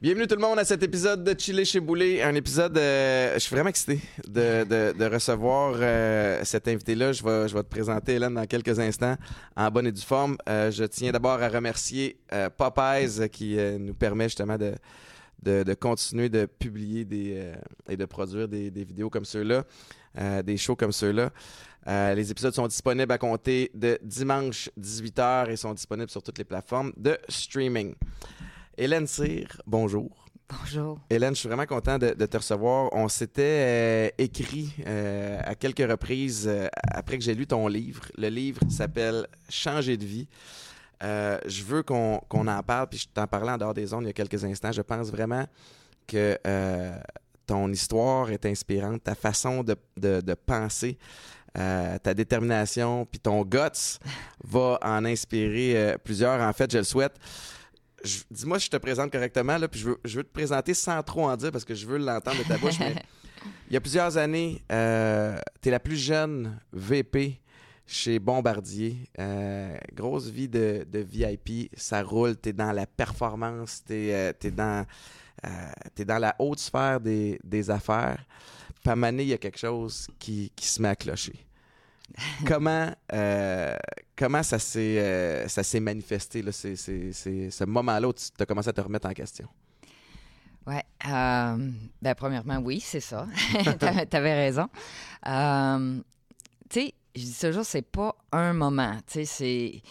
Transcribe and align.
Bienvenue 0.00 0.26
tout 0.26 0.34
le 0.34 0.40
monde 0.40 0.58
à 0.58 0.64
cet 0.64 0.82
épisode 0.82 1.22
de 1.22 1.38
Chiller 1.38 1.64
chez 1.64 1.78
Boulet. 1.78 2.20
Un 2.22 2.34
épisode, 2.34 2.76
euh, 2.76 3.34
je 3.34 3.38
suis 3.38 3.54
vraiment 3.54 3.70
excité 3.70 4.00
de, 4.26 4.64
de, 4.92 5.04
recevoir 5.04 5.76
euh, 5.76 6.40
cet 6.42 6.66
invité-là. 6.66 7.12
Je 7.12 7.22
vais, 7.22 7.46
je 7.46 7.54
vais 7.54 7.62
te 7.62 7.68
présenter 7.68 8.14
Hélène 8.14 8.34
dans 8.34 8.46
quelques 8.46 8.80
instants 8.80 9.14
en 9.56 9.70
bonne 9.70 9.86
et 9.86 9.92
due 9.92 10.02
forme. 10.02 10.36
Euh, 10.48 10.72
je 10.72 10.82
tiens 10.82 11.12
d'abord 11.12 11.40
à 11.40 11.48
remercier 11.48 12.16
Popeyes 12.56 13.28
qui 13.30 13.56
nous 13.78 13.94
permet 13.94 14.24
justement 14.24 14.58
de, 14.58 14.74
de, 15.42 15.62
de 15.62 15.74
continuer 15.74 16.28
de 16.28 16.46
publier 16.46 17.04
des, 17.04 17.34
euh, 17.36 17.54
et 17.88 17.96
de 17.96 18.04
produire 18.04 18.48
des, 18.48 18.70
des 18.70 18.84
vidéos 18.84 19.10
comme 19.10 19.24
ceux-là, 19.24 19.64
euh, 20.18 20.42
des 20.42 20.56
shows 20.56 20.76
comme 20.76 20.92
ceux-là. 20.92 21.30
Euh, 21.88 22.14
les 22.14 22.30
épisodes 22.30 22.54
sont 22.54 22.68
disponibles 22.68 23.12
à 23.12 23.18
compter 23.18 23.70
de 23.74 23.98
dimanche 24.02 24.70
18h 24.80 25.50
et 25.50 25.56
sont 25.56 25.74
disponibles 25.74 26.10
sur 26.10 26.22
toutes 26.22 26.38
les 26.38 26.44
plateformes 26.44 26.92
de 26.96 27.18
streaming. 27.28 27.94
Hélène 28.78 29.06
Cyr, 29.06 29.60
bonjour. 29.66 30.22
Bonjour. 30.60 30.98
Hélène, 31.08 31.34
je 31.34 31.40
suis 31.40 31.48
vraiment 31.48 31.66
content 31.66 31.98
de, 31.98 32.14
de 32.14 32.26
te 32.26 32.36
recevoir. 32.36 32.90
On 32.92 33.08
s'était 33.08 33.42
euh, 33.42 34.08
écrit 34.18 34.74
euh, 34.86 35.40
à 35.42 35.54
quelques 35.54 35.88
reprises 35.90 36.46
euh, 36.46 36.68
après 36.90 37.18
que 37.18 37.24
j'ai 37.24 37.34
lu 37.34 37.46
ton 37.46 37.66
livre. 37.68 38.02
Le 38.18 38.28
livre 38.28 38.60
s'appelle 38.68 39.26
Changer 39.48 39.96
de 39.96 40.04
vie. 40.04 40.28
Euh, 41.02 41.38
je 41.46 41.64
veux 41.64 41.82
qu'on 41.82 42.20
en 42.32 42.62
parle, 42.62 42.88
puis 42.88 43.00
je 43.00 43.08
t'en 43.12 43.26
parlais 43.26 43.50
en 43.50 43.58
dehors 43.58 43.74
des 43.74 43.92
ondes 43.92 44.04
il 44.04 44.08
y 44.08 44.10
a 44.10 44.12
quelques 44.12 44.44
instants. 44.44 44.72
Je 44.72 44.82
pense 44.82 45.10
vraiment 45.10 45.46
que 46.06 46.38
euh, 46.46 46.96
ton 47.46 47.70
histoire 47.72 48.30
est 48.30 48.46
inspirante, 48.46 49.02
ta 49.02 49.14
façon 49.14 49.64
de, 49.64 49.76
de, 49.96 50.20
de 50.20 50.34
penser, 50.34 50.98
euh, 51.58 51.98
ta 51.98 52.14
détermination, 52.14 53.04
puis 53.04 53.18
ton 53.18 53.42
guts 53.42 53.98
va 54.44 54.78
en 54.82 55.04
inspirer 55.04 55.96
plusieurs. 56.04 56.40
En 56.40 56.52
fait, 56.52 56.70
je 56.70 56.78
le 56.78 56.84
souhaite. 56.84 57.14
Dis-moi 58.30 58.58
si 58.58 58.66
je 58.66 58.70
te 58.70 58.76
présente 58.76 59.12
correctement, 59.12 59.58
là, 59.58 59.68
puis 59.68 59.80
je 59.80 59.88
veux, 59.88 60.00
je 60.04 60.16
veux 60.16 60.24
te 60.24 60.32
présenter 60.32 60.74
sans 60.74 61.02
trop 61.02 61.28
en 61.28 61.36
dire 61.36 61.52
parce 61.52 61.64
que 61.64 61.74
je 61.74 61.86
veux 61.86 61.98
l'entendre 61.98 62.38
de 62.38 62.48
ta 62.48 62.58
bouche. 62.58 62.78
mais 62.78 62.94
il 63.68 63.74
y 63.74 63.76
a 63.76 63.80
plusieurs 63.80 64.16
années, 64.16 64.62
tu 64.68 64.74
es 64.74 65.70
la 65.70 65.80
plus 65.80 65.96
jeune 65.96 66.58
VP 66.72 67.40
chez 67.86 68.18
Bombardier. 68.18 69.08
Euh, 69.18 69.76
grosse 69.92 70.28
vie 70.28 70.48
de, 70.48 70.86
de 70.90 70.98
VIP, 71.00 71.70
ça 71.76 72.02
roule, 72.02 72.36
tu 72.40 72.50
es 72.50 72.52
dans 72.52 72.72
la 72.72 72.86
performance, 72.86 73.82
tu 73.86 73.94
es, 73.94 74.34
dans, 74.50 74.86
euh, 75.44 75.48
t'es 75.94 76.04
dans 76.04 76.18
la 76.18 76.34
haute 76.38 76.58
sphère 76.60 77.00
des, 77.00 77.38
des 77.44 77.70
affaires. 77.70 78.24
Puis 78.82 78.90
à 78.90 78.96
il 79.24 79.28
y 79.28 79.32
a 79.32 79.38
quelque 79.38 79.58
chose 79.58 80.08
qui, 80.18 80.50
qui 80.56 80.66
se 80.66 80.80
met 80.82 80.88
à 80.88 80.96
clocher. 80.96 81.46
comment, 82.46 82.94
euh, 83.12 83.76
comment 84.16 84.42
ça 84.42 84.58
s'est 84.58 84.98
euh, 84.98 85.48
ça 85.48 85.62
s'est 85.62 85.80
manifesté, 85.80 86.42
là, 86.42 86.52
c'est, 86.52 86.76
c'est- 86.76 87.12
c'est- 87.12 87.50
ce 87.50 87.64
moment-là 87.64 88.08
où 88.08 88.12
tu 88.12 88.22
as 88.38 88.44
commencé 88.46 88.68
à 88.68 88.72
te 88.72 88.80
remettre 88.80 89.08
en 89.08 89.12
question? 89.12 89.48
Euh, 90.68 91.70
ben, 92.00 92.14
premièrement, 92.14 92.58
oui, 92.58 92.80
c'est 92.80 93.00
ça. 93.00 93.26
T'avais 93.78 94.06
t'avais 94.06 94.34
raison. 94.34 94.68
Euh, 95.26 96.00
tu 96.70 96.80
sais, 96.80 96.94
je 97.14 97.22
dis 97.22 97.38
toujours, 97.38 97.64
c'est 97.64 97.82
pas 97.82 98.14
un 98.32 98.52
moment. 98.52 98.96
Tu 99.06 99.12
sais, 99.12 99.24
c'est. 99.24 99.82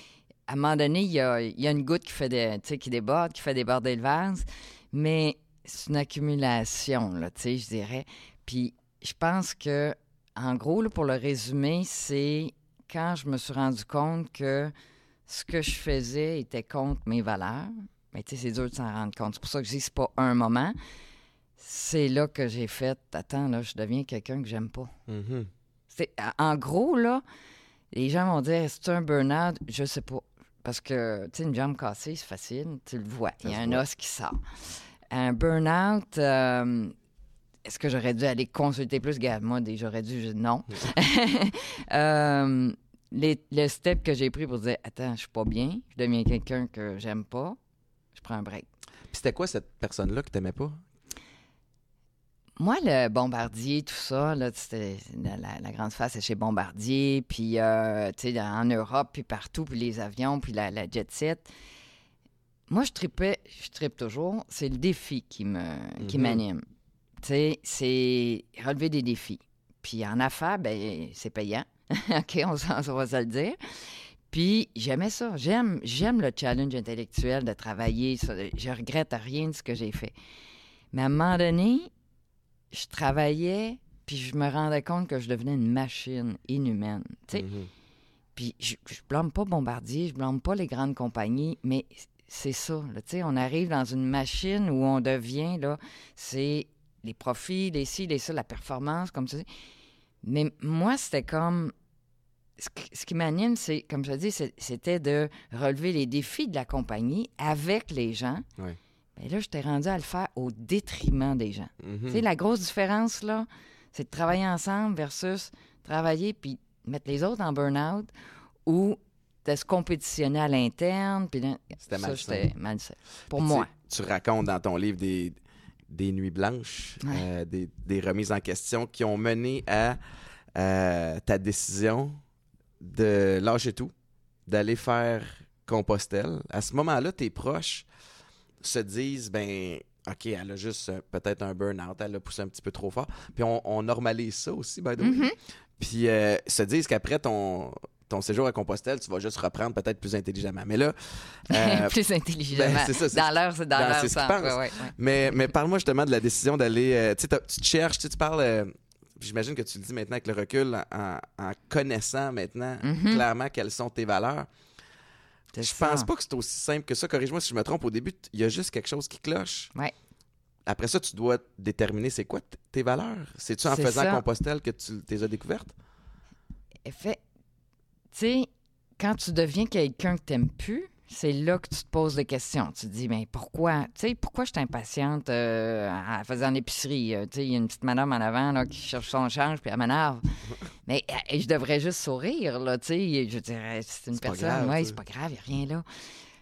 À 0.48 0.54
un 0.54 0.56
moment 0.56 0.76
donné, 0.76 1.02
il 1.04 1.12
y 1.12 1.20
a, 1.20 1.40
une 1.72 1.84
goutte 1.84 2.04
qui 2.04 2.12
fait 2.12 2.28
des, 2.28 2.60
qui 2.78 2.90
déborde, 2.90 3.32
qui 3.32 3.42
fait 3.42 3.54
déborder 3.54 3.96
le 3.96 4.02
vase, 4.02 4.44
mais 4.92 5.38
c'est 5.64 5.90
une 5.90 5.96
accumulation, 5.96 7.14
là, 7.14 7.32
tu 7.32 7.42
sais, 7.42 7.58
je 7.58 7.68
dirais. 7.68 8.06
Puis 8.46 8.74
je 9.02 9.14
pense 9.18 9.54
que, 9.54 9.96
en 10.36 10.56
gros, 10.56 10.82
là, 10.82 10.90
pour 10.90 11.06
le 11.06 11.14
résumer, 11.14 11.84
c'est 11.86 12.52
quand 12.92 13.16
je 13.16 13.30
me 13.30 13.38
suis 13.38 13.54
rendu 13.54 13.86
compte 13.86 14.30
que 14.34 14.70
ce 15.26 15.46
que 15.46 15.62
je 15.62 15.72
faisais 15.72 16.42
était 16.42 16.64
contre 16.64 17.02
mes 17.06 17.22
valeurs. 17.22 17.70
Mais 18.14 18.22
tu 18.24 18.36
sais, 18.36 18.42
c'est 18.42 18.52
dur 18.52 18.70
de 18.70 18.76
s'en 18.76 18.92
rendre 18.92 19.16
compte. 19.16 19.36
C'est 19.36 19.40
pour 19.42 19.50
ça 19.50 19.62
que 19.62 19.66
je 19.66 19.72
dis 19.72 19.80
c'est 19.80 19.94
pas 19.94 20.12
un 20.18 20.34
moment. 20.34 20.74
C'est 21.56 22.10
là 22.10 22.28
que 22.28 22.48
j'ai 22.50 22.68
fait, 22.68 23.00
attends, 23.14 23.48
là, 23.48 23.62
je 23.62 23.74
deviens 23.76 24.04
quelqu'un 24.04 24.42
que 24.42 24.48
j'aime 24.50 24.70
pas. 24.70 24.90
Mhm. 25.08 25.46
C'est- 25.46 25.61
en 26.38 26.56
gros, 26.56 26.96
là, 26.96 27.22
les 27.94 28.10
gens 28.10 28.26
vont 28.26 28.42
dire, 28.42 28.56
est-ce 28.56 28.90
un 28.92 29.02
burn-out? 29.02 29.58
Je 29.68 29.86
sais 29.86 30.02
pas. 30.02 30.20
Parce 30.64 30.80
que, 30.80 31.26
tu 31.26 31.30
sais, 31.38 31.44
une 31.44 31.56
jambe 31.56 31.76
cassée, 31.76 32.16
c'est 32.16 32.26
facile, 32.26 32.80
tu 32.86 32.98
le 32.98 33.04
vois. 33.04 33.32
Il 33.44 33.50
y 33.50 33.56
a 33.56 33.60
un 33.60 33.72
os 33.74 33.96
qui 33.96 34.08
sort. 34.08 34.40
Un 35.10 35.34
burn-out, 35.34 36.18
euh, 36.18 36.90
est-ce 37.64 37.80
que 37.80 37.90
j'aurais 37.90 38.14
dû 38.14 38.26
aller 38.26 38.46
consulter 38.46 39.00
plus? 39.00 39.14
Regarde, 39.14 39.44
moi, 39.44 39.60
j'aurais 39.76 40.02
dû, 40.04 40.34
non. 40.36 40.64
Euh, 41.94 42.72
les, 43.12 43.44
le 43.52 43.68
step 43.68 44.04
que 44.04 44.14
j'ai 44.14 44.30
pris 44.30 44.48
pour 44.48 44.60
dire, 44.60 44.78
attends, 44.84 45.14
je 45.16 45.22
suis 45.22 45.28
pas 45.28 45.44
bien, 45.44 45.80
je 45.90 45.98
deviens 45.98 46.24
quelqu'un 46.24 46.68
que 46.68 46.98
j'aime 46.98 47.26
pas, 47.26 47.54
je 48.14 48.22
prends 48.22 48.36
un 48.36 48.44
break. 48.44 48.66
Puis 48.88 49.10
c'était 49.14 49.34
quoi 49.34 49.48
cette 49.48 49.70
personne-là 49.80 50.24
que 50.24 50.30
t'aimais 50.30 50.54
pas? 50.54 50.72
Moi, 52.62 52.78
le 52.84 53.08
Bombardier, 53.10 53.82
tout 53.82 53.96
ça, 53.96 54.36
là, 54.36 54.52
la, 54.72 55.38
la- 55.38 55.60
la 55.62 55.72
grande 55.72 55.92
face, 55.92 56.12
c'est 56.14 56.22
chez 56.22 56.36
Bombardier, 56.36 57.24
puis 57.28 57.58
euh, 57.58 58.12
en 58.38 58.66
Europe, 58.66 59.10
puis 59.14 59.24
partout, 59.24 59.66
puis 59.66 59.80
les 59.80 60.00
avions, 60.00 60.40
puis 60.40 60.54
la, 60.54 60.70
la 60.70 60.84
jet 60.88 61.10
set. 61.10 61.50
Moi, 62.70 62.84
je 62.84 62.92
tripais, 62.92 63.40
je 63.64 63.70
trippe 63.72 63.98
toujours. 63.98 64.46
C'est 64.48 64.70
le 64.70 64.78
défi 64.78 65.24
qui 65.28 65.44
me, 65.44 65.64
qui 66.08 66.20
Mhm. 66.20 66.24
m'anime. 66.24 66.62
C'est 67.24 68.46
relever 68.64 68.90
des 68.90 69.02
défis. 69.02 69.40
Puis 69.82 70.06
en 70.06 70.20
affaires, 70.20 70.60
ben, 70.60 71.08
c'est 71.14 71.32
payant. 71.32 71.66
OK, 72.16 72.40
on, 72.46 72.52
on 72.52 72.94
va 72.94 73.08
se 73.08 73.16
le 73.18 73.26
dire. 73.26 73.54
Puis 74.30 74.70
j'aimais 74.76 75.10
ça. 75.10 75.36
J'aime, 75.36 75.80
j'aime 75.82 76.22
le 76.22 76.32
challenge 76.36 76.76
intellectuel 76.76 77.44
de 77.44 77.54
travailler. 77.54 78.18
ça. 78.18 78.36
Je 78.56 78.70
regrette 78.70 79.14
rien 79.20 79.48
de 79.48 79.54
ce 79.54 79.64
que 79.64 79.74
j'ai 79.74 79.92
fait. 79.92 80.14
Mais 80.94 81.02
à 81.02 81.06
un 81.06 81.10
moment 81.10 81.38
donné, 81.40 81.80
je 82.72 82.86
travaillais, 82.88 83.78
puis 84.06 84.18
je 84.18 84.36
me 84.36 84.50
rendais 84.50 84.82
compte 84.82 85.08
que 85.08 85.20
je 85.20 85.28
devenais 85.30 85.54
une 85.54 85.72
machine 85.72 86.38
inhumaine. 86.48 87.04
Tu 87.28 87.38
sais, 87.38 87.44
Mhm. 87.44 87.66
puis 88.36 88.56
je, 88.60 88.76
je 88.90 89.02
blâme 89.10 89.32
pas 89.32 89.46
Bombardier, 89.46 90.08
je 90.10 90.14
blâme 90.14 90.42
pas 90.42 90.56
les 90.56 90.68
grandes 90.68 90.96
compagnies, 90.96 91.58
mais 91.64 91.86
c'est 92.28 92.54
ça. 92.54 92.82
là, 92.94 93.02
tu 93.02 93.10
sais, 93.12 93.24
on 93.24 93.36
arrive 93.36 93.70
dans 93.70 93.84
une 93.86 94.06
machine 94.06 94.70
où 94.70 94.84
on 94.84 95.02
devient, 95.02 95.58
là, 95.60 95.78
c'est 96.16 96.68
les 97.04 97.14
profits, 97.14 97.72
les 97.72 97.86
ci, 97.86 98.08
les 98.08 98.20
ça, 98.20 98.32
la 98.34 98.44
performance, 98.44 99.12
comme 99.12 99.28
tu 99.28 99.38
dis. 99.38 99.46
Mais 100.24 100.52
moi, 100.62 100.98
c'était 100.98 101.24
comme. 101.24 101.72
Ce 102.60 102.70
qui, 102.70 102.90
ce 102.96 103.06
qui 103.08 103.16
m'anime, 103.16 103.56
c'est, 103.56 103.82
comme 103.82 104.06
je 104.06 104.12
dis, 104.14 104.32
c'était 104.32 105.00
de 105.00 105.30
relever 105.52 105.92
les 105.94 106.06
défis 106.06 106.48
de 106.48 106.54
la 106.54 106.64
compagnie 106.64 107.28
avec 107.40 107.90
les 107.90 108.14
gens. 108.14 108.38
Ouais. 108.60 108.78
Mais 109.22 109.30
là, 109.30 109.40
j'étais 109.40 109.62
rendu 109.62 109.88
à 109.88 109.96
le 109.98 110.02
faire 110.04 110.28
au 110.36 110.50
détriment 110.52 111.38
des 111.38 111.52
gens. 111.52 111.70
Tu 112.04 112.12
sais, 112.12 112.22
la 112.22 112.36
grosse 112.36 112.60
différence, 112.62 113.22
là, 113.22 113.46
c'est 113.92 114.04
de 114.06 114.10
travailler 114.10 114.48
ensemble 114.48 114.96
versus 114.96 115.52
travailler 115.84 116.34
puis 116.34 116.58
mettre 116.86 117.08
les 117.08 117.24
autres 117.24 117.42
en 117.42 117.54
burn-out 117.54 118.08
ou 118.66 118.98
de 119.46 119.56
se 119.56 119.64
compétitionner 119.64 120.40
à 120.40 120.48
l'interne. 120.48 121.30
Puis 121.30 121.40
là, 121.42 121.58
C'était 121.78 122.52
malsain. 122.56 122.96
Pour 123.30 123.40
Puis 123.40 123.48
moi. 123.48 123.68
Tu, 123.90 124.02
tu 124.02 124.10
racontes 124.10 124.46
dans 124.48 124.60
ton 124.60 124.76
livre 124.76 124.98
des, 124.98 125.34
des 125.90 126.12
nuits 126.12 126.32
blanches, 126.32 126.98
Ouais. 127.04 127.16
euh, 127.16 127.46
des, 127.46 127.70
des 127.86 128.00
remises 128.00 128.32
en 128.32 128.40
question 128.40 128.88
qui 128.88 129.04
ont 129.04 129.18
mené 129.18 129.64
à 129.68 129.98
euh, 130.58 131.20
ta 131.26 131.38
décision 131.38 132.12
de 132.80 133.40
lâcher 133.42 133.74
tout, 133.74 133.92
d'aller 134.48 134.76
faire 134.76 135.24
Compostelle. 135.68 136.42
À 136.50 136.62
ce 136.62 136.76
moment-là, 136.76 137.12
tes 137.12 137.30
proches 137.30 137.86
se 138.64 138.80
disent, 138.80 139.30
ben, 139.32 139.78
OK, 140.10 140.26
elle 140.26 140.52
a 140.52 140.56
juste 140.56 140.90
euh, 140.90 141.00
peut-être 141.12 141.42
un 141.44 141.54
burn-out, 141.54 142.00
elle 142.02 142.16
a 142.16 142.20
poussé 142.20 142.42
un 142.42 142.48
petit 142.48 142.62
peu 142.62 142.72
trop 142.72 142.90
fort. 142.90 143.08
Puis 143.36 143.44
on, 143.44 143.62
on 143.70 143.84
normalise 143.84 144.36
ça 144.36 144.54
aussi, 144.54 144.82
by 144.82 144.96
the 144.96 145.02
way. 145.02 145.06
Mhm. 145.10 145.30
Puis 145.80 146.08
euh, 146.08 146.38
se 146.48 146.64
disent 146.64 146.88
qu'après 146.88 147.20
ton, 147.20 147.72
ton 148.10 148.22
séjour 148.22 148.46
à 148.48 148.52
Compostelle, 148.52 149.00
tu 149.00 149.10
vas 149.12 149.20
juste 149.20 149.38
reprendre 149.38 149.74
peut-être 149.76 150.00
plus 150.00 150.16
intelligemment. 150.16 150.64
Mais 150.66 150.78
là, 150.78 150.94
euh, 151.54 151.90
Plus 151.90 152.12
intelligemment. 152.12 152.74
ben, 152.74 152.84
c'est 152.86 152.94
ça, 152.94 153.10
c'est- 153.10 153.16
dans 153.16 153.32
leur, 153.32 153.56
c'est 153.56 153.66
dans, 153.68 153.80
dans- 153.80 153.88
leur 153.90 154.00
sens. 154.02 154.16
Ouais, 154.30 154.42
ouais, 154.42 154.58
ouais. 154.58 154.72
mais, 154.98 155.32
mais 155.34 155.48
parle-moi 155.48 155.78
justement 155.78 156.06
de 156.06 156.12
la 156.12 156.20
décision 156.20 156.58
d'aller. 156.58 157.14
tu 157.18 157.22
sais, 157.22 157.28
t'as- 157.28 157.40
tu 157.40 157.62
te 157.62 157.66
cherches, 157.66 157.98
tu 158.00 158.10
parles. 158.10 158.72
J'imagine 159.20 159.54
que 159.54 159.62
tu 159.62 159.78
le 159.78 159.84
dis 159.84 159.94
maintenant 159.94 160.14
avec 160.14 160.26
le 160.26 160.34
recul, 160.34 160.76
en, 160.92 161.18
en 161.38 161.52
connaissant 161.70 162.32
maintenant 162.32 162.76
Mhm. 162.82 163.14
clairement 163.14 163.50
quelles 163.50 163.70
sont 163.70 163.90
tes 163.90 164.04
valeurs. 164.04 164.46
Je 165.56 165.64
ça. 165.64 165.90
pense 165.90 166.04
pas 166.06 166.16
que 166.16 166.24
c'est 166.24 166.34
aussi 166.34 166.60
simple 166.60 166.86
que 166.86 166.96
ça. 166.96 167.08
Corrige-moi 167.08 167.42
si 167.42 167.50
je 167.50 167.56
me 167.56 167.64
trompe. 167.64 167.84
Au 167.84 167.92
début, 167.92 168.14
il 168.34 168.40
y 168.40 168.44
a 168.44 168.50
juste 168.50 168.72
quelque 168.72 168.88
chose 168.88 169.08
qui 169.08 169.20
cloche. 169.20 169.70
Ouais. 169.76 169.94
Après 170.66 170.88
ça, 170.88 171.00
tu 171.00 171.16
dois 171.16 171.40
déterminer 171.58 172.10
c'est 172.10 172.26
quoi 172.26 172.40
tes 172.72 172.84
valeurs. 172.84 173.28
C'est-tu 173.38 173.68
en 173.68 173.76
faisant 173.76 174.04
ça. 174.04 174.12
Compostelle 174.12 174.62
que 174.62 174.72
tu 174.72 175.02
les 175.10 175.24
as 175.24 175.28
découvertes? 175.28 175.74
Fait, 176.92 177.20
tu 178.12 178.20
sais, 178.20 178.46
quand 179.00 179.16
tu 179.16 179.32
deviens 179.32 179.66
quelqu'un 179.66 180.16
que 180.18 180.22
t'aimes 180.22 180.50
plus, 180.50 180.91
c'est 181.12 181.34
là 181.34 181.58
que 181.60 181.68
tu 181.68 181.84
te 181.84 181.90
poses 181.90 182.16
des 182.16 182.26
questions. 182.26 182.72
Tu 182.72 182.88
te 182.88 182.92
dis, 182.92 183.10
mais 183.10 183.28
pourquoi, 183.32 183.84
tu 183.96 184.08
sais, 184.08 184.16
pourquoi 184.16 184.46
je 184.46 184.52
suis 184.54 184.62
impatiente 184.62 185.30
euh, 185.30 185.90
en 185.90 186.24
faisant 186.24 186.52
l'épicerie? 186.52 187.16
Euh, 187.16 187.26
tu 187.26 187.38
sais, 187.40 187.46
il 187.46 187.52
y 187.52 187.56
a 187.56 187.58
une 187.58 187.68
petite 187.68 187.84
madame 187.84 188.14
en 188.14 188.22
avant 188.22 188.52
là, 188.52 188.66
qui 188.66 188.80
cherche 188.80 189.10
son 189.10 189.28
change, 189.28 189.60
puis 189.60 189.70
elle 189.72 189.78
m'énerve. 189.78 190.22
mais 190.88 191.04
euh, 191.10 191.40
je 191.40 191.48
devrais 191.48 191.80
juste 191.80 192.00
sourire, 192.00 192.60
là, 192.60 192.78
tu 192.78 192.88
sais. 192.88 193.30
Je 193.30 193.40
dirais, 193.40 193.82
c'est 193.84 194.10
une 194.10 194.20
personne, 194.20 194.70
ouais, 194.70 194.86
c'est 194.86 194.96
pas 194.96 195.04
grave, 195.04 195.32
il 195.32 195.34
n'y 195.34 195.38
a 195.38 195.66
rien 195.66 195.76
là. 195.76 195.84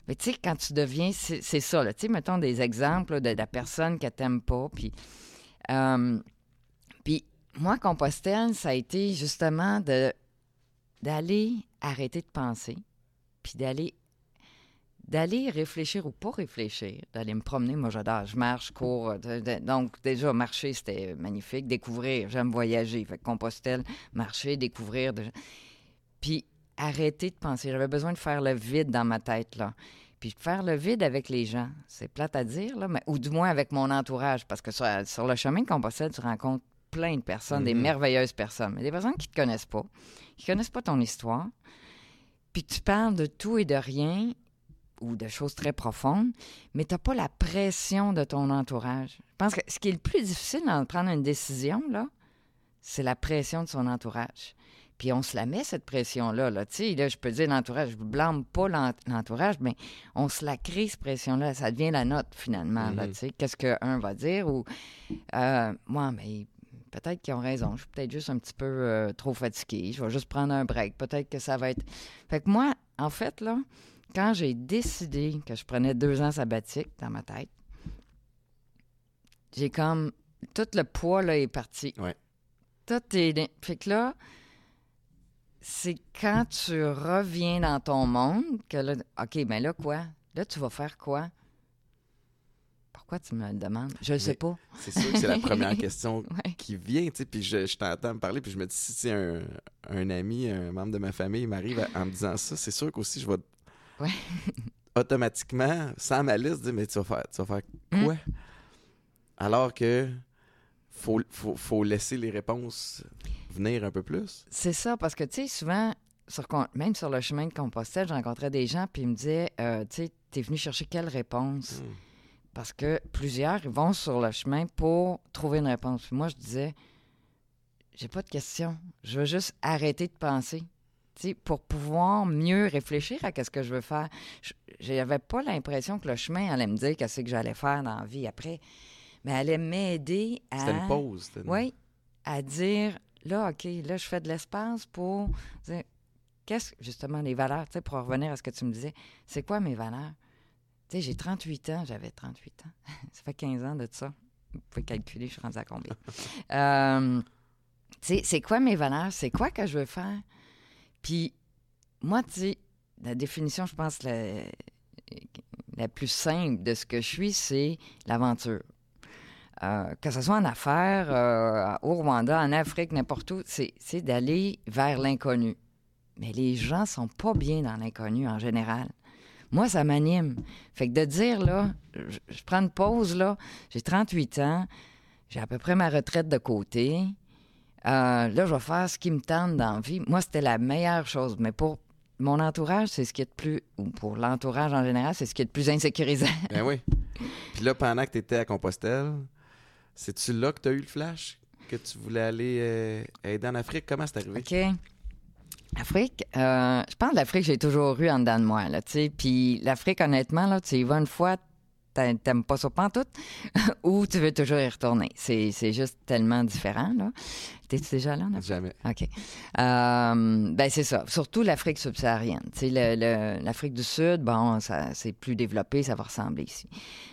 Mais 0.08 0.16
tu 0.16 0.32
sais, 0.32 0.38
quand 0.42 0.56
tu 0.56 0.74
deviens, 0.74 1.12
c'est 1.14 1.60
ça, 1.60 1.84
là. 1.84 1.92
Tu 1.94 2.02
sais, 2.02 2.08
mettons 2.08 2.38
des 2.38 2.62
exemples 2.62 3.14
là, 3.14 3.20
de, 3.20 3.30
la 3.30 3.48
personne 3.48 3.98
que 3.98 4.08
t'aimes 4.08 4.42
pas, 4.42 4.70
puis... 4.74 4.92
euh, 5.72 6.20
puis 7.04 7.26
moi, 7.58 7.78
Compostelle, 7.78 8.54
ça 8.54 8.70
a 8.70 8.74
été 8.74 9.14
justement 9.14 9.80
de 9.80 10.14
d'aller 11.02 11.54
arrêter 11.80 12.22
de 12.22 12.28
penser, 12.28 12.78
puis 13.42 13.54
d'aller 13.56 13.94
d'aller 15.10 15.50
réfléchir 15.50 16.06
ou 16.06 16.12
pas 16.12 16.30
réfléchir, 16.32 17.02
d'aller 17.14 17.34
me 17.34 17.42
promener. 17.42 17.76
Moi, 17.76 17.90
j'adore, 17.90 18.26
je 18.26 18.38
marche, 18.38 18.68
je 18.68 18.74
cours. 18.74 19.16
de- 19.20 19.40
de- 19.40 19.60
donc, 19.60 19.96
déjà, 20.04 20.32
marcher, 20.34 20.72
c'était 20.74 21.16
magnifique. 21.16 21.68
Découvrir, 21.68 22.30
j'aime 22.30 22.52
voyager. 22.52 23.04
Fait 23.06 23.18
Compostelle, 23.18 23.84
marcher, 24.14 24.56
découvrir. 24.56 25.14
de- 25.14 25.26
Puis 26.22 26.46
arrêter 26.78 27.30
de 27.32 27.36
penser. 27.36 27.72
J'avais 27.72 27.88
besoin 27.88 28.14
de 28.14 28.18
faire 28.18 28.40
le 28.42 28.54
vide 28.54 28.92
dans 28.92 29.04
ma 29.04 29.20
tête, 29.20 29.56
là. 29.56 29.74
Puis 30.20 30.30
de 30.30 30.40
faire 30.40 30.64
le 30.64 30.76
vide 30.76 31.02
avec 31.02 31.30
les 31.30 31.46
gens. 31.46 31.70
C'est 31.88 32.08
plate 32.10 32.36
à 32.36 32.44
dire, 32.44 32.78
là, 32.78 32.88
mais, 32.88 33.02
ou 33.08 33.18
du 33.18 33.30
moins 33.30 33.50
avec 33.50 33.72
mon 33.72 33.90
entourage. 33.90 34.46
Parce 34.46 34.62
que 34.62 34.70
sur, 34.72 34.86
sur 35.06 35.26
le 35.28 35.36
chemin 35.36 35.62
de 35.62 35.66
Compostelle, 35.68 36.12
tu 36.12 36.22
rencontres 36.22 36.64
plein 36.92 37.16
de 37.16 37.22
personnes, 37.22 37.64
des 37.64 37.74
Mhm. 37.74 37.82
merveilleuses 37.82 38.34
personnes. 38.34 38.74
Mais 38.76 38.84
des 38.84 38.92
personnes 38.92 39.16
qui 39.18 39.28
ne 39.28 39.34
te 39.34 39.42
connaissent 39.42 39.66
pas, 39.66 39.84
qui 40.38 40.50
ne 40.50 40.54
connaissent 40.54 40.70
pas 40.70 40.82
ton 40.82 41.00
histoire. 41.00 41.48
Puis 42.54 42.64
tu 42.64 42.82
parles 42.82 43.16
de 43.16 43.26
tout 43.28 43.58
et 43.58 43.66
de 43.66 43.76
rien 43.76 44.34
ou 45.02 45.16
de 45.16 45.28
choses 45.28 45.56
très 45.56 45.74
profondes, 45.74 46.32
mais 46.74 46.86
tu 46.86 46.94
n'as 46.94 47.00
pas 47.00 47.14
la 47.16 47.30
pression 47.30 48.14
de 48.14 48.24
ton 48.24 48.50
entourage. 48.50 49.18
Je 49.20 49.36
pense 49.38 49.54
que 49.56 49.62
ce 49.68 49.80
qui 49.80 49.90
est 49.90 49.94
le 49.94 49.98
plus 49.98 50.22
difficile 50.24 50.62
dans 50.66 50.86
prendre 50.86 51.10
une 51.10 51.24
décision, 51.24 51.82
là, 51.90 52.08
c'est 52.82 53.04
la 53.04 53.16
pression 53.16 53.64
de 53.64 53.70
son 53.70 53.88
entourage. 53.88 54.56
Puis 54.98 55.14
on 55.14 55.22
se 55.22 55.38
la 55.38 55.46
met, 55.46 55.64
cette 55.64 55.86
pression-là. 55.86 56.50
Là. 56.50 56.66
Tu 56.66 56.76
sais, 56.76 56.96
là, 56.96 57.08
je 57.08 57.16
peux 57.16 57.32
dire 57.32 57.48
l'entourage, 57.48 57.92
je 57.92 57.96
ne 57.98 58.04
blâme 58.04 58.44
pas 58.44 58.68
l'en- 58.68 58.92
l'entourage, 59.08 59.56
mais 59.62 59.76
on 60.14 60.28
se 60.28 60.44
la 60.44 60.58
crée, 60.58 60.90
cette 60.90 61.00
pression-là. 61.00 61.54
Ça 61.54 61.72
devient 61.72 61.92
la 61.92 62.04
note, 62.04 62.28
finalement. 62.36 62.90
là, 62.92 63.06
Mhm. 63.08 63.14
tu 63.14 63.20
sais. 63.20 63.30
Qu'est-ce 63.30 63.56
qu'un 63.56 64.00
va 64.00 64.14
dire? 64.14 64.50
Ou, 64.50 64.66
euh, 65.36 65.74
moi, 65.88 66.12
mais 66.12 66.48
peut-être 66.92 67.22
qu'ils 67.22 67.34
ont 67.34 67.40
raison. 67.40 67.76
Je 67.76 67.82
suis 67.84 67.90
peut-être 67.92 68.12
juste 68.12 68.30
un 68.30 68.38
petit 68.40 68.54
peu 68.54 68.66
euh, 68.66 69.14
trop 69.14 69.34
fatiguée. 69.34 69.94
Je 69.94 70.04
vais 70.04 70.10
juste 70.10 70.26
prendre 70.28 70.54
un 70.54 70.66
break. 70.66 70.98
Peut-être 70.98 71.30
que 71.30 71.40
ça 71.40 71.56
va 71.56 71.70
être... 71.70 71.84
Fait 72.28 72.42
que 72.42 72.50
moi, 72.50 72.74
en 72.98 73.10
fait, 73.10 73.40
là, 73.40 73.58
quand 74.14 74.34
j'ai 74.34 74.54
décidé 74.54 75.40
que 75.46 75.56
je 75.56 75.66
prenais 75.66 75.94
deux 75.94 76.22
ans 76.22 76.32
sabbatiques 76.32 76.90
dans 77.00 77.10
ma 77.10 77.24
tête, 77.24 77.50
j'ai 79.56 79.70
comme... 79.70 80.12
Tout 80.54 80.68
le 80.74 80.84
poids, 80.84 81.22
là, 81.22 81.38
est 81.38 81.48
parti. 81.48 81.94
Ouais. 81.98 82.16
Tout 82.86 83.02
est... 83.14 83.52
Fait 83.62 83.76
que 83.76 83.90
là, 83.90 84.16
c'est 85.62 85.98
quand 86.20 86.46
tu 86.46 86.84
reviens 86.86 87.60
dans 87.60 87.80
ton 87.80 88.06
monde 88.08 88.46
que 88.70 88.78
là... 88.78 88.94
OK, 89.22 89.36
mais 89.48 89.60
là, 89.60 89.74
quoi? 89.74 90.06
Là, 90.36 90.46
tu 90.46 90.60
vas 90.60 90.70
faire 90.70 90.98
quoi? 90.98 91.30
Pourquoi 92.94 93.20
tu 93.20 93.36
me 93.36 93.48
le 93.52 93.58
demandes? 93.58 93.94
Je 94.02 94.14
ne 94.14 94.18
sais 94.18 94.36
pas. 94.36 94.56
C'est 94.80 94.92
sûr 94.92 95.12
que 95.12 95.18
c'est 95.18 95.28
la 95.28 95.40
première 95.40 95.76
question 95.76 96.20
Ouais. 96.46 96.54
qui 96.54 96.76
vient, 96.78 97.06
tu 97.08 97.12
sais, 97.16 97.26
puis 97.26 97.42
je, 97.44 97.66
je 97.66 97.76
t'entends 97.78 98.14
me 98.14 98.20
parler, 98.20 98.40
puis 98.40 98.52
je 98.52 98.58
me 98.58 98.66
dis, 98.66 98.76
si 98.76 99.10
un, 99.10 99.42
un 99.90 100.10
ami, 100.10 100.50
un 100.50 100.72
membre 100.72 100.94
de 100.94 101.00
ma 101.00 101.12
famille 101.12 101.48
m'arrive 101.48 101.86
en 101.96 102.06
me 102.06 102.12
disant 102.12 102.38
ça, 102.38 102.56
c'est 102.56 102.72
sûr 102.72 102.92
qu'aussi 102.92 103.20
je 103.20 103.28
vais 103.28 103.38
Ouais. 104.00 104.10
automatiquement, 104.96 105.92
sans 105.98 106.24
malice, 106.24 106.62
dire, 106.62 106.74
mais 106.74 106.88
tu 106.88 107.00
vas 107.00 107.04
faire, 107.06 107.24
tu 107.34 107.42
vas 107.42 107.46
faire 107.46 107.62
Hmm. 107.92 108.04
quoi? 108.06 108.16
Alors 109.38 109.74
que 109.74 110.10
faut, 110.92 111.22
faut, 111.30 111.56
faut 111.56 111.84
laisser 111.84 112.18
les 112.18 112.30
réponses 112.30 113.04
venir 113.50 113.84
un 113.84 113.92
peu 113.92 114.04
plus. 114.04 114.46
C'est 114.50 114.74
ça, 114.74 114.98
parce 114.98 115.16
que, 115.16 115.24
tu 115.24 115.42
sais, 115.44 115.48
souvent, 115.48 115.94
sur, 116.28 116.46
même 116.74 116.94
sur 116.96 117.10
le 117.10 117.22
chemin 117.22 117.48
de 117.48 117.54
Compostelle, 117.54 118.08
je 118.08 118.14
rencontrais 118.14 118.50
des 118.50 118.68
gens, 118.68 118.86
puis 118.92 119.04
ils 119.04 119.08
me 119.08 119.16
disaient, 119.16 119.50
euh, 119.60 119.86
tu 119.90 120.04
sais, 120.04 120.12
t'es 120.32 120.42
venu 120.42 120.58
chercher 120.58 120.86
quelle 120.86 121.08
réponse? 121.08 121.80
Hmm. 121.82 121.94
Parce 122.54 122.74
que 122.74 123.00
plusieurs, 123.14 123.62
vont 123.70 123.94
sur 123.94 124.20
le 124.20 124.32
chemin 124.32 124.66
pour 124.76 125.20
trouver 125.32 125.60
une 125.60 125.68
réponse. 125.68 126.06
Puis 126.08 126.16
moi, 126.16 126.28
je 126.28 126.36
disais, 126.36 126.76
j'ai 127.96 128.08
pas 128.08 128.22
de 128.22 128.30
question. 128.30 128.78
Je 129.04 129.20
veux 129.20 129.26
juste 129.26 129.54
arrêter 129.62 130.08
de 130.08 130.14
penser. 130.14 130.64
Pour 131.44 131.60
pouvoir 131.60 132.26
mieux 132.26 132.68
réfléchir 132.68 133.20
à 133.24 133.32
ce 133.44 133.50
que 133.50 133.62
je 133.62 133.76
veux 133.76 133.82
faire. 133.82 134.08
Je 134.80 134.94
n'avais 134.94 135.20
pas 135.20 135.42
l'impression 135.42 136.00
que 136.00 136.08
le 136.08 136.16
chemin 136.16 136.50
allait 136.50 136.68
me 136.68 136.78
dire 136.78 136.96
qu'est-ce 136.96 137.22
que 137.22 137.28
j'allais 137.28 137.54
faire 137.54 137.84
dans 137.84 138.00
la 138.00 138.06
vie 138.06 138.26
après, 138.26 138.60
mais 139.24 139.32
elle 139.32 139.38
allait 139.38 139.58
m'aider 139.58 140.42
à... 140.50 140.60
C'était 140.60 140.72
une 140.72 140.88
pause. 140.88 141.32
Oui, 141.46 141.74
à 142.24 142.42
dire, 142.42 142.98
là, 143.26 143.50
OK, 143.50 143.66
là, 143.86 143.98
je 143.98 144.06
fais 144.06 144.22
de 144.22 144.28
l'espace 144.28 144.86
pour 144.86 145.30
dire, 145.66 145.84
qu'est-ce, 146.46 146.74
justement, 146.80 147.22
les 147.22 147.34
valeurs, 147.34 147.66
tu 147.66 147.74
sais, 147.74 147.82
pour 147.82 147.98
revenir 147.98 148.32
à 148.32 148.38
ce 148.38 148.44
que 148.44 148.52
tu 148.52 148.64
me 148.66 148.72
disais, 148.72 148.94
c'est 149.26 149.44
quoi 149.44 149.60
mes 149.60 149.76
valeurs? 149.76 150.14
Tu 150.88 150.98
sais, 150.98 151.02
j'ai 151.02 151.16
38 151.16 151.70
ans, 151.70 151.84
j'avais 151.86 152.12
38 152.12 152.64
ans. 152.66 152.70
ça 153.12 153.22
fait 153.24 153.34
15 153.34 153.64
ans 153.66 153.76
de 153.76 153.88
ça. 153.92 154.14
Vous 154.54 154.62
pouvez 154.70 154.84
calculer, 154.84 155.28
je 155.28 155.34
suis 155.34 155.42
rendue 155.42 155.58
à 155.58 155.66
combien. 155.66 155.94
Euh, 156.52 157.22
tu 158.02 158.16
sais, 158.16 158.22
c'est 158.24 158.42
quoi 158.42 158.60
mes 158.60 158.76
valeurs? 158.76 159.12
C'est 159.12 159.30
quoi 159.30 159.52
que 159.52 159.68
je 159.68 159.80
veux 159.80 159.86
faire? 159.86 160.20
Puis, 161.02 161.34
moi, 162.02 162.24
tu 162.24 162.40
sais, 162.40 162.58
la 163.04 163.16
définition, 163.16 163.66
je 163.66 163.76
pense, 163.76 164.04
la, 164.04 164.44
la 165.78 165.88
plus 165.88 166.08
simple 166.08 166.62
de 166.64 166.74
ce 166.74 166.86
que 166.86 167.02
je 167.02 167.08
suis, 167.08 167.34
c'est 167.34 167.78
l'aventure. 168.06 168.62
Euh, 169.64 169.94
que 170.00 170.10
ce 170.10 170.22
soit 170.22 170.38
en 170.38 170.46
affaires, 170.46 171.08
euh, 171.12 171.76
au 171.82 171.96
Rwanda, 171.96 172.40
en 172.40 172.52
Afrique, 172.54 172.92
n'importe 172.92 173.32
où, 173.32 173.42
c'est 173.46 174.02
d'aller 174.02 174.60
vers 174.68 175.00
l'inconnu. 175.00 175.58
Mais 176.18 176.32
les 176.32 176.56
gens 176.56 176.86
sont 176.86 177.08
pas 177.08 177.34
bien 177.34 177.62
dans 177.62 177.76
l'inconnu 177.78 178.28
en 178.28 178.40
général. 178.40 178.90
Moi, 179.52 179.68
ça 179.68 179.84
m'anime. 179.84 180.36
Fait 180.76 180.88
que 180.88 180.94
de 180.94 181.06
dire, 181.06 181.44
là, 181.44 181.74
je 181.94 182.44
prends 182.46 182.62
une 182.62 182.70
pause, 182.70 183.16
là, 183.16 183.38
j'ai 183.70 183.82
38 183.82 184.40
ans, 184.40 184.66
j'ai 185.28 185.40
à 185.40 185.48
peu 185.48 185.58
près 185.58 185.76
ma 185.76 185.90
retraite 185.90 186.28
de 186.28 186.38
côté. 186.38 187.06
Euh, 187.86 188.28
là, 188.28 188.46
je 188.46 188.54
vais 188.54 188.60
faire 188.60 188.90
ce 188.90 188.98
qui 188.98 189.12
me 189.12 189.22
tente 189.22 189.56
dans 189.56 189.76
la 189.76 189.80
vie. 189.80 190.02
Moi, 190.08 190.22
c'était 190.22 190.42
la 190.42 190.58
meilleure 190.58 191.08
chose. 191.08 191.38
Mais 191.40 191.52
pour 191.52 191.80
mon 192.20 192.40
entourage, 192.40 192.90
c'est 192.90 193.06
ce 193.06 193.14
qui 193.14 193.22
est 193.22 193.26
de 193.26 193.36
plus, 193.36 193.62
ou 193.78 193.86
pour 193.86 194.18
l'entourage 194.18 194.74
en 194.74 194.84
général, 194.84 195.16
c'est 195.16 195.26
ce 195.26 195.34
qui 195.34 195.42
est 195.42 195.46
de 195.46 195.52
plus 195.52 195.70
insécurisant. 195.70 196.28
Ben 196.50 196.64
oui. 196.64 196.82
Puis 197.54 197.64
là, 197.64 197.74
pendant 197.74 198.04
que 198.06 198.12
tu 198.12 198.18
étais 198.18 198.38
à 198.38 198.46
Compostelle, 198.46 199.14
c'est-tu 199.96 200.34
là 200.34 200.52
que 200.52 200.62
tu 200.62 200.70
as 200.70 200.72
eu 200.72 200.80
le 200.80 200.86
flash? 200.86 201.38
Que 201.70 201.76
tu 201.76 201.98
voulais 201.98 202.22
aller 202.22 202.58
euh, 202.62 203.04
aider 203.24 203.48
en 203.48 203.56
Afrique? 203.56 203.86
Comment 203.88 204.06
c'est 204.08 204.18
arrivé? 204.18 204.40
OK. 204.40 204.76
Afrique, 205.80 206.24
euh, 206.36 206.82
je 206.90 206.96
pense 206.96 207.12
que 207.12 207.16
l'Afrique, 207.16 207.44
j'ai 207.44 207.58
toujours 207.58 208.00
eu 208.02 208.10
en 208.10 208.20
dedans 208.20 208.40
de 208.40 208.44
moi, 208.44 208.68
là. 208.70 208.82
Puis 208.82 209.60
l'Afrique, 209.60 210.02
honnêtement, 210.02 210.48
là, 210.48 210.60
tu 210.60 210.76
y 210.76 210.84
vas 210.84 210.98
une 210.98 211.08
fois, 211.08 211.38
t'aimes 212.24 212.44
pas 212.44 212.58
ça 212.58 212.70
pantoute, 212.70 213.08
ou 213.84 214.06
tu 214.08 214.20
veux 214.20 214.32
toujours 214.32 214.60
y 214.60 214.68
retourner. 214.68 215.10
C'est 215.16 215.74
juste 215.74 215.98
tellement 216.06 216.44
différent, 216.44 216.94
là. 216.98 217.12
T'es-tu 217.70 217.86
déjà 217.92 218.16
là, 218.16 218.26
en 218.26 218.34
Afrique? 218.34 218.48
Jamais. 218.48 218.74
OK. 218.84 219.04
Euh, 219.60 220.52
ben, 220.54 220.70
c'est 220.72 220.84
ça. 220.84 221.06
Surtout 221.08 221.44
l'Afrique 221.44 221.78
subsaharienne. 221.78 222.50
Tu 222.58 222.70
l'Afrique 222.70 223.76
du 223.76 223.84
Sud, 223.84 224.24
bon, 224.24 224.60
ça, 224.60 224.96
c'est 224.96 225.14
plus 225.14 225.36
développé, 225.36 225.84
ça 225.84 225.94
va 225.94 226.04
ressembler 226.04 226.44
ici. 226.44 226.68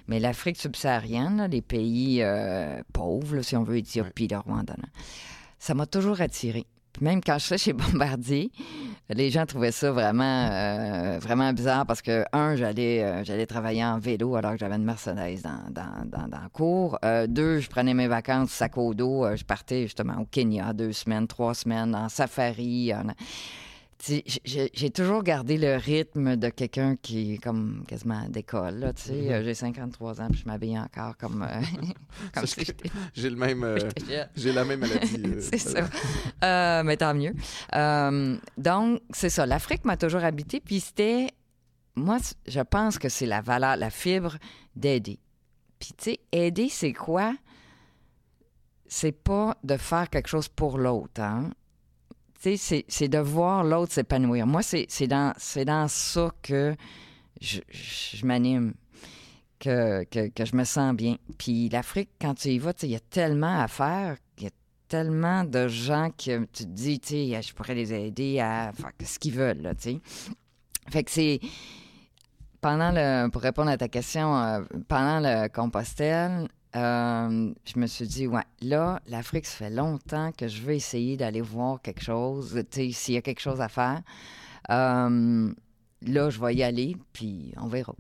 Mais 0.09 0.19
l'Afrique 0.19 0.57
subsaharienne, 0.57 1.37
là, 1.37 1.49
les 1.49 1.61
pays 1.61 2.23
euh, 2.23 2.81
pauvres, 2.95 3.37
là, 3.37 3.43
si 3.43 3.55
on 3.55 3.65
veut, 3.65 3.77
Éthiopie, 3.77 4.29
le 4.29 4.39
Rwanda, 4.39 4.75
là, 4.79 4.89
ça 5.59 5.75
m'a 5.75 5.85
toujours 5.85 6.23
attiré. 6.23 6.65
Même 7.01 7.21
quand 7.23 7.39
je 7.39 7.47
suis 7.47 7.59
chez 7.59 7.73
Bombardier, 7.75 8.51
les 9.11 9.31
gens 9.31 9.47
trouvaient 9.47 9.73
ça 9.73 9.93
vraiment, 9.93 10.49
euh, 10.51 11.19
vraiment 11.21 11.53
bizarre 11.53 11.87
parce 11.87 12.03
que, 12.03 12.25
un, 12.33 12.57
j'allais, 12.57 13.03
euh, 13.03 13.25
j'allais 13.25 13.47
travailler 13.47 13.85
en 13.85 13.99
vélo 13.99 14.37
alors 14.37 14.53
que 14.53 14.59
j'avais 14.59 14.77
une 14.77 14.85
Mercedes 14.85 15.43
dans, 15.43 15.71
dans, 15.71 16.05
dans, 16.05 16.29
dans 16.29 16.43
le 16.43 16.49
cours. 16.53 16.99
Euh, 17.05 17.27
deux, 17.27 17.61
je 17.61 17.69
prenais 17.69 17.95
mes 17.95 18.09
vacances 18.09 18.51
sac 18.51 18.77
au 18.79 18.95
dos. 18.95 19.27
Je 19.37 19.45
partais 19.45 19.83
justement 19.83 20.21
au 20.21 20.25
Kenya 20.25 20.73
deux 20.73 20.93
semaines, 20.93 21.27
trois 21.27 21.55
semaines, 21.55 21.95
en 21.95 22.09
safari. 22.09 22.93
J'ai, 24.03 24.91
toujours 24.91 25.23
gardé 25.23 25.57
le 25.57 25.77
rythme 25.77 26.37
de 26.37 26.49
quelqu'un 26.49 26.97
qui 26.97 27.35
est 27.35 27.39
comme 27.39 27.85
quasiment 27.89 28.29
d'école. 28.29 28.79
Là, 28.79 28.93
tu 28.93 29.03
sais. 29.03 29.13
Mhm. 29.13 29.33
Euh, 29.33 29.43
j'ai 29.43 29.55
53 29.55 30.21
ans 30.21 30.29
puis 30.31 30.41
je 30.41 30.47
m'habille 30.47 30.79
encore 30.79 31.17
comme, 31.17 31.43
euh, 31.43 31.61
comme 32.35 32.47
si 32.47 32.67
J'ai 33.15 33.31
le 33.31 33.37
même. 33.37 33.65
euh. 33.65 33.79
J'ai 34.37 34.53
la 34.53 34.65
même 34.65 34.81
maladie. 34.81 35.23
euh, 35.25 35.41
c'est 35.41 35.59
ça. 35.59 36.83
Mais 36.83 36.97
tant 36.97 37.15
mieux. 37.15 37.35
Donc, 38.59 39.01
c'est 39.11 39.31
ça. 39.31 39.47
L'Afrique 39.47 39.85
m'a 39.85 39.97
toujours 39.97 40.25
habité. 40.25 40.61
Puis 40.61 40.81
c'était. 40.81 41.29
Moi, 41.99 42.19
je 42.47 42.61
pense 42.61 42.99
que 42.99 43.09
c'est 43.09 43.25
la 43.25 43.41
valeur, 43.41 43.77
la 43.77 43.89
fibre 43.89 44.37
d'aider. 44.75 45.19
Puis, 45.79 45.95
tu 45.97 46.11
sais, 46.11 46.21
aider, 46.31 46.69
c'est 46.69 46.93
quoi? 46.93 47.35
C'est 48.87 49.13
pas 49.13 49.57
de 49.65 49.79
faire 49.79 50.11
quelque 50.11 50.29
chose 50.29 50.49
pour 50.49 50.77
l'autre. 50.77 51.23
Hein? 51.23 51.51
C'est- 52.39 53.09
de 53.09 53.19
voir 53.19 53.65
l'autre 53.65 53.93
s'épanouir. 53.93 54.47
Moi, 54.47 54.63
c'est 54.63 55.07
dans, 55.07 55.33
dans 55.67 55.89
ça 55.89 56.31
que 56.43 56.75
je, 57.41 57.61
je 57.71 58.25
m'anime, 58.27 58.75
que, 59.59 60.05
que, 60.05 60.45
je 60.45 60.57
me 60.57 60.65
sens 60.65 60.95
bien. 60.95 61.17
Puis 61.39 61.69
l'Afrique, 61.69 62.11
quand 62.21 62.35
tu 62.35 62.49
y 62.49 62.59
vas, 62.59 62.73
il 62.83 62.91
y 62.91 62.95
a 62.97 63.01
tellement 63.01 63.61
à 63.61 63.69
faire, 63.69 64.17
il 64.39 64.45
y 64.45 64.47
a 64.47 64.51
tellement 64.89 65.45
de 65.45 65.67
gens 65.69 66.11
que 66.11 66.45
tu 66.45 66.65
te 66.65 66.69
dis, 66.71 67.01
je 67.05 67.53
pourrais 67.55 67.75
les 67.75 67.93
aider 67.93 68.39
à 68.41 68.73
faire 68.75 68.93
ce 69.05 69.19
qu'ils 69.19 69.35
veulent. 69.35 69.73
Fait 70.89 71.03
que 71.03 71.11
c'est 71.11 71.41
pendant 72.61 72.91
le, 72.93 73.29
pour 73.29 73.43
répondre 73.43 73.71
à 73.71 73.77
ta 73.77 73.89
question, 73.89 74.37
euh, 74.37 74.61
pendant 74.89 75.21
le 75.21 75.49
Compostelle, 75.49 76.49
euh, 76.77 77.55
je 77.65 77.79
me 77.79 77.87
suis 77.87 78.07
dit, 78.07 78.27
ouais, 78.27 78.43
là, 78.61 79.01
l'Afrique, 79.07 79.47
ça 79.47 79.57
fait 79.57 79.71
longtemps 79.71 80.31
que 80.33 80.47
je 80.47 80.61
veux 80.63 80.75
essayer 80.75 81.17
d'aller 81.17 81.41
voir 81.41 81.81
quelque 81.81 82.03
chose, 82.03 82.63
tu 82.71 82.77
sais, 82.77 82.93
s'il 82.93 83.15
y 83.15 83.19
a 83.19 83.23
quelque 83.23 83.41
chose 83.41 83.61
à 83.61 83.69
faire. 83.69 84.03
Euh, 84.71 85.53
là, 86.03 86.31
je 86.31 86.41
vais 86.41 86.55
y 86.55 86.63
aller, 86.63 86.97
puis 87.13 87.53
on 87.57 87.67
verra. 87.67 87.95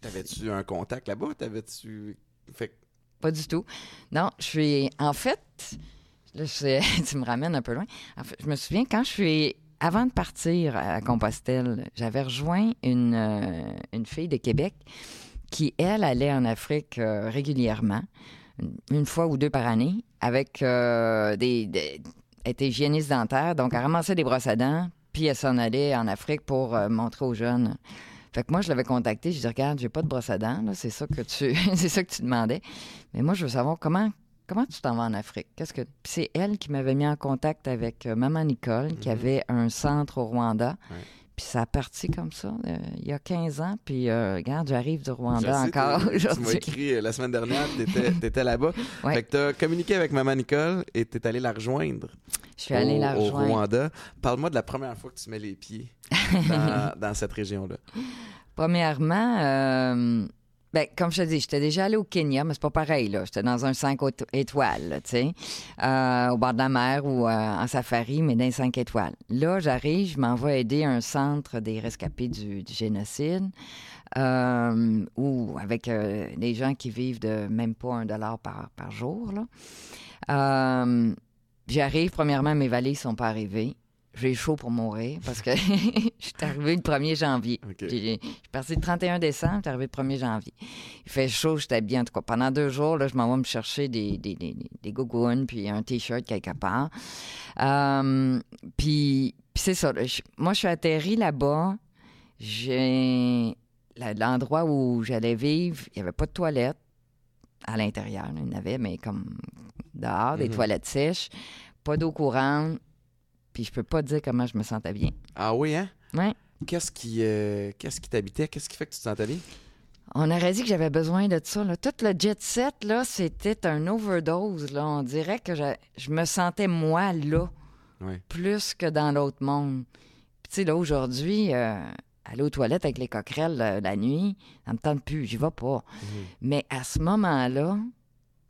T'avais-tu 0.00 0.50
un 0.50 0.62
contact 0.62 1.08
là-bas? 1.08 1.34
T'avais-tu. 1.36 2.16
Fait... 2.54 2.72
Pas 3.20 3.32
du 3.32 3.46
tout. 3.46 3.64
Non, 4.12 4.30
je 4.38 4.44
suis. 4.44 4.90
En 4.98 5.12
fait, 5.12 5.40
là, 6.34 6.44
je... 6.44 7.02
tu 7.10 7.16
me 7.18 7.24
ramènes 7.24 7.54
un 7.54 7.62
peu 7.62 7.74
loin. 7.74 7.86
En 8.16 8.24
fait, 8.24 8.36
je 8.40 8.46
me 8.46 8.56
souviens 8.56 8.84
quand 8.84 9.02
je 9.02 9.10
suis 9.10 9.56
avant 9.80 10.06
de 10.06 10.12
partir 10.12 10.76
à 10.76 11.00
Compostelle, 11.00 11.88
j'avais 11.94 12.22
rejoint 12.22 12.72
une, 12.82 13.14
euh, 13.14 13.72
une 13.92 14.06
fille 14.06 14.28
de 14.28 14.36
Québec 14.36 14.74
qui, 15.50 15.74
elle, 15.78 16.04
allait 16.04 16.32
en 16.32 16.44
Afrique 16.44 16.98
euh, 16.98 17.28
régulièrement, 17.28 18.02
une 18.90 19.06
fois 19.06 19.26
ou 19.26 19.36
deux 19.36 19.50
par 19.50 19.66
année, 19.66 20.04
avec 20.20 20.62
euh, 20.62 21.36
des, 21.36 21.66
des 21.66 22.00
était 22.46 22.68
hygiéniste 22.68 23.10
dentaire, 23.10 23.54
donc 23.54 23.74
elle 23.74 23.82
ramassait 23.82 24.14
des 24.14 24.24
brosses 24.24 24.46
à 24.46 24.56
dents, 24.56 24.88
puis 25.12 25.26
elle 25.26 25.36
s'en 25.36 25.58
allait 25.58 25.94
en 25.94 26.06
Afrique 26.06 26.40
pour 26.40 26.74
montrer 26.88 27.26
aux 27.26 27.34
jeunes. 27.34 27.76
Fait 28.32 28.44
que 28.44 28.50
moi, 28.50 28.62
je 28.62 28.70
l'avais 28.70 28.84
contacté, 28.84 29.30
je 29.30 29.40
dis 29.40 29.46
regarde, 29.46 29.78
j'ai 29.78 29.90
pas 29.90 30.00
de 30.00 30.08
brosse 30.08 30.30
à 30.30 30.38
dents, 30.38 30.62
c'est 30.72 30.88
ça 30.88 31.06
que 31.06 31.20
tu 31.20 31.54
c'est 31.74 31.90
ça 31.90 32.02
que 32.02 32.10
tu 32.10 32.22
demandais. 32.22 32.62
Mais 33.12 33.20
moi, 33.20 33.34
je 33.34 33.42
veux 33.42 33.50
savoir 33.50 33.78
comment 33.78 34.10
Comment 34.50 34.66
tu 34.66 34.80
t'en 34.80 34.96
vas 34.96 35.04
en 35.04 35.14
Afrique? 35.14 35.46
Qu'est-ce 35.54 35.72
que 35.72 35.82
c'est 36.02 36.28
elle 36.34 36.58
qui 36.58 36.72
m'avait 36.72 36.96
mis 36.96 37.06
en 37.06 37.14
contact 37.14 37.68
avec 37.68 38.04
euh, 38.06 38.16
maman 38.16 38.42
Nicole, 38.42 38.96
qui 38.96 39.08
mhm. 39.08 39.14
avait 39.14 39.44
un 39.46 39.68
centre 39.68 40.18
au 40.18 40.24
Rwanda. 40.24 40.74
Puis 41.40 41.48
ça 41.48 41.62
a 41.62 41.66
parti 41.66 42.08
comme 42.08 42.32
ça 42.32 42.52
euh, 42.66 42.76
il 42.98 43.08
y 43.08 43.12
a 43.12 43.18
15 43.18 43.62
ans. 43.62 43.76
Puis 43.82 44.10
euh, 44.10 44.34
regarde, 44.34 44.68
j'arrive 44.68 45.02
du 45.02 45.10
Rwanda 45.10 45.62
encore 45.62 46.02
aujourd'hui. 46.14 46.28
Tu 46.34 46.40
m'as 46.40 46.52
écrit 46.52 47.00
la 47.00 47.12
semaine 47.14 47.30
dernière, 47.30 47.66
tu 47.74 48.26
étais, 48.26 48.44
là-bas. 48.44 48.72
Fait 49.04 49.22
que 49.22 49.30
tu 49.30 49.36
as 49.38 49.52
communiqué 49.54 49.94
avec 49.94 50.12
maman 50.12 50.34
Nicole 50.34 50.84
et 50.92 51.06
tu 51.06 51.16
es 51.16 51.26
allé 51.26 51.40
la 51.40 51.52
rejoindre. 51.52 52.08
Je 52.58 52.64
suis 52.64 52.74
allée 52.74 52.98
la 52.98 53.14
rejoindre. 53.14 53.52
Au 53.52 53.54
Rwanda. 53.54 53.88
Parle-moi 54.20 54.50
de 54.50 54.54
la 54.54 54.62
première 54.62 54.94
fois 54.98 55.10
que 55.12 55.18
tu 55.18 55.30
mets 55.30 55.38
les 55.38 55.54
pieds 55.54 55.90
dans, 57.00 57.14
cette 57.14 57.32
région-là. 57.32 57.76
Premièrement, 58.54 60.26
ben, 60.72 60.86
comme 60.96 61.10
je 61.10 61.22
te 61.22 61.28
dis, 61.28 61.40
j'étais 61.40 61.58
déjà 61.58 61.86
allée 61.86 61.96
au 61.96 62.04
Kenya, 62.04 62.44
mais 62.44 62.54
c'est 62.54 62.62
pas 62.62 62.70
pareil, 62.70 63.08
là. 63.08 63.24
J'étais 63.24 63.42
dans 63.42 63.66
un 63.66 63.74
5 63.74 63.98
étoiles, 64.32 65.00
tu 65.02 65.10
sais, 65.10 65.32
euh, 65.82 66.28
au 66.28 66.38
bord 66.38 66.52
de 66.52 66.58
la 66.58 66.68
mer 66.68 67.04
ou 67.04 67.26
euh, 67.26 67.30
en 67.30 67.66
safari, 67.66 68.22
mais 68.22 68.36
dans 68.36 68.44
un 68.44 68.50
5 68.50 68.78
étoiles. 68.78 69.14
Là, 69.28 69.58
j'arrive, 69.58 70.12
je 70.12 70.18
m'en 70.18 70.36
vais 70.36 70.60
aider 70.60 70.84
un 70.84 71.00
centre 71.00 71.58
des 71.58 71.80
rescapés 71.80 72.28
du, 72.28 72.62
génocide, 72.68 73.50
euh, 74.16 75.04
ou 75.16 75.56
avec 75.60 75.90
des 75.90 76.54
gens 76.54 76.74
qui 76.74 76.90
vivent 76.90 77.20
de 77.20 77.48
même 77.48 77.74
pas 77.74 77.94
un 77.94 78.06
dollar 78.06 78.38
par, 78.38 78.70
par 78.76 78.90
jour, 78.90 79.32
là. 79.32 80.86
J'arrive, 81.66 82.10
premièrement, 82.10 82.56
mes 82.56 82.66
valises 82.66 82.98
sont 82.98 83.14
pas 83.14 83.28
arrivées 83.28 83.76
j'ai 84.14 84.34
chaud 84.34 84.56
pour 84.56 84.70
mourir 84.70 85.20
parce 85.24 85.40
que 85.40 85.54
je 85.56 86.10
suis 86.18 86.34
arrivé 86.40 86.76
le 86.76 86.82
1er 86.82 87.16
janvier. 87.16 87.60
Je 87.80 87.86
suis 87.86 88.20
parti 88.50 88.74
le 88.74 88.80
31 88.80 89.18
décembre, 89.18 89.56
je 89.56 89.60
suis 89.60 89.68
arrivé 89.68 89.88
le 89.96 90.02
1er 90.02 90.18
janvier. 90.18 90.52
Il 91.06 91.12
fait 91.12 91.28
chaud, 91.28 91.56
j'étais 91.56 91.80
bien. 91.80 92.02
En 92.02 92.04
tout 92.04 92.12
cas, 92.12 92.22
pendant 92.22 92.50
deux 92.50 92.68
jours, 92.68 92.98
là, 92.98 93.08
je 93.08 93.14
m'en 93.14 93.30
vais 93.30 93.38
me 93.38 93.44
chercher 93.44 93.88
des, 93.88 94.18
des, 94.18 94.34
des, 94.34 94.56
des 94.82 94.92
gougounes 94.92 95.46
puis 95.46 95.68
un 95.68 95.82
T-shirt 95.82 96.24
quelque 96.24 96.52
part. 96.52 96.90
Euh, 97.60 98.40
puis, 98.76 99.34
c'est 99.54 99.74
ça. 99.74 99.92
moi, 100.36 100.54
je 100.54 100.58
suis 100.58 100.68
atterri 100.68 101.16
là-bas. 101.16 101.76
J'ai 102.38 103.56
l'endroit 104.16 104.64
où 104.64 105.02
j'allais 105.02 105.34
vivre, 105.34 105.84
il 105.88 105.98
n'y 105.98 106.02
avait 106.02 106.12
pas 106.12 106.26
de 106.26 106.32
toilette 106.32 106.78
à 107.66 107.76
l'intérieur. 107.76 108.26
Il 108.34 108.38
y 108.38 108.54
en 108.54 108.58
avait, 108.58 108.78
mais 108.78 108.96
comme 108.96 109.36
dehors, 109.94 110.36
des 110.36 110.48
mhm. 110.48 110.54
toilettes 110.54 110.86
sèches, 110.86 111.28
pas 111.84 111.96
d'eau 111.96 112.10
courante 112.10 112.78
puis 113.52 113.64
je 113.64 113.72
peux 113.72 113.82
pas 113.82 114.02
dire 114.02 114.20
comment 114.22 114.46
je 114.46 114.56
me 114.56 114.62
sentais 114.62 114.92
bien. 114.92 115.10
Ah 115.34 115.54
oui, 115.54 115.74
hein? 115.74 115.88
Oui. 116.14 116.32
Qu'est-ce 116.66 116.90
qui 116.90 117.18
euh, 117.20 117.72
qu'est-ce 117.78 118.00
qui 118.00 118.10
t'habitait? 118.10 118.48
Qu'est-ce 118.48 118.68
qui 118.68 118.76
fait 118.76 118.86
que 118.86 118.92
tu 118.92 118.98
te 118.98 119.02
sentais 119.02 119.26
bien? 119.26 119.38
On 120.14 120.30
aurait 120.30 120.52
dit 120.52 120.62
que 120.62 120.68
j'avais 120.68 120.90
besoin 120.90 121.28
de 121.28 121.40
ça. 121.42 121.62
Là. 121.62 121.76
Tout 121.76 121.92
le 122.02 122.12
jet 122.18 122.40
set, 122.42 122.74
là, 122.82 123.04
c'était 123.04 123.66
un 123.66 123.86
overdose. 123.86 124.72
Là. 124.72 124.86
On 124.86 125.02
dirait 125.02 125.38
que 125.38 125.54
je, 125.54 126.10
me 126.10 126.24
sentais 126.24 126.66
moi 126.66 127.12
là, 127.12 127.48
plus 128.28 128.74
que 128.74 128.86
dans 128.86 129.12
l'autre 129.12 129.42
monde. 129.42 129.84
Puis 130.42 130.50
tu 130.50 130.54
sais, 130.56 130.64
là, 130.64 130.74
aujourd'hui, 130.74 131.54
euh, 131.54 131.80
aller 132.24 132.42
aux 132.42 132.50
toilettes 132.50 132.84
avec 132.84 132.98
les 132.98 133.06
coquerelles 133.06 133.80
la 133.82 133.96
nuit, 133.96 134.36
ça 134.66 134.72
me 134.72 134.78
tente 134.78 135.04
plus, 135.04 135.26
j'y 135.26 135.36
vais 135.36 135.50
pas. 135.50 135.84
Mhm. 136.02 136.08
Mais 136.42 136.66
à 136.70 136.82
ce 136.82 136.98
moment-là, 136.98 137.78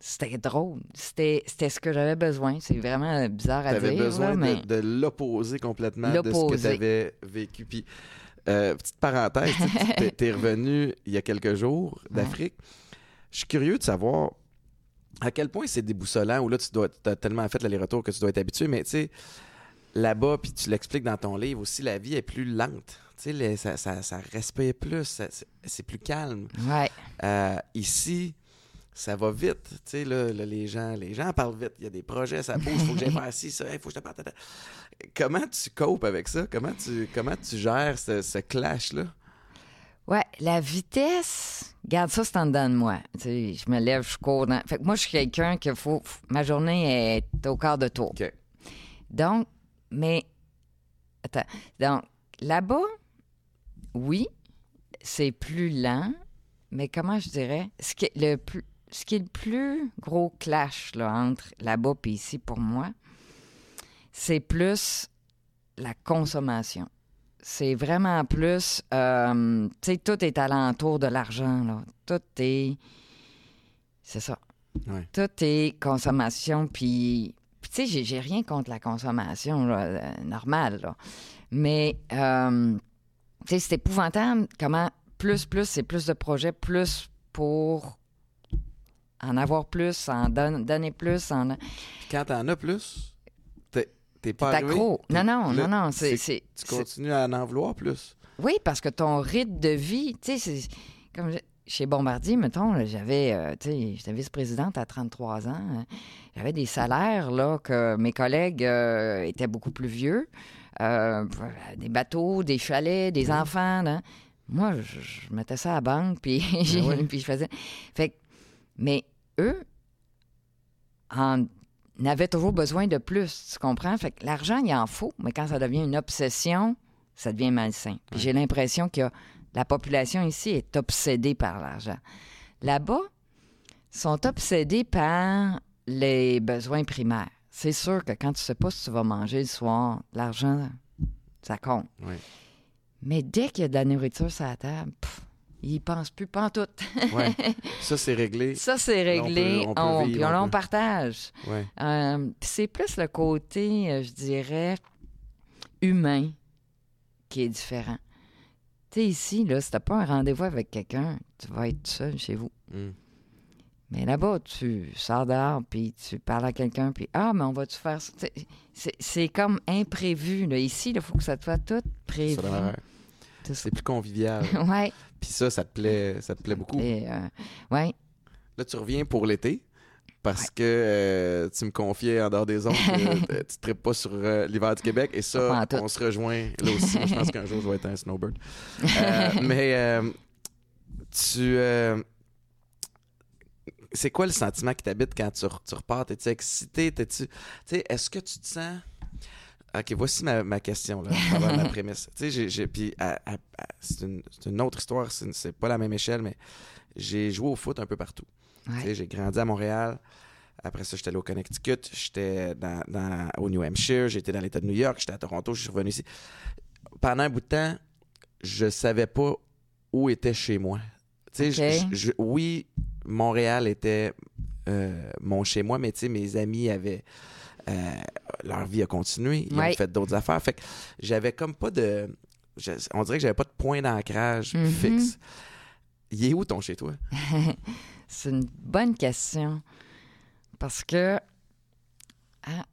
c'était 0.01 0.39
drôle. 0.39 0.81
C'était, 0.95 1.45
ce 1.47 1.79
que 1.79 1.93
j'avais 1.93 2.17
besoin. 2.17 2.59
C'est 2.61 2.79
vraiment 2.79 3.29
bizarre 3.29 3.67
à 3.67 3.73
dire. 3.75 3.83
J'avais 3.83 3.97
besoin 3.97 4.35
de, 4.35 4.77
l'opposer 4.77 5.59
complètement 5.59 6.11
de 6.11 6.33
ce 6.33 6.51
que 6.51 6.57
tu 6.57 6.67
avais 6.67 7.15
vécu. 7.23 7.67
Puis, 7.67 7.85
euh, 8.49 8.75
petite 8.75 8.97
parenthèse, 8.97 9.53
tu 10.17 10.25
es, 10.25 10.33
revenu 10.33 10.95
il 11.05 11.13
y 11.13 11.19
a 11.19 11.23
quelques 11.23 11.55
jours 11.55 12.01
d'Afrique. 12.11 12.55
Je 13.31 13.39
suis 13.39 13.47
curieux 13.47 13.77
de 13.77 13.83
savoir 13.83 14.33
à 15.21 15.31
quel 15.31 15.51
point 15.51 15.67
c'est 15.67 15.83
déboussolant, 15.83 16.41
ou 16.41 16.49
là, 16.49 16.57
tu 16.57 16.71
dois 16.73 16.89
as 17.05 17.17
tellement 17.17 17.47
fait 17.49 17.63
l'aller-retour 17.63 18.03
que 18.03 18.11
tu 18.11 18.21
dois 18.21 18.31
être 18.31 18.39
habitué, 18.39 18.69
mais 18.69 18.83
tu 18.85 18.91
sais, 18.91 19.11
là-bas, 19.95 20.39
puis 20.43 20.53
tu 20.53 20.71
l'expliques 20.71 21.05
dans 21.05 21.19
ton 21.19 21.37
livre 21.37 21.61
aussi, 21.61 21.83
la 21.83 21.99
vie 21.99 22.15
est 22.15 22.23
plus 22.23 22.47
lente. 22.47 22.99
Tu 23.23 23.37
sais, 23.37 23.57
ça, 23.57 23.77
ça, 23.77 24.01
ça, 24.01 24.19
respire 24.33 24.73
plus, 24.73 25.21
c'est 25.63 25.83
plus 25.83 25.99
calme. 25.99 26.49
Ouais. 26.67 26.91
Euh, 27.23 27.57
ici, 27.75 28.35
ça 29.01 29.17
va 29.17 29.31
vite. 29.31 29.71
Tu 29.71 29.77
sais, 29.87 30.05
là, 30.05 30.31
les, 30.31 30.67
gens, 30.67 30.95
les 30.95 31.15
gens 31.15 31.33
parlent 31.33 31.57
vite. 31.57 31.73
Il 31.79 31.85
y 31.85 31.87
a 31.87 31.91
des 31.91 32.03
projets, 32.03 32.43
ça 32.43 32.59
bouge, 32.59 32.75
il 32.75 32.81
faut 32.81 32.93
que 32.93 32.99
j'aille 32.99 33.13
faire 33.15 33.33
ci, 33.33 33.51
ça, 33.51 33.65
il 33.73 33.79
faut 33.79 33.89
que 33.89 33.95
je 33.95 33.99
te 33.99 34.05
parte. 34.05 34.21
Comment 35.17 35.47
tu 35.49 35.71
copes 35.71 36.05
avec 36.05 36.29
ça? 36.29 36.47
Comment 36.47 36.75
tu, 36.75 37.09
comment 37.15 37.35
tu 37.37 37.57
gères 37.57 37.99
ce, 37.99 38.39
clash-là? 38.41 39.05
Ouais, 40.07 40.25
la 40.41 40.61
vitesse, 40.61 41.75
garde 41.89 42.11
ça, 42.11 42.25
c'est 42.25 42.37
en 42.37 42.45
dedans 42.45 42.69
de 42.69 42.75
moi. 42.75 42.99
Tu 43.15 43.21
sais, 43.21 43.55
je 43.55 43.71
me 43.71 43.81
lève, 43.81 44.07
je 44.07 44.19
cours. 44.19 44.47
Dans... 44.47 44.61
Fait 44.67 44.77
que 44.77 44.83
moi, 44.83 44.97
je 44.97 45.01
suis 45.01 45.13
quelqu'un 45.13 45.57
que 45.57 45.75
faut. 45.75 46.03
Ma 46.29 46.43
journée 46.43 47.17
est 47.17 47.47
au 47.47 47.57
quart 47.57 47.79
de 47.79 47.89
tour. 47.89 48.13
Donc, 49.09 49.47
mais. 49.91 50.27
Attends. 51.25 51.47
Donc, 51.79 52.03
là-bas, 52.41 52.83
oui, 53.95 54.27
c'est 55.01 55.33
plus 55.33 55.71
lent, 55.71 56.13
mais 56.71 56.89
comment 56.89 57.19
je 57.19 57.31
dirais? 57.31 57.71
Ce 57.81 57.95
qui 57.95 58.05
est 58.05 58.17
le 58.17 58.37
plus 58.37 58.65
ce 58.91 59.05
qui 59.05 59.17
est 59.17 59.21
le 59.21 59.25
plus 59.27 59.91
gros 60.01 60.33
clash 60.39 60.95
là, 60.95 61.13
entre 61.13 61.53
là-bas 61.61 61.95
et 62.05 62.11
ici 62.11 62.39
pour 62.39 62.59
moi, 62.59 62.89
c'est 64.13 64.41
plus 64.41 65.07
la 65.79 65.95
consommation. 65.95 66.89
C'est 67.43 67.75
vraiment 67.75 68.25
plus, 68.25 68.83
euh, 68.93 69.69
tu 69.81 69.93
sais, 69.93 69.97
tout 69.97 70.23
est 70.23 70.37
alentour 70.37 70.99
de 70.99 71.07
l'argent, 71.07 71.65
là. 71.65 71.83
Tout 72.05 72.21
est, 72.39 72.77
c'est 74.03 74.21
ça. 74.21 74.39
Tout 75.13 75.31
est 75.41 75.81
consommation, 75.81 76.67
puis, 76.67 77.35
tu 77.63 77.87
sais, 77.87 78.05
j'ai 78.05 78.21
rien 78.21 78.43
contre 78.43 78.69
la 78.69 78.79
consommation, 78.79 79.67
là, 79.67 79.79
euh, 79.85 80.13
normale, 80.25 80.81
là. 80.83 80.97
Mais, 81.51 81.99
euh, 82.13 82.77
tu 83.47 83.55
sais, 83.55 83.59
c'est 83.59 83.75
épouvantable 83.77 84.47
comment 84.59 84.91
plus, 85.17 85.47
plus, 85.47 85.69
c'est 85.69 85.83
plus 85.83 86.05
de 86.05 86.13
projets, 86.13 86.53
plus 86.53 87.09
pour 87.33 88.00
en 89.23 89.37
avoir 89.37 89.67
plus, 89.67 90.09
en 90.09 90.29
donner 90.29 90.91
plus. 90.91 91.31
En... 91.31 91.57
Quand 92.11 92.25
t'en 92.27 92.47
as 92.49 92.57
plus, 92.57 93.15
t'es 94.23 94.33
pas 94.33 94.51
arrivé. 94.51 94.71
accro. 94.71 95.01
Non, 95.11 95.25
non, 95.25 95.53
non, 95.53 95.69
non. 95.69 95.91
C'est, 95.93 96.17
tu 96.17 96.67
continues 96.67 97.13
à 97.13 97.25
en 97.25 97.45
vouloir 97.45 97.75
plus. 97.75 98.17
Oui, 98.39 98.55
parce 98.65 98.81
que 98.81 98.89
ton 98.89 99.21
rythme 99.21 99.59
de 99.59 99.71
vie, 99.71 100.17
tu 100.21 100.39
sais, 100.39 100.39
c'est 100.39 100.69
comme 101.15 101.31
chez 101.67 101.87
Bombardier, 101.87 102.37
mettons, 102.37 102.85
j'avais, 102.85 103.33
euh, 103.33 103.55
tu 103.59 103.71
sais, 103.71 103.95
j'étais 103.95 104.13
vice-présidente 104.13 104.77
à 104.77 104.87
33 104.87 105.47
ans. 105.47 105.53
Hein. 105.53 105.85
J'avais 106.37 106.53
des 106.53 106.67
salaires, 106.67 107.31
là, 107.31 107.59
que 107.63 107.97
mes 107.97 108.13
collègues 108.13 108.65
euh, 108.65 109.23
étaient 109.23 109.47
beaucoup 109.47 109.71
plus 109.71 109.89
vieux. 109.89 110.29
Euh, 110.81 111.27
des 111.77 111.89
bateaux, 111.89 112.43
des 112.43 112.59
chalets, 112.59 113.13
des 113.15 113.31
enfants. 113.31 113.85
Moi, 114.49 114.73
je, 114.81 115.33
mettais 115.33 115.57
ça 115.57 115.73
à 115.73 115.75
la 115.75 115.81
banque, 115.81 116.19
puis, 116.21 116.43
ben 116.53 117.07
puis 117.09 117.21
je 117.21 117.25
faisais... 117.25 117.49
Fait 117.95 118.17
mais 118.79 119.05
eux 119.41 119.65
en 121.11 121.45
avaient 122.05 122.29
toujours 122.29 122.53
besoin 122.53 122.87
de 122.87 122.99
plus, 122.99 123.51
tu 123.53 123.59
comprends? 123.59 123.97
Fait 123.99 124.11
que 124.11 124.25
l'argent, 124.25 124.59
il 124.59 124.75
en 124.75 124.87
faut, 124.87 125.13
mais 125.19 125.33
quand 125.33 125.49
ça 125.49 125.59
devient 125.59 125.85
une 125.85 125.97
obsession, 125.97 126.77
ça 127.15 127.33
devient 127.33 127.51
malsain. 127.51 127.97
Puis 128.11 128.21
j'ai 128.21 128.33
l'impression 128.33 128.91
a 128.99 129.11
La 129.55 129.65
population 129.65 130.25
ici 130.25 130.51
est 130.51 130.77
obsédée 130.77 131.35
par 131.35 131.61
l'argent. 131.61 131.99
Là-bas, 132.63 133.01
sont 133.91 134.25
obsédés 134.27 134.85
par 134.85 135.61
les 135.87 136.41
besoins 136.41 136.85
primaires. 136.85 137.31
C'est 137.51 137.73
sûr 137.73 138.05
que 138.05 138.13
quand 138.13 138.33
tu 138.33 138.41
sais 138.41 138.55
pas 138.55 138.71
si 138.71 138.85
tu 138.85 138.91
vas 138.91 139.03
manger 139.03 139.41
le 139.41 139.47
soir, 139.47 140.03
l'argent, 140.13 140.69
ça 141.43 141.59
compte. 141.59 141.89
Oui. 142.01 142.15
Mais 143.03 143.23
dès 143.23 143.49
qu'il 143.49 143.63
y 143.63 143.65
a 143.65 143.69
de 143.69 143.75
la 143.75 143.85
nourriture 143.85 144.31
sur 144.31 144.45
la 144.45 144.57
table, 144.57 144.93
pff, 145.01 145.21
ils 145.63 145.81
pensent 145.81 146.11
plus 146.11 146.27
pas 146.27 146.45
en 146.47 146.51
tout. 146.51 146.67
Ouais. 147.13 147.35
Ça, 147.81 147.97
c'est 147.97 148.15
réglé. 148.15 148.55
Ça, 148.55 148.79
c'est 148.79 149.19
on 149.21 149.25
réglé. 149.25 149.63
peut- 149.65 149.69
on 149.69 149.75
peut 149.75 149.83
On, 149.83 150.05
vivre, 150.05 150.17
puis 150.19 150.25
on, 150.25 150.29
on 150.29 150.41
on 150.41 150.45
peut- 150.45 150.51
partage. 150.51 151.33
Ouais. 151.47 151.67
Euh, 151.81 152.31
c'est 152.41 152.67
plus 152.67 152.97
le 152.97 153.07
côté, 153.09 153.91
euh, 153.91 154.03
je 154.03 154.13
dirais, 154.13 154.77
humain 155.83 156.31
qui 157.29 157.43
est 157.43 157.49
différent. 157.49 157.99
Tu 158.91 159.01
sais, 159.01 159.07
ici, 159.07 159.45
là, 159.45 159.61
si 159.61 159.71
t'as 159.71 159.81
pas 159.81 160.01
un 160.01 160.05
rendez-vous 160.05 160.45
avec 160.45 160.71
quelqu'un, 160.71 161.19
tu 161.39 161.47
vas 161.49 161.69
être 161.69 161.87
seul 161.87 162.19
chez 162.19 162.35
vous. 162.35 162.51
Mm. 162.73 162.89
Mais 163.93 164.05
là-bas, 164.05 164.39
tu 164.45 164.91
sors 164.95 165.27
dehors, 165.27 165.63
puis 165.69 165.93
tu 165.93 166.19
parles 166.21 166.45
à 166.45 166.53
quelqu'un, 166.53 166.93
puis 166.93 167.09
Ah, 167.13 167.33
mais 167.35 167.43
on 167.45 167.53
va-tu 167.53 167.77
faire 167.77 168.01
ça? 168.01 168.13
C'est, 168.73 168.93
c'est 169.01 169.29
comme 169.29 169.59
imprévu. 169.67 170.47
Là. 170.47 170.59
Ici, 170.59 170.91
il 170.95 171.01
faut 171.01 171.19
que 171.19 171.25
ça 171.25 171.37
soit 171.41 171.59
tout 171.59 171.83
prévu. 172.07 172.37
C'est 173.53 173.71
plus 173.73 173.83
convivial. 173.83 174.45
ouais. 174.69 174.93
Puis 175.21 175.31
ça, 175.31 175.51
ça 175.51 175.65
te 175.65 175.73
plaît, 175.73 176.21
ça 176.21 176.35
te 176.35 176.43
plaît 176.43 176.55
beaucoup. 176.55 176.79
Et, 176.81 177.07
euh, 177.09 177.29
ouais. 177.71 177.95
Là, 178.57 178.65
tu 178.65 178.77
reviens 178.77 179.05
pour 179.05 179.27
l'été 179.27 179.63
parce 180.23 180.51
que 180.51 180.63
euh, 180.63 181.49
tu 181.49 181.65
me 181.65 181.71
confiais 181.71 182.21
en 182.21 182.29
dehors 182.29 182.47
des 182.47 182.67
ondes 182.67 182.75
que 182.75 183.33
euh, 183.35 183.43
tu 183.63 183.69
ne 183.69 183.73
pas 183.73 183.95
sur 183.95 184.11
euh, 184.13 184.47
l'hiver 184.47 184.75
du 184.75 184.83
Québec. 184.83 185.11
Et 185.15 185.23
ça, 185.23 185.67
on 185.73 185.89
se 185.89 185.99
rejoint 185.99 186.51
là 186.63 186.71
aussi. 186.73 186.99
Moi, 186.99 187.07
je 187.07 187.15
pense 187.15 187.31
qu'un 187.31 187.47
jour, 187.47 187.61
je 187.63 187.69
vais 187.69 187.77
être 187.77 187.87
un 187.87 187.97
snowbird. 187.97 188.37
Euh, 188.83 189.31
mais 189.43 189.75
euh, 189.75 190.11
tu. 191.11 191.57
euh, 191.57 192.03
c'est 193.93 194.11
quoi 194.11 194.27
le 194.27 194.33
sentiment 194.33 194.73
qui 194.73 194.85
t'habite 194.85 195.15
quand 195.17 195.31
tu, 195.31 195.47
tu 195.67 195.75
repars? 195.75 196.07
T'es-tu 196.07 196.29
excité? 196.29 196.93
T'es-tu. 196.93 197.27
Tu 197.27 197.33
sais, 197.67 197.85
est-ce 197.89 198.09
que 198.09 198.19
tu 198.21 198.39
te 198.39 198.47
sens. 198.47 198.79
Ok, 199.75 199.93
voici 199.97 200.25
ma, 200.25 200.43
ma 200.43 200.59
question, 200.61 201.03
là, 201.03 201.11
ma 201.57 201.65
prémisse. 201.69 202.09
Tu 202.17 202.31
sais, 202.31 202.49
j'ai-. 202.49 202.67
Puis, 202.67 202.95
c'est 203.81 204.01
une, 204.05 204.23
une 204.47 204.61
autre 204.61 204.79
histoire, 204.79 205.11
c'est 205.13 205.53
pas 205.53 205.69
la 205.69 205.79
même 205.79 205.93
échelle, 205.93 206.23
mais 206.23 206.37
j'ai 206.97 207.31
joué 207.31 207.49
au 207.49 207.57
foot 207.57 207.79
un 207.79 207.87
peu 207.87 207.97
partout. 207.97 208.25
Tu 208.67 208.73
sais. 208.83 208.95
J'ai 208.95 209.07
grandi 209.07 209.39
à 209.39 209.45
Montréal. 209.45 209.99
Après 210.63 210.85
ça, 210.85 210.97
j'étais 210.97 211.09
allé 211.09 211.17
au 211.17 211.23
Connecticut. 211.23 211.79
J'étais 211.93 212.55
dans, 212.55 212.83
dans- 212.89 213.31
au 213.39 213.49
New 213.49 213.63
Hampshire. 213.63 214.09
J'étais 214.09 214.33
dans 214.33 214.41
l'État 214.41 214.61
de 214.61 214.67
New 214.67 214.75
York. 214.75 214.97
J'étais 214.99 215.13
à 215.13 215.19
Toronto. 215.19 215.55
Je 215.55 215.63
suis 215.63 215.71
revenu 215.71 215.89
ici. 215.91 216.05
Pendant 217.01 217.23
un 217.23 217.31
bout 217.31 217.41
de 217.41 217.47
temps, 217.47 217.77
je 218.43 218.69
savais 218.69 219.07
pas 219.07 219.35
où 219.93 220.11
était 220.11 220.35
chez 220.35 220.59
moi. 220.59 220.79
Tu 221.33 221.45
sais, 221.53 221.53
oui, 222.19 222.67
Montréal 223.07 223.69
était 223.69 224.13
euh, 224.69 225.11
mon 225.21 225.45
chez 225.45 225.63
moi, 225.63 225.79
mais 225.79 225.93
tu 225.93 226.01
sais, 226.01 226.09
mes 226.09 226.37
amis 226.37 226.69
avaient. 226.69 227.05
Euh, 227.69 227.95
leur 228.45 228.65
vie 228.67 228.83
a 228.83 228.87
continué. 228.87 229.47
Ils 229.51 229.57
Ouais. 229.59 229.71
ont 229.71 229.75
fait 229.75 229.91
d'autres 229.91 230.15
affaires. 230.15 230.41
Fait 230.43 230.55
que 230.55 230.63
j'avais 231.01 231.33
comme 231.33 231.55
pas 231.55 231.71
de. 231.71 232.09
je- 232.57 232.73
on 232.95 233.03
dirait 233.05 233.19
que 233.19 233.23
j'avais 233.23 233.35
pas 233.35 233.45
de 233.45 233.53
point 233.57 233.81
d'ancrage 233.83 234.55
Mhm. 234.55 234.67
fixe. 234.69 235.19
Il 236.11 236.25
est 236.25 236.35
où 236.35 236.45
ton 236.45 236.61
chez 236.61 236.75
toi? 236.77 236.95
C'est 238.09 238.31
une 238.31 238.49
bonne 238.59 238.95
question. 238.97 239.63
Parce 240.59 240.83
que, 240.85 241.19
ah, 242.45 242.65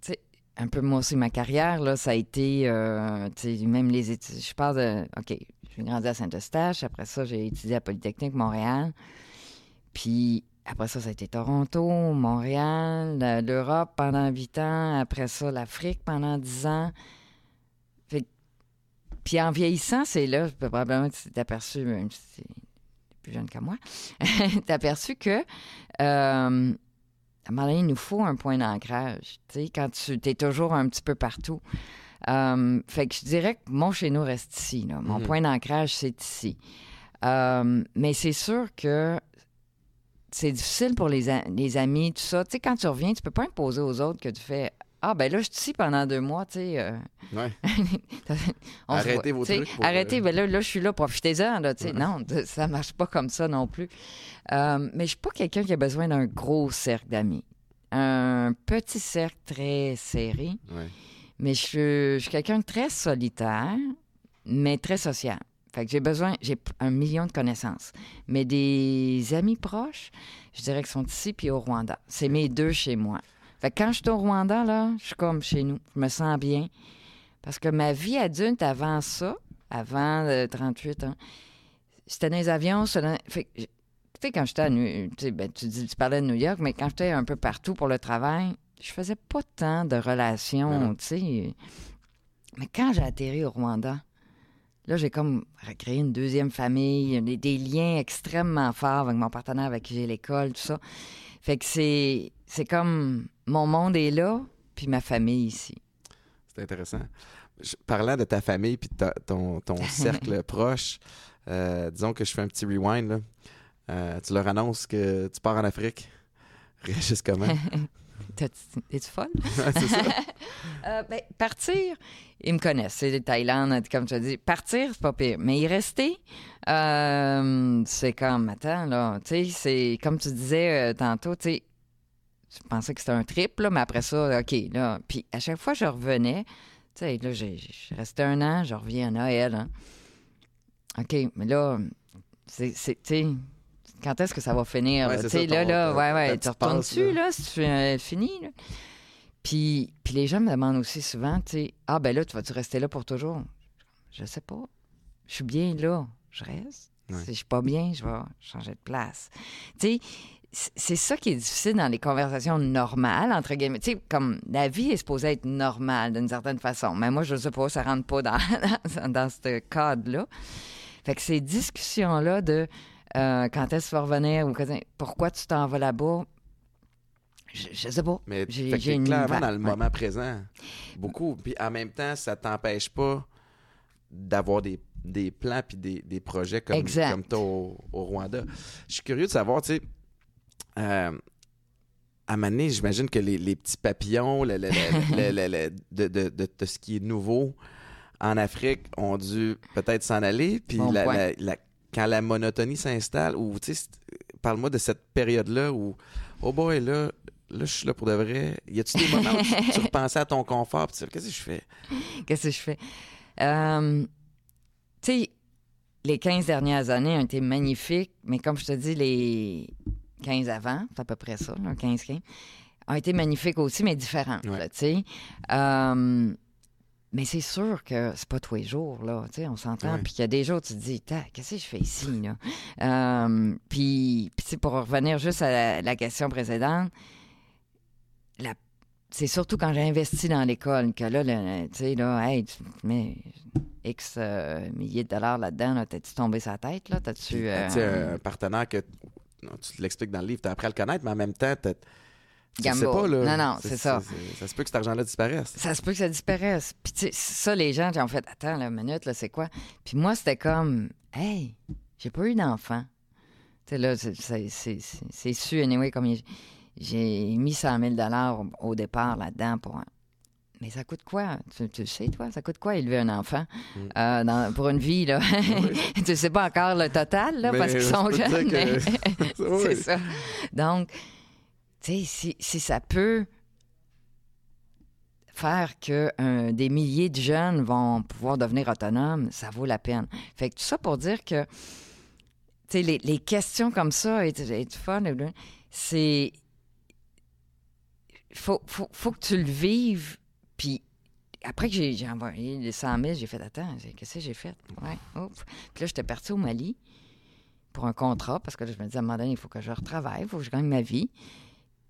tu 0.00 0.12
sais, 0.12 0.20
un 0.56 0.68
peu 0.68 0.80
moi 0.80 1.00
aussi, 1.00 1.16
ma 1.16 1.30
carrière, 1.30 1.80
là, 1.80 1.96
ça 1.96 2.12
a 2.12 2.14
été, 2.14 2.68
euh, 2.68 3.28
tu 3.34 3.58
sais, 3.58 3.66
même 3.66 3.90
les 3.90 4.10
études. 4.12 4.40
Je 4.40 4.54
parle 4.54 4.76
de, 4.76 5.02
OK, 5.18 5.36
j'ai 5.76 5.82
grandi 5.82 6.06
à 6.08 6.14
Saint-Eustache. 6.14 6.84
Après 6.84 7.04
ça, 7.06 7.24
j'ai 7.24 7.46
étudié 7.46 7.74
à 7.76 7.80
Polytechnique 7.80 8.32
Montréal. 8.34 8.92
Puis, 9.92 10.44
après 10.66 10.88
ça, 10.88 11.00
ça 11.00 11.08
a 11.08 11.12
été 11.12 11.28
Toronto, 11.28 11.86
Montréal, 12.14 13.18
la- 13.18 13.40
l'Europe 13.42 13.92
pendant 13.96 14.28
huit 14.30 14.58
ans. 14.58 14.98
Après 14.98 15.28
ça, 15.28 15.50
l'Afrique 15.50 16.00
pendant 16.04 16.38
dix 16.38 16.66
ans. 16.66 16.90
Fait 18.08 18.24
puis 19.24 19.40
en 19.40 19.50
vieillissant, 19.50 20.04
c'est 20.04 20.26
là, 20.26 20.48
probablement, 20.58 21.08
tu 21.08 21.30
t'es 21.30 21.40
aperçu, 21.40 21.84
même 21.84 22.10
si 22.10 22.20
t'es 22.42 22.44
plus 23.22 23.32
jeune 23.32 23.48
que 23.48 23.58
moi, 23.58 23.76
t'as 24.66 24.74
aperçu 24.74 25.16
que 25.16 25.40
euh, 25.40 25.44
à 26.00 26.46
un 26.46 27.52
moment 27.52 27.62
donné, 27.66 27.80
il 27.80 27.86
nous 27.86 27.96
faut 27.96 28.22
un 28.24 28.36
point 28.36 28.56
d'ancrage. 28.58 29.38
Tu 29.48 29.64
sais, 29.64 29.68
quand 29.74 29.90
tu 29.90 30.18
es 30.24 30.34
toujours 30.34 30.72
un 30.74 30.88
petit 30.88 31.02
peu 31.02 31.14
partout. 31.14 31.60
Euh, 32.26 32.80
fait 32.88 33.06
que 33.06 33.14
je 33.14 33.26
dirais 33.26 33.56
que 33.56 33.60
mon 33.70 33.92
chez 33.92 34.08
nous 34.08 34.22
reste 34.22 34.58
ici. 34.58 34.86
là. 34.88 34.98
Mon 35.02 35.18
Mhm. 35.18 35.26
point 35.26 35.40
d'ancrage, 35.42 35.94
c'est 35.94 36.18
ici. 36.22 36.56
Euh, 37.22 37.84
mais 37.94 38.14
c'est 38.14 38.32
sûr 38.32 38.74
que 38.74 39.20
c'est 40.34 40.50
difficile 40.50 40.96
pour 40.96 41.08
les, 41.08 41.28
amis, 41.28 42.12
tout 42.12 42.20
ça. 42.20 42.44
Tu 42.44 42.52
sais, 42.52 42.60
quand 42.60 42.74
tu 42.74 42.88
reviens, 42.88 43.12
tu 43.12 43.22
peux 43.22 43.30
pas 43.30 43.44
imposer 43.44 43.80
aux 43.80 44.00
autres 44.00 44.18
que 44.18 44.28
tu 44.28 44.42
fais 44.42 44.72
Ah, 45.00 45.14
ben 45.14 45.30
là, 45.30 45.38
je 45.38 45.44
suis 45.44 45.52
ici 45.54 45.72
pendant 45.72 46.06
deux 46.06 46.20
mois, 46.20 46.44
tu 46.44 46.54
sais. 46.58 46.80
euh, 46.80 46.98
Ouais. 47.32 47.52
Arrêtez 48.88 49.30
voit, 49.30 49.38
vos 49.38 49.44
trucs 49.44 49.70
pour, 49.76 49.84
Arrêtez, 49.84 50.18
euh, 50.18 50.22
ben 50.22 50.34
là, 50.34 50.46
là, 50.48 50.60
je 50.60 50.66
suis 50.66 50.80
là, 50.80 50.92
profitez-en. 50.92 51.60
Là, 51.60 51.74
tu 51.74 51.84
sais. 51.84 51.92
Ouais. 51.92 52.00
Non, 52.00 52.18
ça 52.46 52.66
marche 52.66 52.92
pas 52.94 53.06
comme 53.06 53.28
ça 53.28 53.46
non 53.46 53.68
plus. 53.68 53.88
Euh, 54.50 54.90
mais 54.92 55.04
je 55.04 55.10
suis 55.10 55.18
pas 55.18 55.30
quelqu'un 55.30 55.62
qui 55.62 55.72
a 55.72 55.76
besoin 55.76 56.08
d'un 56.08 56.26
gros 56.26 56.68
cercle 56.72 57.08
d'amis. 57.08 57.44
Un 57.92 58.54
petit 58.66 58.98
cercle 58.98 59.36
très 59.46 59.94
serré. 59.96 60.50
Ouais. 60.72 60.88
Mais 61.38 61.54
je 61.54 61.60
suis, 61.60 61.78
je 61.78 62.18
suis 62.18 62.30
quelqu'un 62.30 62.58
de 62.58 62.64
très 62.64 62.90
solitaire, 62.90 63.76
mais 64.46 64.78
très 64.78 64.96
social. 64.96 65.38
Fait 65.74 65.84
que 65.84 65.90
j'ai 65.90 65.98
besoin, 65.98 66.34
j'ai 66.40 66.56
un 66.78 66.90
million 66.92 67.26
de 67.26 67.32
connaissances. 67.32 67.92
Mais 68.28 68.44
des 68.44 69.34
amis 69.34 69.56
proches, 69.56 70.12
je 70.52 70.62
dirais 70.62 70.82
qu'ils 70.82 70.90
sont 70.92 71.04
ici 71.04 71.32
puis 71.32 71.50
au 71.50 71.58
Rwanda. 71.58 71.98
C'est 72.06 72.28
mes 72.28 72.48
deux 72.48 72.70
chez 72.70 72.94
moi. 72.94 73.20
Fait 73.60 73.72
que 73.72 73.82
quand 73.82 73.90
je 73.90 73.98
suis 74.02 74.08
au 74.08 74.16
Rwanda, 74.18 74.62
là, 74.62 74.92
je 75.00 75.06
suis 75.06 75.14
comme 75.16 75.42
chez 75.42 75.64
nous. 75.64 75.80
Je 75.96 76.00
me 76.00 76.08
sens 76.08 76.38
bien. 76.38 76.68
Parce 77.42 77.58
que 77.58 77.68
ma 77.68 77.92
vie 77.92 78.16
adulte 78.18 78.62
avant 78.62 79.00
ça, 79.00 79.34
avant 79.68 80.24
euh, 80.26 80.46
38 80.46 81.04
ans, 81.04 81.14
c'était 82.06 82.30
dans 82.30 82.36
les 82.36 82.48
avions. 82.48 82.86
c'était 82.86 83.02
dans- 83.06 83.18
fait 83.26 83.44
que, 83.44 83.62
tu 83.62 83.66
sais, 84.20 84.30
quand 84.30 84.44
j'étais 84.46 84.62
à 84.62 84.70
New 84.70 85.10
ben, 85.32 85.50
tu, 85.52 85.66
dis, 85.66 85.86
tu 85.88 85.96
parlais 85.96 86.20
de 86.20 86.26
New 86.26 86.34
York, 86.34 86.58
mais 86.60 86.72
quand 86.72 86.88
j'étais 86.90 87.10
un 87.10 87.24
peu 87.24 87.34
partout 87.34 87.74
pour 87.74 87.88
le 87.88 87.98
travail, 87.98 88.54
je 88.80 88.92
faisais 88.92 89.16
pas 89.16 89.40
tant 89.56 89.84
de 89.84 89.90
Ben 89.90 90.00
relations, 90.00 90.70
non. 90.78 90.94
tu 90.94 91.04
sais. 91.04 91.54
Mais 92.58 92.68
quand 92.72 92.92
j'ai 92.92 93.02
atterri 93.02 93.44
au 93.44 93.50
Rwanda, 93.50 94.02
là, 94.86 94.96
j'ai 94.96 95.10
comme 95.10 95.44
créé 95.78 95.96
une 95.98 96.12
deuxième 96.12 96.50
famille, 96.50 97.20
des, 97.22 97.36
des 97.36 97.58
liens 97.58 97.96
extrêmement 97.98 98.72
forts 98.72 99.08
avec 99.08 99.16
mon 99.16 99.30
partenaire 99.30 99.64
avec 99.66 99.82
qui 99.84 99.94
j'ai 99.94 100.06
l'école, 100.06 100.52
tout 100.52 100.60
ça. 100.60 100.78
Fait 101.40 101.56
que 101.56 101.64
c'est, 101.64 102.32
c'est 102.46 102.64
comme 102.64 103.26
mon 103.46 103.66
monde 103.66 103.96
est 103.96 104.10
là, 104.10 104.40
puis 104.74 104.86
ma 104.86 105.00
famille 105.00 105.46
ici. 105.46 105.74
C'est 106.54 106.62
intéressant. 106.62 107.00
Je- 107.60 107.74
parlant 107.86 108.16
de 108.16 108.24
ta 108.24 108.40
famille 108.40 108.76
puis 108.76 108.88
de 108.88 108.96
ta- 108.96 109.14
ton, 109.26 109.60
ton 109.60 109.76
cercle 109.88 110.42
proche, 110.42 110.98
euh, 111.48 111.90
disons 111.90 112.12
que 112.12 112.24
je 112.24 112.32
fais 112.32 112.42
un 112.42 112.48
petit 112.48 112.64
rewind. 112.64 113.08
Là. 113.08 113.18
Euh, 113.90 114.20
tu 114.20 114.32
leur 114.32 114.48
annonces 114.48 114.86
que 114.86 115.28
tu 115.28 115.40
pars 115.40 115.56
en 115.56 115.64
Afrique. 115.64 116.08
Régis 116.82 117.20
comment? 117.22 117.46
T'es-tu 118.36 119.10
folle? 119.10 119.28
c'est 119.44 119.88
ça. 119.88 120.02
Euh, 120.86 121.02
ben, 121.08 121.20
partir, 121.38 121.96
ils 122.42 122.52
me 122.52 122.58
connaissent. 122.58 122.92
C'est 122.94 123.18
Thaïlande, 123.20 123.88
comme 123.90 124.04
tu 124.04 124.12
as 124.12 124.20
dit. 124.20 124.36
Partir, 124.36 124.90
c'est 124.92 125.00
pas 125.00 125.14
pire. 125.14 125.38
Mais 125.38 125.58
y 125.58 125.66
rester, 125.66 126.18
euh, 126.68 127.82
c'est 127.86 128.12
comme, 128.12 128.50
attends, 128.50 128.84
là, 128.84 129.18
tu 129.24 129.46
sais, 129.46 129.50
c'est 129.50 129.98
comme 130.02 130.18
tu 130.18 130.28
disais 130.30 130.90
euh, 130.90 130.92
tantôt, 130.92 131.34
tu 131.36 131.44
sais, 131.54 131.62
je 132.54 132.58
pensais 132.68 132.92
que 132.92 133.00
c'était 133.00 133.12
un 133.12 133.24
trip, 133.24 133.60
là, 133.60 133.70
mais 133.70 133.80
après 133.80 134.02
ça, 134.02 134.40
OK, 134.40 134.54
là. 134.74 134.98
Puis 135.08 135.24
à 135.32 135.40
chaque 135.40 135.56
fois, 135.58 135.72
je 135.72 135.86
revenais, 135.86 136.44
tu 136.94 137.06
sais, 137.06 137.18
là, 137.22 137.32
j'ai 137.32 137.58
resté 137.96 138.22
un 138.22 138.42
an, 138.42 138.62
je 138.62 138.74
reviens 138.74 139.08
à 139.08 139.10
Noël, 139.10 139.54
hein. 139.54 139.70
OK, 140.98 141.16
mais 141.34 141.46
là, 141.46 141.78
c'est- 142.46 142.74
tu 142.74 142.96
sais, 143.02 143.26
quand 144.04 144.20
est-ce 144.20 144.34
que 144.34 144.40
ça 144.42 144.52
va 144.54 144.64
finir? 144.66 145.08
Ouais, 145.08 145.20
Tu 145.20 145.28
sais, 145.30 145.46
là, 145.46 145.64
là, 145.64 145.90
ta- 145.92 145.96
ouais, 145.96 146.12
ouais, 146.12 146.38
tu 146.38 146.48
retournes 146.48 146.78
dessus, 146.78 147.12
là. 147.12 147.30
si 147.32 147.42
tu 147.54 147.62
euh, 147.64 147.96
finis, 147.98 148.38
là? 148.42 148.48
Puis, 149.42 149.92
puis 150.04 150.14
les 150.14 150.26
gens 150.26 150.40
me 150.40 150.50
demandent 150.50 150.76
aussi 150.76 151.02
souvent, 151.02 151.40
tu 151.40 151.52
sais, 151.52 151.74
ah 151.86 151.98
ben 151.98 152.14
là, 152.14 152.24
tu 152.24 152.34
vas-tu 152.36 152.52
rester 152.52 152.78
là 152.80 152.88
pour 152.88 153.04
toujours? 153.04 153.42
Je 154.12 154.24
sais 154.24 154.40
pas. 154.40 154.62
Je 155.26 155.34
suis 155.34 155.44
bien 155.44 155.74
là, 155.74 156.06
je 156.30 156.44
reste. 156.44 156.92
Ouais. 157.10 157.18
Si 157.20 157.26
je 157.28 157.32
suis 157.32 157.44
pas 157.44 157.60
bien, 157.60 157.92
je 157.94 158.04
vais 158.04 158.10
changer 158.40 158.72
de 158.72 158.78
place. 158.84 159.28
Tu 159.78 159.98
sais, 160.52 160.70
c'est 160.76 160.96
ça 160.96 161.16
qui 161.16 161.30
est 161.30 161.34
difficile 161.36 161.74
dans 161.74 161.88
les 161.88 161.98
conversations 161.98 162.58
normales, 162.58 163.32
entre 163.32 163.54
guillemets. 163.54 163.80
Tu 163.80 163.92
sais, 163.92 164.00
comme 164.08 164.40
la 164.48 164.68
vie 164.68 164.92
est 164.92 164.96
supposée 164.96 165.32
être 165.32 165.44
normale 165.44 166.12
d'une 166.12 166.28
certaine 166.28 166.58
façon. 166.58 166.94
Mais 166.94 167.10
moi, 167.10 167.22
je 167.24 167.34
sais 167.36 167.50
pas, 167.50 167.68
ça 167.68 167.82
rentre 167.82 168.06
pas 168.06 168.22
dans, 168.22 168.38
dans, 169.02 169.12
dans 169.12 169.28
ce 169.28 169.58
cadre-là. 169.58 170.26
Fait 171.04 171.14
que 171.16 171.20
ces 171.20 171.40
discussions-là 171.40 172.40
de 172.40 172.66
euh, 173.16 173.48
quand 173.48 173.72
est-ce 173.72 173.86
que 173.86 173.90
tu 173.90 173.94
vas 173.96 174.02
revenir 174.02 174.46
ou 174.46 174.54
pourquoi 174.98 175.30
tu 175.30 175.46
t'en 175.46 175.66
vas 175.66 175.78
là-bas, 175.78 176.24
je, 177.52 177.68
je 177.72 177.88
sais 177.88 178.02
pas. 178.02 178.20
Mais 178.26 178.46
J'ai- 178.48 178.94
une 178.94 179.04
clairement 179.04 179.38
dans 179.40 179.50
le 179.50 179.56
ouais. 179.56 179.58
moment 179.70 179.90
présent. 179.90 180.42
Beaucoup. 180.96 181.36
Puis 181.36 181.54
en 181.60 181.70
même 181.70 181.90
temps, 181.90 182.16
ça 182.16 182.34
t'empêche 182.36 182.88
pas 182.88 183.26
d'avoir 184.10 184.62
des 184.62 184.80
des 185.04 185.30
plans 185.30 185.60
puis 185.66 185.76
des, 185.76 186.00
des 186.00 186.18
projets 186.18 186.62
comme, 186.62 186.76
Exact. 186.76 187.10
comme 187.10 187.24
toi 187.24 187.38
au, 187.38 187.76
au 187.92 188.04
Rwanda. 188.04 188.42
Je 188.88 188.94
suis 188.94 189.02
curieux 189.02 189.26
de 189.26 189.30
savoir, 189.30 189.60
tu 189.60 189.74
sais, 189.74 189.80
euh, 190.78 191.12
à 192.26 192.36
Mané, 192.38 192.70
j'imagine 192.70 193.10
que 193.10 193.18
les, 193.18 193.36
les 193.36 193.54
petits 193.54 193.76
papillons 193.76 194.44
le- 194.44 194.56
le- 194.56 194.70
le- 194.70 195.70
de, 195.92 196.08
de- 196.08 196.28
de- 196.30 196.48
de 196.58 196.64
ce 196.64 196.78
qui 196.78 196.96
est 196.96 197.00
nouveau 197.00 197.54
en 198.18 198.38
Afrique 198.38 198.86
ont 198.96 199.18
dû 199.18 199.56
peut-être 199.74 200.02
s'en 200.02 200.22
aller. 200.22 200.58
Puis 200.66 200.78
Bon 200.78 200.90
la- 200.90 201.04
point. 201.04 201.16
la- 201.16 201.32
la- 201.38 201.56
quand 201.94 202.06
la 202.06 202.20
monotonie 202.20 202.76
s'installe, 202.76 203.36
ou 203.36 203.58
tu 203.60 203.74
sais, 203.74 203.86
parle-moi 204.42 204.70
de 204.70 204.78
cette 204.78 205.02
période-là 205.14 205.72
où, 205.72 205.96
oh 206.42 206.52
boy, 206.52 206.80
là, 206.80 207.06
là, 207.50 207.64
je 207.64 207.64
suis 207.66 207.86
là 207.86 207.94
pour 207.94 208.06
de 208.06 208.12
vrai. 208.14 208.56
Y 208.68 208.80
a-tu 208.80 208.98
des 208.98 209.08
moments 209.08 209.32
où 209.38 209.42
tu, 209.42 209.70
tu 209.72 209.80
repensais 209.84 210.18
à 210.18 210.24
ton 210.24 210.42
confort, 210.44 210.86
puis 210.88 210.96
tu 210.98 211.06
qu'est-ce 211.06 211.26
que 211.26 211.32
je 211.32 211.42
fais? 211.42 211.62
Qu'est-ce 212.26 212.42
que 212.44 212.50
je 212.50 212.58
fais? 212.60 212.78
Euh, 213.40 214.04
tu 215.00 215.12
sais, 215.22 215.30
les 216.04 216.18
15 216.18 216.46
dernières 216.46 216.90
années 216.90 217.16
ont 217.16 217.20
été 217.24 217.40
magnifiques, 217.40 218.12
mais 218.24 218.38
comme 218.38 218.58
je 218.58 218.64
te 218.66 218.72
dis, 218.72 218.94
les 218.94 219.66
15 220.22 220.48
avant, 220.48 220.84
c'est 220.90 221.00
à 221.00 221.04
peu 221.04 221.16
près 221.16 221.36
ça, 221.36 221.54
15-15, 221.54 222.20
ont 222.88 222.94
été 222.94 223.12
magnifiques 223.12 223.58
aussi, 223.58 223.82
mais 223.82 223.96
différentes, 223.96 224.44
Ouais. 224.46 224.68
tu 224.68 224.76
sais. 224.78 225.04
Euh, 225.50 226.34
mais 227.14 227.24
c'est 227.24 227.40
sûr 227.40 227.82
que 227.84 228.12
c'est 228.16 228.28
pas 228.28 228.40
tous 228.40 228.56
les 228.56 228.64
jours, 228.64 229.02
là, 229.04 229.24
tu 229.32 229.40
sais, 229.40 229.48
on 229.48 229.56
s'entend. 229.56 229.94
Ouais. 229.94 230.02
Puis 230.02 230.12
qu'il 230.12 230.22
y 230.22 230.24
a 230.24 230.26
des 230.26 230.44
jours, 230.44 230.60
tu 230.60 230.74
te 230.74 230.78
dis, 230.78 231.00
qu'est-ce 231.00 231.50
que 231.54 231.56
je 231.60 231.64
fais 231.64 231.78
ici, 231.78 232.08
là? 232.20 232.36
Euh, 232.82 233.54
puis, 233.68 234.30
puis 234.36 234.44
tu 234.44 234.50
sais, 234.50 234.56
pour 234.58 234.72
revenir 234.72 235.18
juste 235.18 235.40
à 235.40 235.50
la, 235.50 235.80
la 235.82 235.96
question 235.96 236.28
précédente, 236.28 236.90
la 238.38 238.54
c'est 239.10 239.28
surtout 239.28 239.56
quand 239.56 239.72
j'ai 239.72 239.82
investi 239.88 240.28
dans 240.28 240.42
l'école 240.42 240.92
que 240.92 241.04
là, 241.04 241.22
le- 241.22 241.68
tu 241.68 241.78
sais, 241.78 241.94
là, 241.94 242.28
hey, 242.28 242.44
tu 242.44 242.64
mets 242.82 243.16
X 243.84 244.14
euh, 244.16 244.68
milliers 244.74 245.04
de 245.04 245.08
dollars 245.08 245.38
là-dedans, 245.38 245.74
là, 245.74 245.86
t'as-tu 245.86 246.14
tombé 246.14 246.40
sa 246.40 246.58
tête, 246.58 246.88
là? 246.88 246.98
T'as-tu. 247.00 247.46
Euh, 247.48 248.14
un 248.16 248.18
partenaire 248.18 248.68
que 248.68 248.78
non, 249.44 249.52
tu 249.60 249.80
l'expliques 249.80 250.10
dans 250.10 250.20
le 250.20 250.26
livre, 250.26 250.40
tu 250.42 250.48
as 250.48 250.50
appris 250.50 250.66
à 250.66 250.70
le 250.70 250.74
connaître, 250.74 251.04
mais 251.04 251.12
en 251.12 251.16
même 251.16 251.32
temps, 251.34 251.54
sais 252.62 252.84
pas, 252.84 253.06
là. 253.08 253.36
Non, 253.36 253.44
non, 253.44 253.56
c'est 253.60 253.76
ça. 253.76 254.00
Ça 254.38 254.46
se 254.48 254.54
peut 254.54 254.62
que 254.62 254.68
cet 254.68 254.76
argent-là 254.76 255.02
disparaisse. 255.04 255.52
Ça 255.56 255.74
se 255.74 255.82
peut 255.82 255.92
que 255.92 255.98
ça 255.98 256.08
disparaisse. 256.08 256.72
Puis, 256.82 256.92
tu 256.92 256.98
sais, 257.06 257.10
ça, 257.12 257.54
les 257.54 257.72
gens, 257.72 257.90
ont 257.96 258.08
fait, 258.08 258.24
attends, 258.30 258.56
la 258.56 258.70
minute, 258.70 259.04
là, 259.06 259.14
c'est 259.14 259.28
quoi? 259.28 259.48
Puis 259.84 259.96
moi, 259.96 260.14
c'était 260.14 260.36
comme, 260.36 260.88
hey, 261.12 261.56
j'ai 261.98 262.10
pas 262.10 262.26
eu 262.26 262.34
d'enfant. 262.34 262.84
Tu 263.66 263.70
sais, 263.74 263.78
là, 263.78 263.96
c'est- 263.96 265.32
su, 265.32 265.60
anyway, 265.62 265.90
comme 265.90 266.14
j'ai 266.78 267.36
mis 267.36 267.54
100 267.54 267.78
000 267.80 267.94
au, 268.60 268.68
au 268.68 268.74
départ 268.74 269.16
là-dedans 269.16 269.58
pour. 269.58 269.76
un- 269.76 269.84
Mais 270.60 270.70
ça 270.70 270.84
coûte 270.84 271.02
quoi? 271.04 271.38
Tu, 271.72 271.86
sais, 271.86 272.08
toi? 272.08 272.30
Ça 272.30 272.40
coûte 272.40 272.58
quoi 272.58 272.76
élever 272.76 272.98
un 272.98 273.08
enfant 273.08 273.44
Mm. 273.76 273.80
euh, 273.98 274.24
dans- 274.24 274.52
pour 274.54 274.68
une 274.68 274.78
vie, 274.78 275.04
là? 275.06 275.18
tu 276.06 276.14
sais 276.16 276.30
pas 276.30 276.44
encore 276.46 276.74
le 276.76 276.88
total, 276.88 277.40
là, 277.40 277.52
Mais 277.52 277.58
parce 277.58 277.72
qu'ils 277.72 277.82
sont 277.82 278.10
jeunes. 278.10 278.48
que- 278.48 278.52
mais- 278.52 279.34
Oui. 279.38 279.60
c'est 279.62 279.74
ça. 279.76 279.98
Donc, 280.52 280.88
si, 281.84 282.36
si 282.38 282.60
ça 282.60 282.80
peut 282.80 283.26
faire 285.34 285.78
que 285.80 286.10
euh, 286.20 286.52
des 286.52 286.68
milliers 286.68 287.10
de 287.10 287.20
jeunes 287.20 287.62
vont 287.62 288.02
pouvoir 288.02 288.38
devenir 288.38 288.68
autonomes, 288.68 289.30
ça 289.30 289.50
vaut 289.50 289.66
la 289.66 289.78
peine. 289.78 290.06
Fait 290.36 290.48
que 290.48 290.54
tout 290.54 290.62
ça 290.62 290.78
pour 290.78 290.96
dire 290.96 291.24
que, 291.24 291.44
les, 292.72 293.18
questions 293.18 293.70
comme 293.70 293.92
ça, 293.92 294.26
et, 294.26 294.32
fun, 294.70 295.02
c'est... 295.70 296.32
Faut, 298.32 298.60
faut, 298.66 299.12
que 299.12 299.20
tu 299.20 299.36
le 299.36 299.44
vives, 299.44 300.16
puis 300.56 300.82
après 301.44 301.68
que 301.68 301.74
j'ai 301.74 302.08
envoyé 302.08 302.58
les 302.58 302.72
100 302.72 303.00
000, 303.00 303.14
j'ai 303.14 303.26
fait, 303.28 303.40
attends, 303.40 303.76
qu'est-ce 303.96 304.14
que 304.14 304.20
j'ai 304.20 304.34
fait? 304.34 304.56
Ouais. 304.82 304.98
Puis 305.72 305.82
là, 305.82 305.86
j'étais 305.86 306.02
partie 306.02 306.32
au 306.32 306.36
Mali 306.36 306.76
pour 307.72 307.86
un 307.86 307.92
contrat, 307.92 308.40
parce 308.40 308.56
que 308.56 308.64
là, 308.64 308.72
je 308.72 308.82
me 308.82 308.86
disais, 308.86 308.96
à 308.96 309.00
un 309.00 309.02
moment 309.02 309.18
donné, 309.18 309.30
il 309.30 309.36
faut 309.36 309.48
que 309.48 309.60
je 309.60 309.70
retravaille, 309.70 310.22
il 310.22 310.28
faut 310.28 310.38
que 310.38 310.42
je 310.44 310.50
gagne 310.50 310.66
ma 310.66 310.82
vie. 310.82 311.10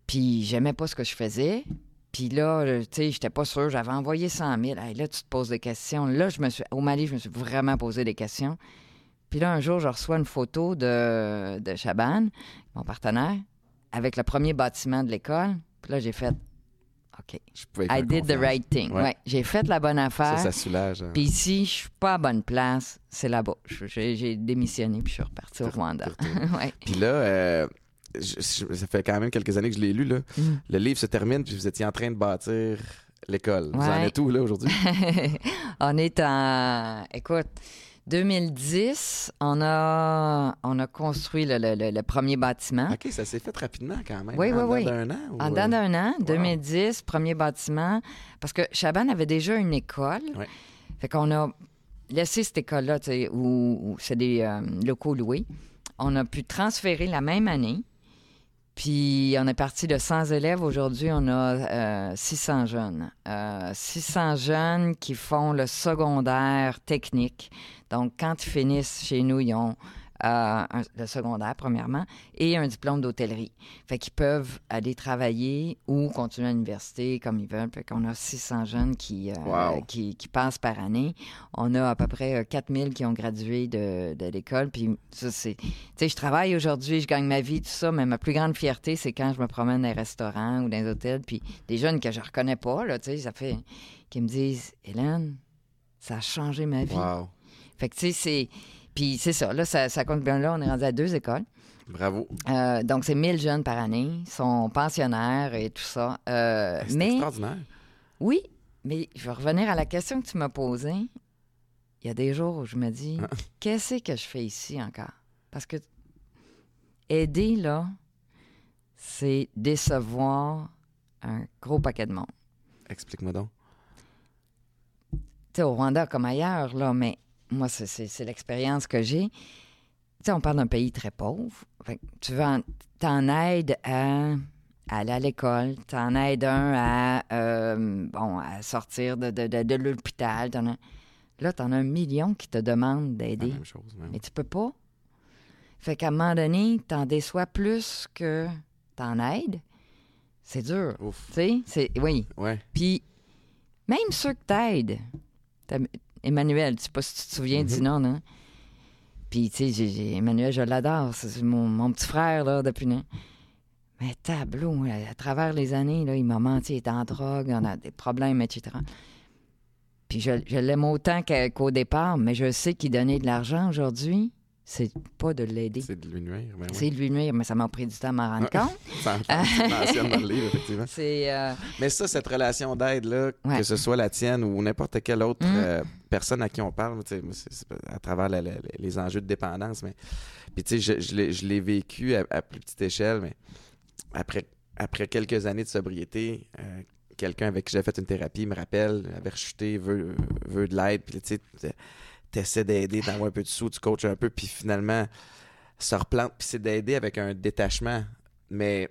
Puis 0.07 0.45
j'aimais 0.45 0.73
pas 0.73 0.87
ce 0.87 0.95
que 0.95 1.05
je 1.05 1.15
faisais. 1.15 1.65
Puis 2.13 2.29
là, 2.29 2.61
euh, 2.61 2.81
tu 2.83 2.87
sais, 2.93 3.11
j'étais 3.11 3.31
pas 3.31 3.45
sûre. 3.45 3.71
J'avais 3.71 3.91
envoyé 3.93 4.29
100 4.29 4.63
000. 4.63 4.79
Hey, 4.79 4.95
là, 4.95 5.09
tu 5.09 5.23
te 5.23 5.29
poses 5.29 5.49
des 5.49 5.59
questions. 5.59 6.07
Là, 6.07 6.29
je 6.29 6.41
me 6.41 6.49
suis... 6.49 6.63
Au 6.71 6.81
Mali, 6.81 7.07
je 7.07 7.15
me 7.15 7.19
suis 7.19 7.31
vraiment 7.31 7.77
posé 7.77 8.05
des 8.05 8.15
questions. 8.15 8.57
Puis 9.31 9.41
là, 9.41 9.53
un 9.53 9.61
jour, 9.61 9.81
je 9.81 9.89
reçois 9.89 10.17
une 10.19 10.25
photo 10.25 10.77
de, 10.77 11.59
de 11.59 11.75
Chaban, 11.75 12.29
mon 12.77 12.85
partenaire, 12.85 13.35
avec 13.91 14.17
le 14.17 14.23
premier 14.23 14.53
bâtiment 14.53 15.03
de 15.03 15.11
l'école. 15.11 15.57
Puis 15.83 15.91
là, 15.91 15.99
j'ai 15.99 16.13
fait 16.13 16.35
OK. 17.19 17.41
Je 17.55 17.65
pouvais 17.73 17.87
y 17.91 17.99
I 17.99 18.03
did 18.05 18.27
the 18.27 18.39
right 18.39 18.69
thing. 18.69 18.93
Ouais. 18.93 19.03
Ouais. 19.03 19.17
J'ai 19.27 19.43
fait 19.43 19.67
la 19.67 19.81
bonne 19.81 19.97
Ça, 19.97 20.05
affaire. 20.07 20.39
ça 20.39 20.53
soulage. 20.53 21.03
hein. 21.03 21.11
Puis 21.13 21.23
ici, 21.23 21.65
je 21.65 21.71
suis 21.71 21.89
pas 21.99 22.15
à 22.15 22.19
bonne 22.19 22.43
place. 22.45 23.01
C'est 23.11 23.29
là-bas. 23.29 23.55
J'ai 23.67 24.37
démissionné, 24.37 24.99
puis 25.03 25.11
je 25.11 25.15
suis 25.15 25.23
reparti 25.25 25.63
au 25.65 25.71
Rwanda. 25.71 26.07
ouais. 26.59 26.73
Puis 26.81 26.95
là, 26.95 27.07
euh, 27.07 27.69
je- 28.17 28.75
ça 28.75 28.87
fait 28.87 29.03
quand 29.03 29.19
même 29.21 29.31
quelques 29.31 29.57
années 29.57 29.71
que 29.71 29.77
je 29.77 29.81
l'ai 29.81 29.93
lu. 29.93 30.05
Là. 30.05 30.19
Mm. 30.37 30.43
Le 30.71 30.79
livre 30.79 30.99
se 30.99 31.07
termine, 31.07 31.45
puis 31.45 31.55
vous 31.55 31.67
étiez 31.67 31.85
en 31.87 31.93
train 31.93 32.11
de 32.11 32.17
bâtir 32.17 32.79
l'école. 33.29 33.71
Vous 33.73 33.81
en 33.81 34.01
êtes 34.03 34.19
où, 34.19 34.29
là, 34.31 34.43
aujourd'hui? 34.43 34.71
on 35.81 35.97
est 35.97 36.21
en. 36.21 37.05
Écoute, 37.13 37.47
2010, 38.07 39.33
on 39.41 39.61
a, 39.63 40.55
on 40.63 40.79
a 40.79 40.87
construit 40.87 41.47
le, 41.47 41.59
le- 41.59 41.75
le- 41.75 41.91
le 41.91 42.03
premier 42.03 42.37
bâtiment. 42.37 42.89
OK, 42.93 43.11
ça 43.11 43.25
s'est 43.25 43.39
fait 43.39 43.57
rapidement 43.57 43.97
quand 44.07 44.23
même. 44.25 44.39
Oui, 44.39 44.53
en 44.53 44.67
oui, 44.69 44.81
oui. 44.81 44.85
d'un 44.85 45.11
an? 45.11 45.19
ou, 45.33 45.39
En 45.41 45.47
euh, 45.47 45.51
dedans 45.51 45.69
d'un 45.69 45.95
an, 45.95 46.15
2010, 46.21 47.03
premier 47.03 47.35
bâtiment. 47.35 48.01
Parce 48.41 48.53
que 48.53 48.63
Chaban 48.73 49.09
avait 49.09 49.27
déjà 49.27 49.57
une 49.57 49.73
école. 49.75 50.23
Ouais. 50.37 50.49
Fait 51.01 51.09
qu'on 51.09 51.31
a 51.33 51.49
laissé 52.11 52.45
cette 52.45 52.59
école-là, 52.59 52.99
où, 53.33 53.79
où 53.83 53.97
c'est 53.99 54.17
des 54.17 54.41
euh, 54.43 54.61
locaux 54.85 55.15
loués. 55.15 55.45
On 55.99 56.15
a 56.17 56.25
pu 56.25 56.45
transférer 56.45 57.07
la 57.07 57.21
même 57.21 57.49
année. 57.49 57.83
Puis 58.75 59.37
on 59.39 59.47
est 59.47 59.55
parti 59.55 59.87
de 59.87 59.99
100 59.99 60.33
élèves. 60.33 60.63
Aujourd'hui, 60.63 61.09
on 61.13 61.29
a 61.29 62.11
euh, 62.11 62.13
600 62.17 62.67
jeunes. 62.67 63.11
Euh, 63.29 63.71
600 63.73 64.37
jeunes 64.37 64.97
qui 64.97 65.15
font 65.15 65.53
le 65.53 65.67
secondaire 65.67 66.81
technique. 66.81 67.51
Donc, 67.91 68.13
quand 68.19 68.45
ils 68.45 68.51
finissent 68.51 69.05
chez 69.05 69.23
nous, 69.23 69.39
ils 69.41 69.55
ont 69.55 69.77
un- 70.23 70.67
le 70.97 71.07
secondaire, 71.07 71.55
premièrement, 71.57 72.05
et 72.37 72.57
un 72.57 72.67
diplôme 72.67 73.01
d'hôtellerie. 73.01 73.53
Fait 73.87 73.99
qu'ils 73.99 74.13
peuvent 74.13 74.61
aller 74.71 74.95
travailler 74.95 75.79
ou 75.87 76.09
continuer 76.11 76.49
à 76.49 76.53
l'université 76.53 77.19
comme 77.21 77.39
ils 77.39 77.47
veulent. 77.49 77.71
Fait 77.73 77.85
qu'on 77.85 78.05
a 78.05 78.15
600 78.15 78.65
jeunes 78.65 78.97
qui, 78.97 79.31
euh, 79.31 79.35
Wow. 79.45 79.83
qui, 79.83 80.15
qui 80.17 80.29
passent 80.29 80.59
par 80.59 80.79
année. 80.79 81.15
On 81.57 81.75
a 81.75 81.91
à 81.91 81.97
peu 81.97 82.07
près 82.07 82.37
euh, 82.37 82.45
4000 82.45 82.95
qui 82.95 83.05
ont 83.05 83.13
gradué 83.13 83.67
de, 83.67 84.15
de 84.15 84.27
l'école. 84.27 84.71
Puis 84.71 84.91
ça, 85.11 85.31
c'est... 85.31 85.55
Tu 85.57 85.67
sais, 85.97 86.09
je 86.09 86.17
travaille 86.17 86.55
aujourd'hui, 86.57 87.01
je 87.01 87.07
gagne 87.07 87.27
ma 87.27 87.41
vie, 87.41 87.61
tout 87.61 87.69
ça, 87.69 87.91
mais 87.93 88.07
ma 88.07 88.19
plus 88.19 88.33
grande 88.33 88.57
fierté, 88.57 88.97
c'est 88.97 89.13
quand 89.13 89.33
je 89.35 89.41
me 89.41 89.47
promène 89.47 89.83
dans 89.83 89.89
les 89.89 89.95
restaurants 89.95 90.63
ou 90.63 90.69
dans 90.69 90.83
les 90.83 90.89
hôtels, 90.89 91.23
puis 91.23 91.43
des 91.69 91.77
jeunes 91.79 92.01
que 92.01 92.11
je 92.11 92.21
reconnais 92.21 92.57
pas, 92.57 92.85
là, 92.85 92.99
tu 92.99 93.07
sais, 93.11 93.19
ça 93.19 93.33
fait... 93.33 93.57
qui 94.11 94.21
me 94.21 94.29
disent 94.29 94.73
«Hélène, 94.85 95.37
ça 95.99 96.17
a 96.17 96.21
changé 96.21 96.67
ma 96.67 96.85
vie. 96.85 96.95
Wow. 96.95 97.29
Fait 97.79 97.89
que, 97.89 97.95
tu 97.97 98.01
sais, 98.01 98.13
c'est... 98.13 98.49
Puis 98.95 99.19
c'est 99.19 99.33
ça, 99.33 99.53
là, 99.53 99.65
ça, 99.65 99.89
ça 99.89 100.05
compte 100.05 100.21
bien 100.23 100.39
là, 100.39 100.55
on 100.57 100.61
est 100.63 100.69
rendu 100.69 100.85
à 100.85 100.93
deux 100.93 101.15
écoles. 101.15 101.45
Bravo. 101.89 102.29
Euh, 102.49 102.83
donc, 102.83 103.05
c'est 103.05 103.15
1000 103.15 103.39
jeunes 103.41 103.63
par 103.65 103.77
année, 103.79 104.21
ils 104.25 104.29
sont 104.31 104.71
pensionnaires 104.71 105.55
et 105.55 105.71
tout 105.71 105.83
ça. 105.83 106.19
Euh, 106.29 106.81
C'est 106.89 106.95
mais 106.97 107.09
extraordinaire. 107.13 107.59
oui, 108.21 108.41
mais 108.85 109.09
je 109.15 109.25
vais 109.25 109.33
revenir 109.33 109.69
à 109.69 109.75
la 109.75 109.85
question 109.85 110.23
que 110.23 110.27
tu 110.27 110.39
m'as 110.39 110.49
posée. 110.49 111.09
Il 112.03 112.07
y 112.07 112.11
a 112.11 112.15
des 112.15 112.33
jours 112.35 112.57
où 112.59 112.65
je 112.65 112.77
me 112.77 112.91
dis, 112.91 113.19
Ah. 113.23 113.29
qu'est-ce 113.61 113.97
que 114.03 114.15
je 114.17 114.23
fais 114.25 114.45
ici 114.45 114.81
encore? 114.83 115.13
Parce 115.51 115.67
que 115.67 115.77
aider, 117.09 117.57
là, 117.57 117.87
c'est 118.97 119.49
décevoir 119.57 120.71
un 121.23 121.43
gros 121.61 121.81
paquet 121.81 122.07
de 122.07 122.13
monde. 122.13 122.27
Explique-moi 122.89 123.33
donc. 123.33 123.49
Tu 125.13 125.19
sais, 125.57 125.63
au 125.63 125.75
Rwanda 125.75 126.07
comme 126.07 126.25
ailleurs, 126.25 126.75
là, 126.75 126.93
mais 126.95 127.19
moi, 127.55 127.69
c'est- 127.69 128.25
l'expérience 128.25 128.87
que 128.87 129.03
j'ai. 129.03 129.29
Tu 129.31 129.35
sais, 130.27 130.33
on 130.33 130.41
parle 130.41 130.57
d'un 130.57 130.67
pays 130.67 130.91
très 130.93 131.11
pauvre. 131.11 131.55
Fait 131.85 131.97
que 131.97 132.03
tu 132.21 132.33
veux 132.33 132.43
en- 132.43 132.61
t'en 132.99 133.29
aides 133.29 133.77
à, 133.83 134.33
à 134.89 134.99
aller 134.99 135.13
à 135.13 135.19
l'école, 135.19 135.75
t'en 135.87 136.15
aides 136.15 136.45
un 136.45 136.73
à, 136.75 137.25
euh, 137.33 138.07
bon, 138.11 138.39
à 138.39 138.63
sortir 138.63 139.17
de, 139.17 139.31
de, 139.31 139.47
de, 139.47 139.63
de 139.63 139.75
l'hôpital. 139.75 140.51
Là, 141.41 141.53
t'en 141.53 141.73
as 141.73 141.77
un 141.77 141.83
million 141.83 142.33
qui 142.35 142.49
te 142.49 142.59
demandent 142.59 143.17
d'aider. 143.17 143.53
Mais 144.13 144.19
tu 144.19 144.31
peux 144.31 144.45
pas. 144.45 144.73
Fait 145.81 145.97
qu'à 145.97 146.09
un 146.09 146.13
moment 146.13 146.35
donné, 146.35 146.81
t'en 146.89 147.05
déçois 147.07 147.45
plus 147.47 148.07
que 148.15 148.47
t'en 148.97 149.19
aides. 149.19 149.61
C'est 150.43 150.63
dur. 150.63 150.95
Ouf. 151.01 151.27
Tu 151.29 151.33
sais, 151.35 151.63
c'est... 151.67 151.91
Oui. 152.01 152.27
Ouais. 152.37 152.59
Puis, 152.73 153.03
même 153.89 153.99
ceux 154.11 154.33
que 154.35 154.39
t'aides, 154.47 154.99
Emmanuel, 156.25 156.75
je 156.79 156.85
sais 156.85 156.91
pas 156.91 157.03
si 157.03 157.15
tu 157.23 157.29
te 157.29 157.35
souviens 157.37 157.63
du 157.65 157.81
nom, 157.81 158.01
non? 158.01 158.21
Puis, 159.31 159.51
tu 159.51 159.73
sais, 159.73 160.13
Emmanuel, 160.15 160.53
je 160.53 160.63
l'adore. 160.63 161.15
C'est 161.15 161.43
mon, 161.43 161.69
mon 161.69 161.93
petit 161.93 162.07
frère, 162.07 162.45
là, 162.45 162.63
depuis... 162.63 162.87
né- 162.87 163.03
Mais 164.01 164.15
tableau, 164.23 164.85
à, 164.85 165.11
à 165.11 165.15
travers 165.15 165.53
les 165.53 165.75
années, 165.75 166.05
là, 166.05 166.17
il 166.17 166.25
m'a 166.25 166.39
menti, 166.39 166.75
il 166.75 166.77
est 166.79 166.89
en 166.89 167.05
drogue, 167.05 167.49
on 167.51 167.65
a 167.65 167.77
des 167.77 167.91
problèmes, 167.91 168.41
etc. 168.43 168.77
Puis 170.09 170.21
je, 170.21 170.33
je 170.47 170.59
l'aime 170.59 170.85
autant 170.85 171.21
qu'au 171.55 171.71
départ, 171.71 172.17
mais 172.19 172.35
je 172.35 172.51
sais 172.51 172.75
qu'il 172.75 172.91
donnait 172.91 173.19
de 173.19 173.27
l'argent 173.27 173.69
aujourd'hui, 173.69 174.33
c'est 174.67 174.91
pas 175.19 175.35
de 175.35 175.45
l'aider. 175.45 175.83
C'est 175.83 175.99
de 176.01 176.09
lui 176.09 176.23
nuire. 176.23 176.47
ben 176.59 176.67
oui. 176.71 176.77
C'est 176.77 176.91
de 176.91 176.95
lui 176.97 177.11
nuire, 177.11 177.35
mais 177.35 177.45
ça 177.45 177.55
m'a 177.55 177.69
pris 177.69 177.87
du 177.87 177.95
temps 177.97 178.09
à 178.09 178.13
m'en 178.13 178.29
rendre 178.31 178.49
compte. 178.49 178.77
Ça 179.03 179.19
mentionnes 179.69 180.09
dans 180.09 180.21
le 180.21 180.27
livre, 180.27 180.47
effectivement. 180.47 180.85
C'est. 180.89 181.31
euh, 181.33 181.53
Mais 181.81 181.91
ça, 181.91 182.09
cette 182.09 182.27
relation 182.27 182.75
d'aide-là, 182.75 183.33
Ouais. 183.45 183.59
que 183.59 183.63
ce 183.63 183.77
soit 183.77 183.97
la 183.97 184.09
tienne 184.09 184.43
ou 184.43 184.63
n'importe 184.63 185.03
quelle 185.03 185.23
autre 185.23 185.47
Mm. 185.47 185.55
euh, 185.57 185.83
personne 186.09 186.41
à 186.43 186.49
qui 186.49 186.63
on 186.63 186.73
parle, 186.73 186.99
c'est 187.05 187.23
à 187.89 187.99
travers 187.99 188.29
la- 188.31 188.41
la- 188.41 188.53
les 188.79 188.99
enjeux 188.99 189.21
de 189.21 189.27
dépendance, 189.27 189.83
mais 189.83 189.95
puis 190.55 190.65
tu 190.65 190.81
sais, 190.81 190.95
je, 190.95 191.01
je 191.01 191.15
l'ai- 191.15 191.33
je 191.33 191.47
l'ai 191.47 191.61
vécu 191.61 192.15
à, 192.15 192.25
à 192.31 192.41
plus 192.41 192.61
petite 192.61 192.81
échelle, 192.81 193.21
mais 193.21 193.35
après, 194.15 194.47
après 194.77 195.09
quelques 195.09 195.45
années 195.47 195.65
de 195.65 195.69
sobriété, 195.69 196.49
euh, 196.61 196.81
quelqu'un 197.19 197.49
avec 197.49 197.67
qui 197.67 197.73
j'ai 197.77 197.83
fait 197.83 197.99
une 197.99 198.07
thérapie 198.07 198.47
me 198.47 198.55
rappelle, 198.55 199.03
avait 199.17 199.31
rechuté, 199.31 199.77
veut, 199.79 200.15
veut 200.49 200.67
de 200.69 200.75
l'aide, 200.77 201.03
puis 201.03 201.21
tu 201.21 201.39
sais, 201.57 201.75
t'essaies 202.35 202.65
d'aider, 202.65 203.01
t'envoies 203.01 203.29
un 203.29 203.31
peu 203.31 203.43
de 203.43 203.49
sous, 203.49 203.71
tu 203.71 203.81
coaches 203.81 204.05
un 204.05 204.17
peu, 204.17 204.29
puis 204.31 204.47
finalement, 204.47 205.07
se 205.79 205.95
replante, 205.95 206.33
puis 206.39 206.47
c'est 206.49 206.59
d'aider 206.63 206.95
avec 206.95 207.17
un 207.19 207.35
détachement, 207.35 208.05
mais 208.51 208.89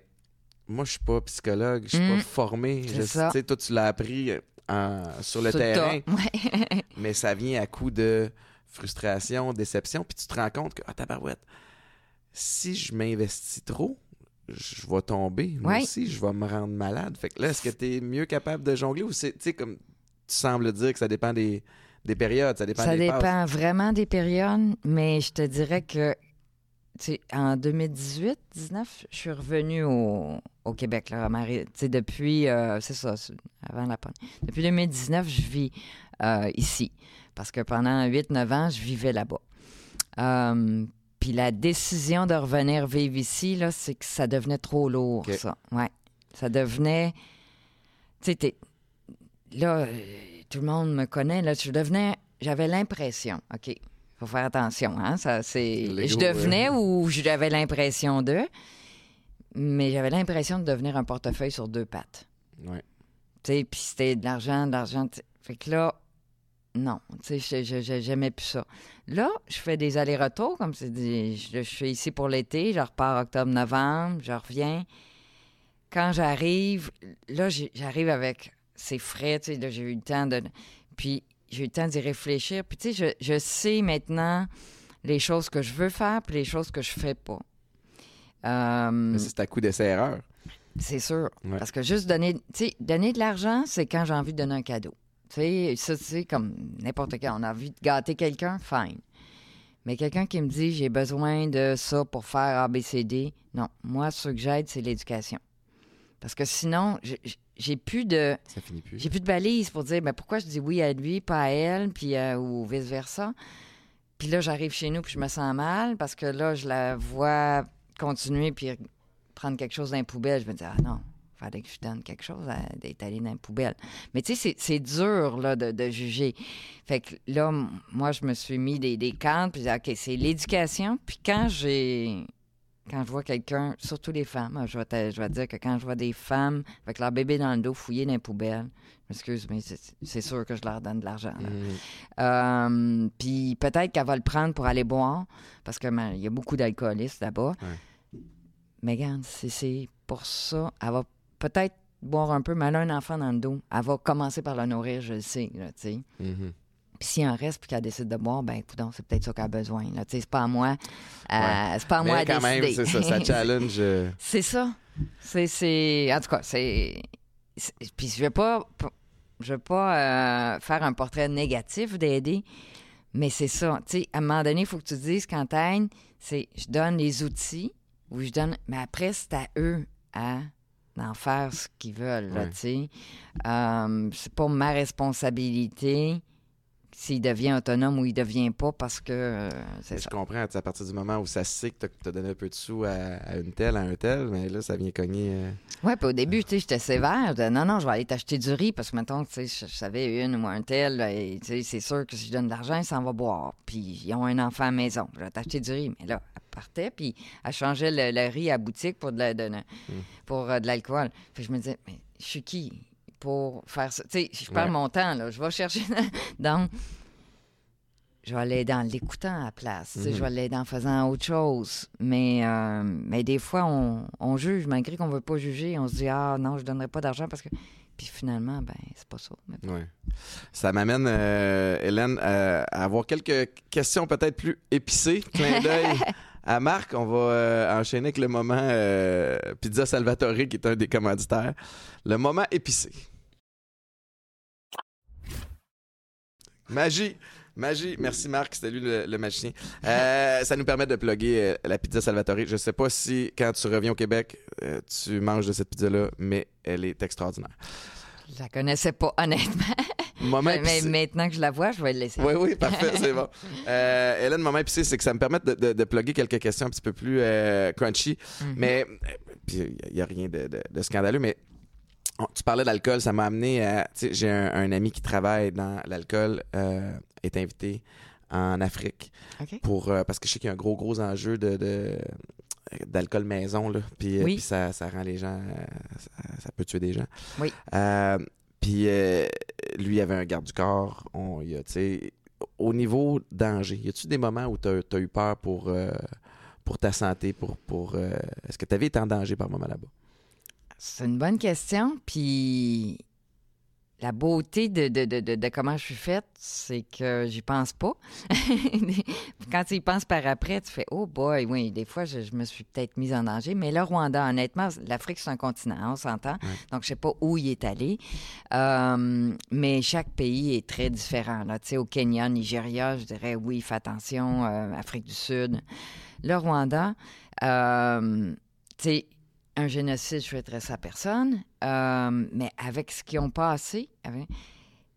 moi, 0.66 0.84
je 0.84 0.92
suis 0.92 1.00
pas 1.00 1.20
psychologue, 1.22 1.84
je 1.86 1.96
suis 1.96 2.08
pas 2.08 2.20
formé. 2.20 2.82
C'est 2.88 2.94
Je- 2.94 3.02
ça. 3.02 3.26
tu 3.32 3.38
sais, 3.38 3.42
Toi, 3.44 3.56
tu 3.56 3.72
l'as 3.72 3.86
appris 3.86 4.30
euh, 4.30 4.40
en- 4.68 5.02
sur 5.22 5.42
le 5.42 5.50
sur 5.50 5.60
terrain. 5.60 6.00
Ouais. 6.08 6.82
mais 6.96 7.12
ça 7.12 7.34
vient 7.34 7.60
à 7.62 7.66
coup 7.66 7.90
de 7.90 8.30
frustration, 8.66 9.52
déception, 9.52 10.04
puis 10.04 10.14
tu 10.14 10.26
te 10.26 10.34
rends 10.34 10.50
compte 10.50 10.74
que, 10.74 10.82
ah, 10.86 10.94
tabarouette, 10.94 11.40
si 12.32 12.74
je 12.74 12.94
m'investis 12.94 13.64
trop, 13.64 13.98
je 14.48 14.86
vais 14.88 15.02
tomber. 15.02 15.56
Moi 15.60 15.72
Ouais. 15.74 15.82
aussi, 15.82 16.06
je 16.10 16.20
vais 16.20 16.32
me 16.32 16.46
rendre 16.46 16.74
malade. 16.74 17.16
Fait 17.18 17.28
que 17.28 17.40
là, 17.42 17.48
est-ce 17.48 17.62
que 17.62 17.68
tu 17.70 17.96
es 17.96 18.00
mieux 18.00 18.24
capable 18.26 18.62
de 18.62 18.74
jongler 18.74 19.02
ou 19.02 19.12
c'est, 19.12 19.32
tu 19.32 19.38
sais, 19.40 19.52
comme 19.54 19.76
tu 19.76 20.34
sembles 20.34 20.72
dire 20.72 20.92
que 20.92 20.98
ça 20.98 21.08
dépend 21.08 21.32
des, 21.32 21.62
des 22.04 22.14
périodes, 22.16 22.56
ça 22.58 22.66
dépend 22.66 22.84
Ça 22.84 22.92
des 22.96 23.06
dépend 23.06 23.18
passes. 23.20 23.50
vraiment 23.50 23.92
des 23.92 24.06
périodes, 24.06 24.74
mais 24.84 25.20
je 25.20 25.32
te 25.32 25.42
dirais 25.42 25.82
que 25.82 26.14
tu 26.98 27.06
sais, 27.12 27.20
en 27.32 27.56
2018, 27.56 28.38
19, 28.54 29.06
je 29.10 29.16
suis 29.16 29.32
revenue 29.32 29.82
au, 29.82 30.36
au 30.64 30.74
Québec. 30.74 31.10
Là, 31.10 31.24
à 31.24 31.28
Marie- 31.28 31.64
tu 31.64 31.70
sais, 31.74 31.88
depuis, 31.88 32.46
euh, 32.46 32.80
c'est 32.80 32.94
ça, 32.94 33.14
avant 33.68 33.86
la 33.86 33.96
pandémie. 33.96 34.30
Depuis 34.42 34.62
2019, 34.62 35.28
je 35.28 35.42
vis 35.42 35.72
euh, 36.22 36.48
ici. 36.54 36.92
Parce 37.34 37.50
que 37.50 37.60
pendant 37.62 38.06
8-9 38.06 38.52
ans, 38.52 38.70
je 38.70 38.80
vivais 38.80 39.12
là-bas. 39.12 39.40
Euh, 40.20 40.86
Puis 41.18 41.32
la 41.32 41.50
décision 41.50 42.26
de 42.26 42.34
revenir 42.34 42.86
vivre 42.86 43.16
ici, 43.16 43.56
là, 43.56 43.72
c'est 43.72 43.96
que 43.96 44.04
ça 44.04 44.28
devenait 44.28 44.58
trop 44.58 44.88
lourd, 44.88 45.26
ça. 45.36 45.56
Ouais. 45.72 45.88
Ça 46.32 46.48
devenait. 46.48 47.12
Tu 48.20 48.36
sais, 48.40 48.54
là, 49.52 49.86
tout 50.54 50.60
le 50.60 50.66
monde 50.66 50.94
me 50.94 51.04
connaît. 51.04 51.42
Là, 51.42 51.54
je 51.54 51.72
devenais. 51.72 52.14
J'avais 52.40 52.68
l'impression, 52.68 53.40
OK, 53.52 53.74
faut 54.18 54.26
faire 54.26 54.44
attention, 54.44 54.96
hein, 54.98 55.16
ça, 55.16 55.42
c'est... 55.42 56.06
Je 56.06 56.16
devenais 56.16 56.68
ouais. 56.68 56.76
ou 56.76 57.08
j'avais 57.08 57.50
l'impression 57.50 58.22
de, 58.22 58.42
mais 59.56 59.90
j'avais 59.90 60.10
l'impression 60.10 60.58
de 60.58 60.64
devenir 60.64 60.96
un 60.96 61.04
portefeuille 61.04 61.50
sur 61.50 61.66
deux 61.66 61.86
pattes. 61.86 62.28
Ouais. 62.64 62.82
Tu 63.42 63.52
sais, 63.52 63.64
puis 63.64 63.80
c'était 63.80 64.14
de 64.14 64.24
l'argent, 64.24 64.66
de 64.66 64.72
l'argent. 64.72 65.08
tu 65.08 65.16
sais. 65.16 65.24
Fait 65.42 65.56
que 65.56 65.70
là, 65.70 65.94
non, 66.76 67.00
tu 67.24 67.40
sais, 67.40 67.64
j'aimais 67.64 68.30
plus 68.30 68.46
ça. 68.46 68.66
Là, 69.08 69.30
je 69.48 69.58
fais 69.58 69.76
des 69.76 69.96
allers-retours, 69.96 70.56
comme 70.58 70.74
c'est 70.74 70.90
dit, 70.90 71.36
je, 71.36 71.58
je 71.58 71.62
suis 71.62 71.90
ici 71.90 72.10
pour 72.10 72.28
l'été, 72.28 72.72
je 72.72 72.80
repars 72.80 73.22
octobre-novembre, 73.22 74.20
je 74.22 74.32
reviens. 74.32 74.84
Quand 75.90 76.12
j'arrive, 76.12 76.90
là, 77.28 77.48
j'arrive 77.48 78.08
avec 78.08 78.52
ces 78.74 78.98
frais, 78.98 79.40
tu 79.40 79.54
sais, 79.54 79.60
là, 79.60 79.70
j'ai 79.70 79.82
eu 79.82 79.94
le 79.94 80.00
temps 80.00 80.26
de... 80.26 80.42
Puis 80.96 81.22
j'ai 81.50 81.62
eu 81.62 81.66
le 81.66 81.72
temps 81.72 81.88
d'y 81.88 82.00
réfléchir. 82.00 82.64
Puis 82.64 82.76
tu 82.76 82.92
sais, 82.92 83.14
je, 83.20 83.24
je 83.24 83.38
sais 83.38 83.82
maintenant 83.82 84.46
les 85.04 85.18
choses 85.18 85.50
que 85.50 85.62
je 85.62 85.72
veux 85.72 85.90
faire, 85.90 86.22
puis 86.22 86.36
les 86.36 86.44
choses 86.44 86.70
que 86.70 86.82
je 86.82 86.90
fais 86.90 87.14
pas. 87.14 87.40
Euh, 88.44 89.16
c'est 89.18 89.40
à 89.40 89.46
coup 89.46 89.60
d'essai-erreur. 89.60 90.20
c'est 90.78 90.98
sûr. 90.98 91.30
Ouais. 91.44 91.58
Parce 91.58 91.70
que 91.70 91.82
juste 91.82 92.06
donner, 92.06 92.34
tu 92.34 92.40
sais, 92.66 92.74
donner 92.80 93.12
de 93.12 93.18
l'argent, 93.18 93.64
c'est 93.66 93.86
quand 93.86 94.04
j'ai 94.04 94.14
envie 94.14 94.32
de 94.32 94.38
donner 94.38 94.56
un 94.56 94.62
cadeau. 94.62 94.94
Tu 95.28 95.36
sais, 95.36 95.74
ça, 95.76 95.96
c'est 95.96 96.24
comme 96.24 96.54
n'importe 96.80 97.14
quand. 97.14 97.38
On 97.38 97.42
a 97.42 97.50
envie 97.50 97.70
de 97.70 97.76
gâter 97.82 98.14
quelqu'un, 98.14 98.58
fine. 98.58 98.98
Mais 99.86 99.96
quelqu'un 99.96 100.26
qui 100.26 100.40
me 100.40 100.48
dit 100.48 100.72
j'ai 100.72 100.88
besoin 100.88 101.46
de 101.46 101.74
ça 101.76 102.04
pour 102.04 102.24
faire 102.24 102.58
ABCD, 102.62 103.34
non. 103.54 103.68
Moi, 103.82 104.10
ce 104.10 104.30
que 104.30 104.36
j'aide, 104.36 104.68
c'est 104.68 104.80
l'éducation. 104.80 105.38
Parce 106.20 106.34
que 106.34 106.46
sinon, 106.46 106.98
j'ai 107.56 107.76
plus 107.76 108.04
de 108.04 108.36
Ça 108.46 108.60
finit 108.60 108.82
plus. 108.82 108.98
j'ai 108.98 109.10
plus 109.10 109.20
de 109.20 109.26
balise 109.26 109.70
pour 109.70 109.84
dire 109.84 110.00
ben, 110.02 110.12
pourquoi 110.12 110.38
je 110.38 110.46
dis 110.46 110.60
oui 110.60 110.82
à 110.82 110.92
lui, 110.92 111.20
pas 111.20 111.42
à 111.42 111.48
elle, 111.48 111.90
puis 111.90 112.14
euh, 112.16 112.36
ou 112.36 112.64
vice-versa. 112.66 113.32
Puis 114.18 114.28
là, 114.28 114.40
j'arrive 114.40 114.72
chez 114.72 114.90
nous, 114.90 115.02
puis 115.02 115.12
je 115.12 115.18
me 115.18 115.28
sens 115.28 115.54
mal 115.54 115.96
parce 115.96 116.14
que 116.14 116.26
là, 116.26 116.54
je 116.54 116.68
la 116.68 116.96
vois 116.96 117.66
continuer, 117.98 118.52
puis 118.52 118.70
prendre 119.34 119.56
quelque 119.56 119.74
chose 119.74 119.90
dans 119.90 119.96
la 119.98 120.04
poubelle. 120.04 120.42
Je 120.42 120.46
me 120.46 120.52
dis, 120.54 120.64
ah 120.64 120.76
non, 120.82 121.00
il 121.34 121.38
fallait 121.38 121.62
que 121.62 121.68
je 121.68 121.78
donne 121.80 122.02
quelque 122.02 122.22
chose 122.22 122.48
à- 122.48 122.68
d'être 122.80 123.02
allé 123.02 123.18
dans 123.20 123.30
la 123.32 123.36
poubelle. 123.36 123.74
Mais 124.14 124.22
tu 124.22 124.34
sais, 124.34 124.40
c'est- 124.40 124.56
c'est 124.60 124.78
dur 124.78 125.36
là, 125.38 125.56
de, 125.56 125.72
de 125.72 125.90
juger. 125.90 126.34
Fait 126.86 127.00
que 127.00 127.16
là, 127.26 127.50
moi, 127.92 128.12
je 128.12 128.24
me 128.24 128.34
suis 128.34 128.56
mis 128.58 128.78
des, 128.78 128.96
des 128.96 129.12
cadres, 129.12 129.52
puis 129.52 129.64
OK, 129.68 129.92
c'est 129.96 130.16
l'éducation. 130.16 130.98
Puis 131.04 131.18
quand 131.24 131.48
j'ai. 131.48 132.24
Quand 132.90 133.02
je 133.04 133.10
vois 133.10 133.22
quelqu'un, 133.22 133.74
surtout 133.78 134.12
les 134.12 134.24
femmes, 134.24 134.62
je 134.66 134.76
vais, 134.78 134.84
te, 134.84 135.10
je 135.10 135.20
vais 135.20 135.28
te 135.28 135.32
dire 135.34 135.48
que 135.48 135.56
quand 135.56 135.78
je 135.78 135.84
vois 135.84 135.94
des 135.94 136.12
femmes 136.12 136.62
avec 136.84 136.98
leur 136.98 137.10
bébé 137.12 137.38
dans 137.38 137.54
le 137.54 137.62
dos 137.62 137.72
fouillé 137.72 138.04
dans 138.04 138.12
les 138.12 138.18
poubelles, 138.18 138.68
je 139.08 139.14
m'excuse, 139.14 139.46
mais 139.48 139.60
c'est 140.02 140.20
sûr 140.20 140.44
que 140.44 140.54
je 140.54 140.60
leur 140.64 140.80
donne 140.82 141.00
de 141.00 141.04
l'argent. 141.04 141.32
Mhm. 141.40 141.48
Euh, 142.20 143.08
puis 143.18 143.56
peut-être 143.58 143.92
qu'elle 143.92 144.06
va 144.06 144.16
le 144.16 144.22
prendre 144.22 144.54
pour 144.54 144.66
aller 144.66 144.84
boire, 144.84 145.24
parce 145.64 145.78
qu'il 145.78 145.90
y 146.16 146.26
a 146.26 146.30
beaucoup 146.30 146.56
d'alcoolistes 146.56 147.20
là-bas. 147.20 147.52
Ouais. 147.62 148.20
Mais 148.82 148.92
regarde, 148.92 149.22
c'est- 149.24 149.48
c'est 149.48 149.88
pour 150.06 150.26
ça. 150.26 150.70
Elle 150.82 150.90
va 150.90 151.04
peut-être 151.38 151.74
boire 152.02 152.32
un 152.32 152.42
peu, 152.42 152.54
mais 152.54 152.66
elle 152.66 152.76
a 152.76 152.80
un 152.80 152.90
enfant 152.90 153.16
dans 153.16 153.32
le 153.32 153.38
dos. 153.38 153.60
Elle 153.72 153.82
va 153.82 153.96
commencer 153.96 154.42
par 154.42 154.54
le 154.56 154.66
nourrir, 154.66 155.00
je 155.00 155.14
le 155.14 155.20
sais. 155.22 155.50
Là, 155.54 155.68
tu 155.72 155.80
sais. 155.88 156.00
Mhm. 156.20 156.52
Puis 157.04 157.12
s'il 157.12 157.28
en 157.28 157.36
reste 157.36 157.60
puis 157.60 157.68
qu'elle 157.68 157.82
décide 157.82 158.08
de 158.08 158.16
boire, 158.16 158.42
ben 158.42 158.54
écoute, 158.54 158.80
c'est 158.94 159.04
peut-être 159.04 159.24
ça 159.24 159.32
qu'elle 159.34 159.44
a 159.44 159.48
besoin. 159.48 159.84
C'est 160.08 160.24
pas 160.26 160.44
à 160.44 160.46
moi. 160.46 160.68
euh, 161.30 161.38
Ouais. 161.38 161.76
C'est 161.78 161.86
pas 161.88 161.98
à 161.98 162.02
moi 162.02 162.16
à 162.16 162.18
Mais 162.20 162.24
quand 162.24 162.40
même, 162.40 162.60
décider. 162.62 162.86
c'est 162.86 163.02
ça, 163.02 163.18
ça 163.18 163.24
challenge. 163.24 163.74
euh, 163.78 164.10
C'est 164.18 164.40
ça. 164.40 164.72
C'est, 165.20 165.46
c'est... 165.46 166.10
En 166.14 166.20
tout 166.20 166.30
cas, 166.30 166.40
c'est... 166.42 167.02
Puis 167.94 168.08
je 168.08 168.20
vais 168.20 168.30
pas... 168.30 168.66
Je 169.40 169.52
vais 169.52 169.58
pas 169.58 170.54
euh, 170.56 170.60
faire 170.60 170.82
un 170.82 170.94
portrait 170.94 171.28
négatif 171.28 171.98
d'aider, 171.98 172.42
mais 173.12 173.28
c'est 173.28 173.48
ça. 173.48 173.80
Tu 173.86 173.98
sais, 173.98 174.06
à 174.14 174.18
un 174.18 174.20
moment 174.22 174.42
donné, 174.42 174.60
il 174.62 174.66
faut 174.66 174.78
que 174.78 174.84
tu 174.84 174.94
te 174.94 175.00
dises 175.00 175.26
t'aides, 175.26 175.88
c'est 176.18 176.48
je 176.56 176.64
donne 176.68 176.96
les 176.96 177.22
outils, 177.22 177.70
ou 178.10 178.20
je 178.22 178.30
donne... 178.30 178.56
Mais 178.66 178.78
après, 178.78 179.12
c'est 179.12 179.34
à 179.34 179.46
eux 179.58 179.84
à 180.14 180.38
d'en 180.96 181.12
faire 181.12 181.52
ce 181.52 181.66
qu'ils 181.78 181.92
veulent, 181.94 182.28
là, 182.32 182.42
Ouais. 182.44 182.50
tu 182.50 182.56
sais. 182.56 182.88
Euh, 183.46 184.08
c'est 184.14 184.32
pas 184.32 184.46
ma 184.48 184.70
responsabilité 184.70 186.22
s'il 186.96 187.20
devient 187.20 187.54
autonome 187.54 187.98
ou 187.98 188.04
il 188.04 188.12
devient 188.14 188.50
pas, 188.50 188.72
parce 188.72 189.00
que 189.00 189.12
euh, 189.12 189.50
c'est 189.82 189.96
Je 189.98 190.02
ça. 190.02 190.10
comprends, 190.10 190.44
à 190.52 190.62
partir 190.62 190.86
du 190.86 190.92
moment 190.92 191.18
où 191.18 191.26
ça 191.26 191.44
se 191.44 191.52
sait 191.52 191.70
que 191.70 191.86
tu 191.86 192.08
as 192.08 192.12
donné 192.12 192.30
un 192.30 192.34
peu 192.34 192.48
de 192.48 192.54
sous 192.54 192.84
à, 192.84 192.90
à 192.90 193.36
une 193.36 193.52
telle, 193.52 193.76
à 193.76 193.80
un 193.80 193.94
tel, 193.94 194.28
mais 194.28 194.48
là, 194.48 194.62
ça 194.62 194.76
vient 194.76 194.90
cogner. 194.90 195.30
euh, 195.34 195.50
Oui, 195.82 195.92
puis 195.96 196.08
au 196.08 196.12
début, 196.12 196.42
tu 196.44 196.50
sais, 196.50 196.58
j'étais 196.60 196.78
sévère. 196.78 197.26
Je 197.28 197.32
disais, 197.32 197.50
non, 197.50 197.64
non, 197.64 197.80
je 197.80 197.86
vais 197.86 197.92
aller 197.92 198.04
t'acheter 198.04 198.38
du 198.38 198.52
riz 198.52 198.72
parce 198.72 198.90
que, 198.90 198.96
maintenant, 198.96 199.24
tu 199.24 199.32
sais, 199.32 199.46
je, 199.46 199.66
je 199.70 199.76
savais 199.76 200.24
une 200.24 200.36
ou 200.36 200.46
un 200.46 200.62
tel, 200.62 201.00
et, 201.00 201.38
tu 201.40 201.46
sais, 201.48 201.62
c'est 201.62 201.80
sûr 201.80 202.06
que 202.06 202.16
si 202.16 202.26
je 202.28 202.32
donne 202.32 202.46
de 202.46 202.50
l'argent, 202.50 202.76
il 202.78 202.84
s'en 202.84 203.02
va 203.02 203.12
boire. 203.12 203.54
Puis 203.66 204.02
ils 204.06 204.14
ont 204.14 204.24
un 204.24 204.38
enfant 204.38 204.64
à 204.64 204.66
la 204.66 204.72
maison. 204.72 205.08
Je 205.14 205.20
vais 205.20 205.30
t'acheter 205.30 205.60
du 205.60 205.72
riz. 205.72 205.90
Mais 206.00 206.06
là, 206.06 206.20
elle 206.36 206.42
partait, 206.50 206.90
puis 206.90 207.14
elle 207.44 207.52
changeait 207.52 207.90
le, 207.90 208.10
le 208.18 208.28
riz 208.30 208.50
à 208.50 208.58
boutique 208.58 208.98
pour 208.98 209.12
de, 209.12 209.18
la- 209.18 209.34
de- 209.34 209.50
pour, 210.26 210.50
euh, 210.50 210.60
de 210.60 210.66
l'alcool. 210.66 211.10
Puis 211.34 211.44
je 211.44 211.52
me 211.52 211.58
disais, 211.58 211.78
mais 211.86 211.98
je 212.20 212.24
suis 212.24 212.42
qui? 212.42 212.72
Pour 213.24 213.64
faire 213.66 213.90
ça? 213.92 214.02
Tu 214.04 214.10
sais, 214.10 214.30
je 214.32 214.50
perds 214.50 214.66
Ouais. 214.66 214.70
mon 214.70 214.88
temps, 214.90 215.14
là. 215.14 215.30
Je 215.30 215.40
vais 215.40 215.50
chercher. 215.50 215.80
Donc, 216.38 216.70
je 218.26 218.34
vais 218.34 218.46
l'aider 218.46 218.72
en 218.72 218.82
l'écoutant 218.82 219.40
à 219.40 219.44
la 219.46 219.52
place. 219.52 219.88
Sais, 219.98 220.10
Mhm. 220.10 220.16
Je 220.16 220.22
vais 220.22 220.30
l'aider 220.30 220.56
en 220.56 220.64
faisant 220.64 221.08
autre 221.08 221.24
chose. 221.24 221.86
Mais, 221.98 222.40
euh, 222.44 222.82
mais 222.84 223.22
des 223.22 223.38
fois, 223.38 223.64
on, 223.64 224.06
on 224.20 224.36
juge, 224.36 224.66
malgré 224.66 224.96
qu'on 224.96 225.08
ne 225.08 225.12
veut 225.14 225.20
pas 225.20 225.36
juger. 225.38 225.78
On 225.78 225.88
se 225.88 225.96
dit, 225.96 226.08
ah 226.08 226.36
non, 226.38 226.56
je 226.56 226.62
ne 226.62 226.66
donnerai 226.66 226.88
pas 226.88 227.00
d'argent 227.00 227.26
parce 227.28 227.42
que. 227.42 227.48
Puis 227.96 228.06
finalement, 228.08 228.60
ben, 228.60 228.74
c'est 228.96 229.06
pas 229.08 229.18
ça. 229.18 229.34
Ouais. 229.72 229.86
Ça 230.52 230.72
m'amène, 230.72 231.06
euh, 231.08 231.78
Hélène, 231.80 232.18
euh, 232.20 232.64
à 232.72 232.84
avoir 232.84 233.06
quelques 233.06 233.50
questions 233.70 234.06
peut-être 234.06 234.36
plus 234.36 234.58
épicées. 234.70 235.22
Clin 235.32 235.60
d'œil 235.62 235.96
à 236.42 236.58
Marc. 236.58 236.92
On 236.94 237.04
va 237.06 237.16
euh, 237.18 237.80
enchaîner 237.80 238.06
avec 238.08 238.18
le 238.18 238.26
moment 238.26 238.58
euh, 238.58 239.38
Pizza 239.60 239.86
Salvatore, 239.86 240.34
qui 240.34 240.56
est 240.56 240.66
un 240.66 240.74
des 240.74 240.88
commanditaires. 240.88 241.54
Le 242.04 242.16
moment 242.18 242.42
épicé. 242.50 242.90
Magie. 246.74 247.16
Magie. 247.56 247.94
Merci 248.00 248.28
Marc, 248.28 248.54
c'était 248.56 248.70
lui 248.70 248.80
le, 248.80 249.06
le 249.06 249.18
magicien. 249.18 249.52
Euh, 249.84 250.42
ça 250.42 250.56
nous 250.56 250.64
permet 250.64 250.86
de 250.86 250.96
plugger 250.96 251.40
euh, 251.40 251.54
la 251.64 251.78
pizza 251.78 252.00
Salvatore. 252.00 252.38
Je 252.46 252.56
sais 252.56 252.72
pas 252.72 252.90
si 252.90 253.32
quand 253.38 253.52
tu 253.52 253.66
reviens 253.68 253.92
au 253.92 253.94
Québec, 253.94 254.36
euh, 254.62 254.80
tu 255.04 255.20
manges 255.20 255.46
de 255.46 255.52
cette 255.52 255.68
pizza-là, 255.70 256.10
mais 256.18 256.48
elle 256.64 256.84
est 256.84 257.00
extraordinaire. 257.02 257.56
Je 258.34 258.42
la 258.42 258.48
connaissais 258.48 258.90
pas, 258.92 259.14
honnêtement. 259.18 259.62
moment 260.20 260.50
Mais 260.64 260.80
maintenant 260.82 261.28
que 261.28 261.34
je 261.36 261.40
la 261.40 261.52
vois, 261.52 261.70
je 261.70 261.80
vais 261.82 261.92
le 261.92 262.00
laisser. 262.00 262.20
Oui, 262.20 262.32
oui, 262.36 262.56
parfait, 262.56 262.90
c'est 262.96 263.12
bon. 263.12 263.28
Euh, 263.68 264.26
Hélène, 264.26 264.40
moment 264.40 264.58
épicé, 264.58 264.82
c'est 264.82 264.96
que 264.98 265.04
ça 265.04 265.14
me 265.14 265.18
permet 265.18 265.38
de, 265.44 265.54
de, 265.54 265.72
de 265.74 265.84
plugger 265.84 266.12
quelques 266.12 266.38
questions 266.40 266.66
un 266.66 266.70
petit 266.70 266.80
peu 266.80 266.92
plus 266.92 267.18
euh, 267.20 267.72
crunchy. 267.72 268.18
Mhm. 268.40 268.54
Mais, 268.56 268.86
puis 269.46 269.76
il 269.88 269.94
n'y 269.94 270.00
a 270.02 270.06
rien 270.06 270.28
de, 270.28 270.48
de- 270.48 270.62
de 270.70 270.82
scandaleux, 270.82 271.18
mais 271.20 271.36
on- 272.18 272.26
tu 272.34 272.42
parlais 272.42 272.64
d'alcool, 272.64 273.00
ça 273.00 273.12
m'a 273.12 273.26
amené 273.26 273.64
à. 273.64 273.88
J'ai 274.00 274.30
un, 274.30 274.52
un 274.54 274.72
ami 274.72 274.90
qui 274.92 275.00
travaille 275.00 275.52
dans 275.52 275.80
l'alcool, 275.86 276.42
euh, 276.54 276.92
est 277.22 277.36
invité 277.36 277.82
en 278.30 278.60
Afrique 278.60 279.12
pour. 279.62 279.90
euh, 279.90 280.04
parce 280.04 280.18
que 280.18 280.26
je 280.28 280.32
sais 280.32 280.38
qu'il 280.38 280.48
y 280.48 280.50
a 280.50 280.52
un 280.52 280.56
gros, 280.56 280.76
gros 280.76 281.00
enjeu 281.00 281.38
de. 281.38 281.56
de- 281.56 281.98
d'alcool 282.86 283.24
maison 283.24 283.68
là 283.68 283.80
puis, 283.98 284.18
euh, 284.18 284.24
Oui. 284.24 284.34
puis 284.34 284.42
ça, 284.42 284.72
ça 284.72 284.88
rend 284.88 285.02
les 285.02 285.16
gens 285.18 285.38
euh, 285.38 285.64
ça, 285.98 286.10
ça 286.42 286.50
peut 286.56 286.64
tuer 286.64 286.80
des 286.80 286.92
gens 286.92 287.04
Oui. 287.38 287.52
Euh, 287.74 288.18
puis 288.58 288.88
euh, 288.88 289.26
lui 289.78 289.96
il 289.96 290.00
avait 290.00 290.14
un 290.14 290.24
garde 290.24 290.44
du 290.44 290.52
corps 290.52 291.04
on 291.12 291.40
il 291.42 291.56
a 291.56 291.60
au 292.58 292.72
niveau 292.72 293.20
danger 293.30 293.76
y 293.76 293.88
a-tu 293.90 294.08
des 294.08 294.18
moments 294.18 294.46
où 294.46 294.56
tu 294.58 294.68
as, 294.68 294.98
eu 294.98 295.06
peur 295.08 295.36
pour 295.36 295.68
euh, 295.68 295.92
pour 296.64 296.78
ta 296.78 296.90
santé 296.90 297.32
pour 297.32 297.56
pour 297.58 297.94
euh, 297.94 298.10
est-ce 298.48 298.58
que 298.58 298.64
tu 298.64 298.74
avais 298.74 298.86
été 298.86 298.98
en 298.98 299.06
danger 299.06 299.36
par 299.36 299.48
moment 299.50 299.68
là-bas? 299.68 299.86
C'est 300.78 301.04
une 301.04 301.18
bonne 301.18 301.38
question. 301.38 301.96
Puis 302.06 302.98
la 304.00 304.12
beauté 304.12 304.68
de, 304.68 304.88
de, 304.88 305.04
de, 305.06 305.34
de- 305.34 305.48
comment 305.48 305.76
je 305.78 305.84
suis 305.84 305.94
faite, 305.94 306.26
c'est 306.38 306.82
que 306.82 307.24
j'y 307.26 307.40
pense 307.40 307.72
pas. 307.72 307.92
Quand 309.50 309.64
tu 309.64 309.74
y 309.76 309.80
penses 309.80 310.04
par 310.04 310.26
après, 310.26 310.60
tu 310.60 310.70
fais 310.70 310.84
Oh 310.90 311.06
boy, 311.06 311.46
oui, 311.46 311.70
des 311.70 311.84
fois, 311.86 312.04
je, 312.04 312.20
je 312.20 312.34
me 312.34 312.44
suis 312.44 312.64
peut-être 312.64 312.96
mise 312.98 313.14
en 313.14 313.22
danger. 313.24 313.54
Mais 313.54 313.72
le 313.72 313.82
Rwanda, 313.82 314.28
honnêtement, 314.28 314.68
l'Afrique, 314.86 315.18
c'est 315.18 315.30
un 315.30 315.36
continent, 315.38 315.92
on 315.92 315.96
s'entend. 315.96 316.36
Donc, 316.70 316.82
je 316.82 316.88
sais 316.88 316.96
pas 316.96 317.12
où 317.22 317.38
il 317.38 317.48
est 317.48 317.64
allé. 317.64 317.98
Euh, 318.52 319.32
mais 319.50 319.80
chaque 319.80 320.10
pays 320.10 320.54
est 320.56 320.66
très 320.66 320.90
différent. 320.90 321.44
Là. 321.44 321.58
Tu 321.58 321.68
sais, 321.68 321.76
au 321.78 321.86
Kenya, 321.86 322.28
Nigeria, 322.28 322.98
je 322.98 323.04
dirais 323.04 323.36
oui, 323.36 323.60
fais 323.62 323.76
attention. 323.76 324.44
euh, 324.44 324.72
Afrique 324.74 325.04
du 325.04 325.14
Sud. 325.14 325.60
Le 326.22 326.36
Rwanda, 326.36 326.94
euh, 327.42 328.34
tu 328.76 328.84
sais, 328.84 329.06
un 329.56 329.68
génocide, 329.68 330.20
je 330.20 330.26
souhaiterais 330.26 330.60
ça 330.60 330.74
à 330.74 330.78
personne. 330.78 331.42
Euh, 331.62 332.26
mais 332.32 332.50
avec 332.56 332.90
ce 332.90 333.04
qu'ils 333.04 333.20
ont 333.20 333.30
passé, 333.30 333.88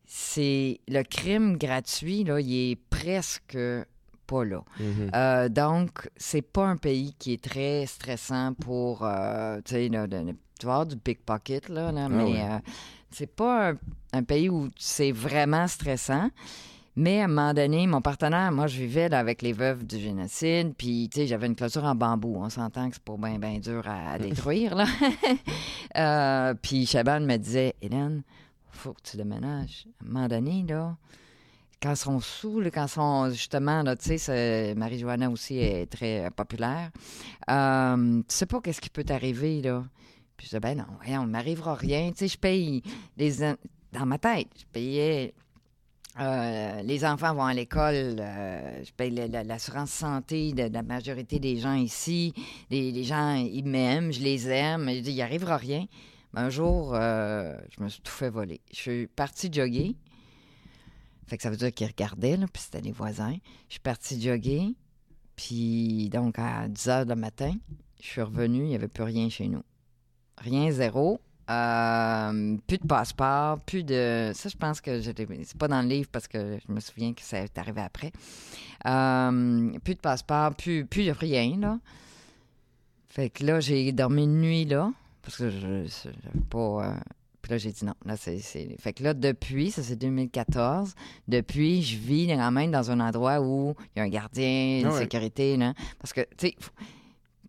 c'est 0.05 0.79
le 0.87 1.03
crime 1.03 1.57
gratuit, 1.57 2.23
là, 2.23 2.39
il 2.39 2.71
est 2.71 2.75
presque 2.89 3.57
pas 4.25 4.43
là. 4.43 4.63
Euh, 5.15 5.49
donc, 5.49 6.09
c'est 6.17 6.41
pas 6.41 6.65
un 6.65 6.77
pays 6.77 7.13
qui 7.17 7.33
est 7.33 7.43
très 7.43 7.85
stressant 7.85 8.53
pour, 8.53 9.03
euh, 9.05 9.59
tu 9.63 9.75
sais, 9.75 9.89
là, 9.89 10.07
de- 10.07 10.23
de- 10.23 10.35
tu 10.59 10.65
vas 10.65 10.73
avoir 10.73 10.85
du 10.85 10.97
pickpocket, 10.97 11.69
là, 11.69 11.91
là, 11.91 12.09
mais 12.09 12.23
ouais. 12.23 12.59
c'est 13.11 13.33
pas 13.33 13.69
un, 13.71 13.77
un 14.13 14.23
pays 14.23 14.49
où 14.49 14.69
c'est 14.77 15.11
vraiment 15.11 15.67
stressant. 15.67 16.29
Mais 16.99 17.21
à 17.21 17.25
un 17.25 17.27
moment 17.27 17.53
donné, 17.53 17.85
mon 17.85 18.01
partenaire, 18.01 18.51
moi, 18.51 18.65
je 18.65 18.79
vivais 18.79 19.07
là, 19.07 19.19
avec 19.19 19.43
les 19.43 19.53
veuves 19.53 19.85
du 19.85 19.99
génocide, 19.99 20.73
puis, 20.75 21.07
tu 21.13 21.19
sais, 21.19 21.27
j'avais 21.27 21.45
une 21.45 21.55
clôture 21.55 21.83
en 21.83 21.93
bambou. 21.93 22.37
On 22.37 22.49
s'entend 22.49 22.89
que 22.89 22.95
c'est 22.95 23.03
pas 23.03 23.17
bien, 23.17 23.37
bien 23.37 23.59
dur 23.59 23.83
à, 23.87 24.13
à 24.13 24.17
détruire, 24.19 24.75
là. 24.75 24.85
Euh, 25.95 26.53
puis 26.61 26.85
Chaban 26.85 27.21
me 27.21 27.37
disait, 27.37 27.73
Hélène, 27.81 28.21
faut 28.69 28.93
que 28.93 29.01
tu 29.01 29.17
déménages. 29.17 29.87
À 29.99 30.05
un 30.05 30.11
moment 30.11 30.27
donné, 30.27 30.63
là, 30.67 30.95
quand 31.81 31.91
ils 31.91 31.97
sont 31.97 32.19
sous, 32.19 32.59
là, 32.59 32.69
quand 32.69 32.85
ils 32.85 32.89
sont 32.89 33.29
justement, 33.29 33.81
là, 33.81 33.95
tu 33.95 34.17
sais, 34.17 34.75
Marie-Joanna 34.75 35.29
aussi 35.29 35.57
est 35.57 35.89
très 35.89 36.25
euh, 36.25 36.29
populaire, 36.29 36.91
euh, 37.49 38.19
tu 38.19 38.35
sais 38.35 38.45
pas 38.45 38.61
qu'est-ce 38.61 38.81
qui 38.81 38.89
peut 38.89 39.03
t'arriver, 39.03 39.61
là. 39.61 39.85
Puis 40.35 40.45
je 40.45 40.49
disais, 40.49 40.59
ben 40.59 40.77
non, 40.77 40.85
voyons, 41.03 41.23
il 41.23 41.29
m'arrivera 41.29 41.73
rien. 41.73 42.11
Tu 42.11 42.17
sais, 42.17 42.27
je 42.27 42.37
paye 42.37 42.83
les... 43.17 43.39
Dans 43.91 44.05
ma 44.05 44.17
tête, 44.17 44.49
je 44.59 44.65
payais... 44.71 45.33
euh, 46.19 46.81
les 46.83 47.05
enfants 47.05 47.33
vont 47.35 47.45
à 47.45 47.53
l'école, 47.53 48.15
euh, 48.19 48.83
je 48.83 48.91
paye 48.91 49.11
la- 49.11 49.27
la- 49.27 49.43
l'assurance 49.43 49.91
santé 49.91 50.51
de, 50.53 50.63
la 50.63 50.83
majorité 50.83 51.39
des 51.39 51.57
gens 51.57 51.73
ici. 51.75 52.33
Les, 52.69 53.03
gens, 53.03 53.35
ils 53.35 53.63
m'aiment, 53.65 54.11
je 54.11 54.21
les 54.21 54.47
aime. 54.49 54.89
Je 54.89 54.99
dis, 55.01 55.11
il 55.11 55.15
n'y 55.15 55.21
arrivera 55.21 55.57
rien. 55.57 55.85
Mais 56.33 56.41
un 56.41 56.49
jour, 56.49 56.93
euh, 56.95 57.55
je 57.75 57.83
me 57.83 57.89
suis 57.89 58.01
tout 58.01 58.11
fait 58.11 58.29
voler. 58.29 58.61
Je 58.71 58.77
suis 58.77 59.07
partie 59.07 59.51
jogger. 59.51 59.95
Fait 61.27 61.37
que 61.37 61.43
ça 61.43 61.49
veut 61.49 61.57
dire 61.57 61.73
qu'ils 61.73 61.87
regardaient, 61.87 62.37
puis 62.37 62.61
c'était 62.63 62.81
les 62.81 62.91
voisins. 62.91 63.35
Je 63.67 63.73
suis 63.73 63.79
partie 63.81 64.21
jogger. 64.21 64.75
Puis 65.35 66.09
donc, 66.09 66.39
à 66.39 66.67
10 66.67 66.87
heures 66.89 67.05
le 67.05 67.15
matin, 67.15 67.53
je 68.01 68.07
suis 68.07 68.21
revenue, 68.21 68.59
il 68.63 68.69
n'y 68.69 68.75
avait 68.75 68.87
plus 68.87 69.03
rien 69.03 69.29
chez 69.29 69.47
nous. 69.47 69.63
Rien, 70.37 70.71
zéro. 70.71 71.19
Euh, 71.49 72.57
plus 72.67 72.77
de 72.77 72.85
passeport, 72.87 73.59
plus 73.61 73.83
de. 73.83 74.31
Ça, 74.33 74.49
je 74.49 74.57
pense 74.57 74.81
que 74.81 74.99
je 74.99 75.11
c'est 75.43 75.57
pas 75.57 75.67
dans 75.69 75.81
le 75.81 75.87
livre 75.87 76.09
parce 76.11 76.27
que 76.27 76.57
je 76.67 76.71
me 76.73 76.79
souviens 76.79 77.13
que 77.13 77.21
ça 77.21 77.39
est 77.39 77.57
arrivé 77.57 77.81
après. 77.81 78.11
Euh, 78.85 79.71
plus 79.83 79.95
de 79.95 79.99
passeport, 79.99 80.53
plus, 80.55 80.85
plus 80.85 81.05
de 81.05 81.11
rien, 81.11 81.57
là. 81.59 81.79
Fait 83.09 83.29
que 83.29 83.43
là, 83.45 83.59
j'ai 83.59 83.91
dormi 83.93 84.23
une 84.25 84.41
nuit 84.41 84.65
là, 84.65 84.91
parce 85.23 85.37
que 85.37 85.49
je 85.49 85.65
n'avais 85.65 86.45
pas. 86.49 86.85
euh, 86.85 86.93
Puis 87.41 87.51
là, 87.51 87.57
j'ai 87.57 87.71
dit 87.71 87.85
non. 87.85 87.95
Là, 88.05 88.17
c'est, 88.17 88.37
Fait 88.79 88.93
que 88.93 89.03
là, 89.03 89.13
depuis, 89.13 89.71
ça 89.71 89.81
c'est 89.83 89.95
2014, 89.95 90.93
depuis, 91.27 91.81
je 91.81 91.97
vis 91.97 92.27
quand 92.27 92.51
même 92.51 92.71
dans 92.71 92.91
un 92.91 92.99
endroit 92.99 93.39
où 93.41 93.73
il 93.95 93.99
y 93.99 94.01
a 94.01 94.03
un 94.03 94.09
gardien, 94.09 94.79
une 94.81 94.85
Ah 94.87 94.91
ouais. 94.93 94.99
sécurité, 94.99 95.55
là. 95.57 95.73
Parce 95.99 96.13
que, 96.13 96.21
tu 96.37 96.47
sais. 96.49 96.55
faut- 96.59 96.71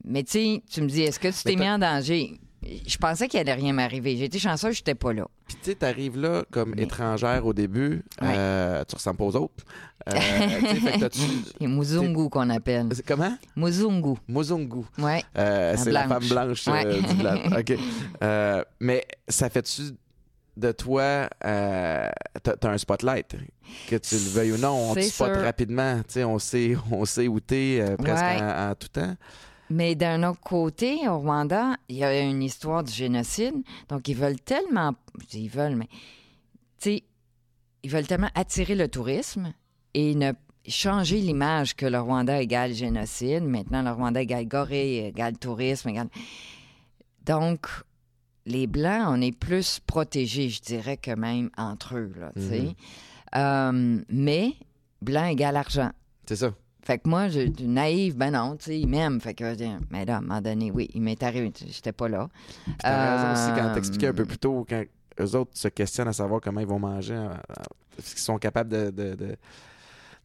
Mais 0.04 0.22
tu 0.22 0.30
sais, 0.32 0.62
tu 0.70 0.80
me 0.82 0.86
dis, 0.88 1.02
est-ce 1.02 1.18
que 1.20 1.28
tu 1.28 1.42
t'es 1.42 1.56
mis 1.56 1.68
en 1.68 1.78
danger? 1.78 2.38
Je 2.62 2.96
pensais 2.98 3.28
qu'il 3.28 3.38
allait 3.38 3.54
rien 3.54 3.72
m'arriver. 3.72 4.16
J'ai 4.16 4.24
été 4.24 4.38
chanceuse, 4.38 4.74
j'étais 4.76 4.94
pas 4.96 5.12
là. 5.12 5.26
Puis 5.46 5.56
tu 5.62 5.70
sais, 5.70 5.74
t'arrives 5.76 6.18
là 6.18 6.44
comme 6.50 6.74
Mais- 6.76 6.82
étrangère 6.82 7.46
au 7.46 7.52
début, 7.52 8.02
Ouais. 8.20 8.28
euh, 8.36 8.84
tu 8.88 8.96
ressembles 8.96 9.16
pas 9.18 9.24
aux 9.24 9.36
autres. 9.36 9.64
Euh, 10.08 10.12
fait 10.18 10.98
que 11.08 11.14
C'est 11.60 11.66
Muzungu 11.66 12.28
qu'on 12.28 12.50
appelle. 12.50 12.88
c'est- 12.92 13.06
Comment? 13.06 13.36
Muzungu. 13.56 14.14
Mozungu. 14.26 14.84
Ouais. 14.98 15.22
Euh, 15.36 15.74
c'est 15.78 15.92
la 15.92 16.08
femme 16.08 16.26
blanche 16.28 16.66
euh, 16.68 16.72
Ouais. 16.72 17.00
du 17.00 17.14
blanc. 17.14 17.36
OK. 17.58 17.74
Euh, 18.22 18.64
mais 18.80 19.06
ça 19.28 19.48
fait-tu 19.50 19.82
de 20.56 20.72
toi, 20.72 21.28
euh, 21.44 22.10
t'as 22.42 22.70
un 22.72 22.78
spotlight, 22.78 23.36
que 23.88 23.94
tu 23.94 24.16
le 24.16 24.20
veuilles 24.30 24.52
ou 24.52 24.58
non, 24.58 24.90
on 24.90 24.94
te 24.96 25.00
spot 25.02 25.32
sûr. 25.34 25.42
rapidement, 25.44 26.00
on 26.16 26.38
sait, 26.40 26.74
on 26.90 27.04
sait 27.04 27.28
où 27.28 27.38
t'es 27.38 27.78
euh, 27.80 27.96
presque 27.96 28.24
Ouais. 28.24 28.42
en, 28.42 28.70
en 28.70 28.74
tout 28.74 28.88
temps. 28.88 29.14
Mais 29.70 29.94
d'un 29.94 30.22
autre 30.22 30.40
côté, 30.40 31.08
au 31.08 31.18
Rwanda, 31.18 31.76
il 31.88 31.96
y 31.96 32.04
a 32.04 32.20
une 32.20 32.42
histoire 32.42 32.82
du 32.82 32.92
génocide. 32.92 33.54
Donc, 33.88 34.08
ils 34.08 34.16
veulent 34.16 34.40
tellement. 34.40 34.94
Ils 35.32 35.48
veulent, 35.48 35.76
mais. 35.76 35.88
Tu 36.78 36.90
sais, 36.90 37.02
ils 37.82 37.90
veulent 37.90 38.06
tellement 38.06 38.30
attirer 38.34 38.74
le 38.74 38.88
tourisme 38.88 39.52
et 39.94 40.14
ne 40.14 40.32
changer 40.66 41.20
l'image 41.20 41.74
que 41.74 41.86
le 41.86 42.00
Rwanda 42.00 42.40
égale 42.40 42.72
génocide. 42.72 43.44
Maintenant, 43.44 43.82
le 43.82 43.90
Rwanda 43.90 44.22
égale 44.22 44.46
gorée, 44.46 45.08
égale 45.08 45.36
tourisme, 45.38 45.90
égale. 45.90 46.08
Donc, 47.24 47.66
les 48.46 48.66
Blancs, 48.66 49.04
on 49.08 49.20
est 49.20 49.36
plus 49.36 49.80
protégés, 49.80 50.48
je 50.48 50.62
dirais, 50.62 50.96
que 50.96 51.10
même 51.10 51.50
entre 51.56 51.96
eux, 51.96 52.12
là, 52.18 52.32
tu 52.34 52.42
sais. 52.42 52.60
Mhm. 52.60 52.74
Euh, 53.36 54.04
mais, 54.08 54.54
blanc 55.02 55.26
égale 55.26 55.56
argent. 55.56 55.90
C'est 56.26 56.36
ça. 56.36 56.54
Fait 56.88 56.96
que 56.96 57.06
moi, 57.06 57.28
je 57.28 57.40
suis 57.40 57.66
naïve, 57.66 58.16
ben 58.16 58.30
non, 58.30 58.56
tu 58.56 58.64
sais, 58.64 58.80
il 58.80 58.86
m'aime. 58.86 59.20
Fait 59.20 59.34
que, 59.34 59.50
je 59.50 59.54
dis, 59.56 59.68
mais 59.90 60.06
là, 60.06 60.14
à 60.14 60.18
un 60.18 60.20
moment 60.22 60.40
donné, 60.40 60.70
oui, 60.70 60.88
il 60.94 61.02
m'est 61.02 61.22
arrivé, 61.22 61.52
j'étais 61.66 61.92
pas 61.92 62.08
là. 62.08 62.30
T'as 62.78 63.12
raison 63.12 63.32
aussi 63.32 63.52
quand 63.52 63.66
Euh, 63.68 63.74
t'expliquais 63.74 64.06
un 64.06 64.14
peu 64.14 64.24
plus 64.24 64.38
tôt, 64.38 64.64
quand 64.66 64.82
eux 65.20 65.36
autres 65.36 65.50
se 65.52 65.68
questionnent 65.68 66.08
à 66.08 66.14
savoir 66.14 66.40
comment 66.40 66.60
ils 66.62 66.66
vont 66.66 66.78
manger, 66.78 67.12
euh, 67.12 67.28
euh, 67.28 67.62
est-ce 67.98 68.12
qu'ils 68.14 68.22
sont 68.24 68.38
capables 68.38 68.70
de, 68.70 68.90
de, 68.90 69.14
de- 69.16 69.36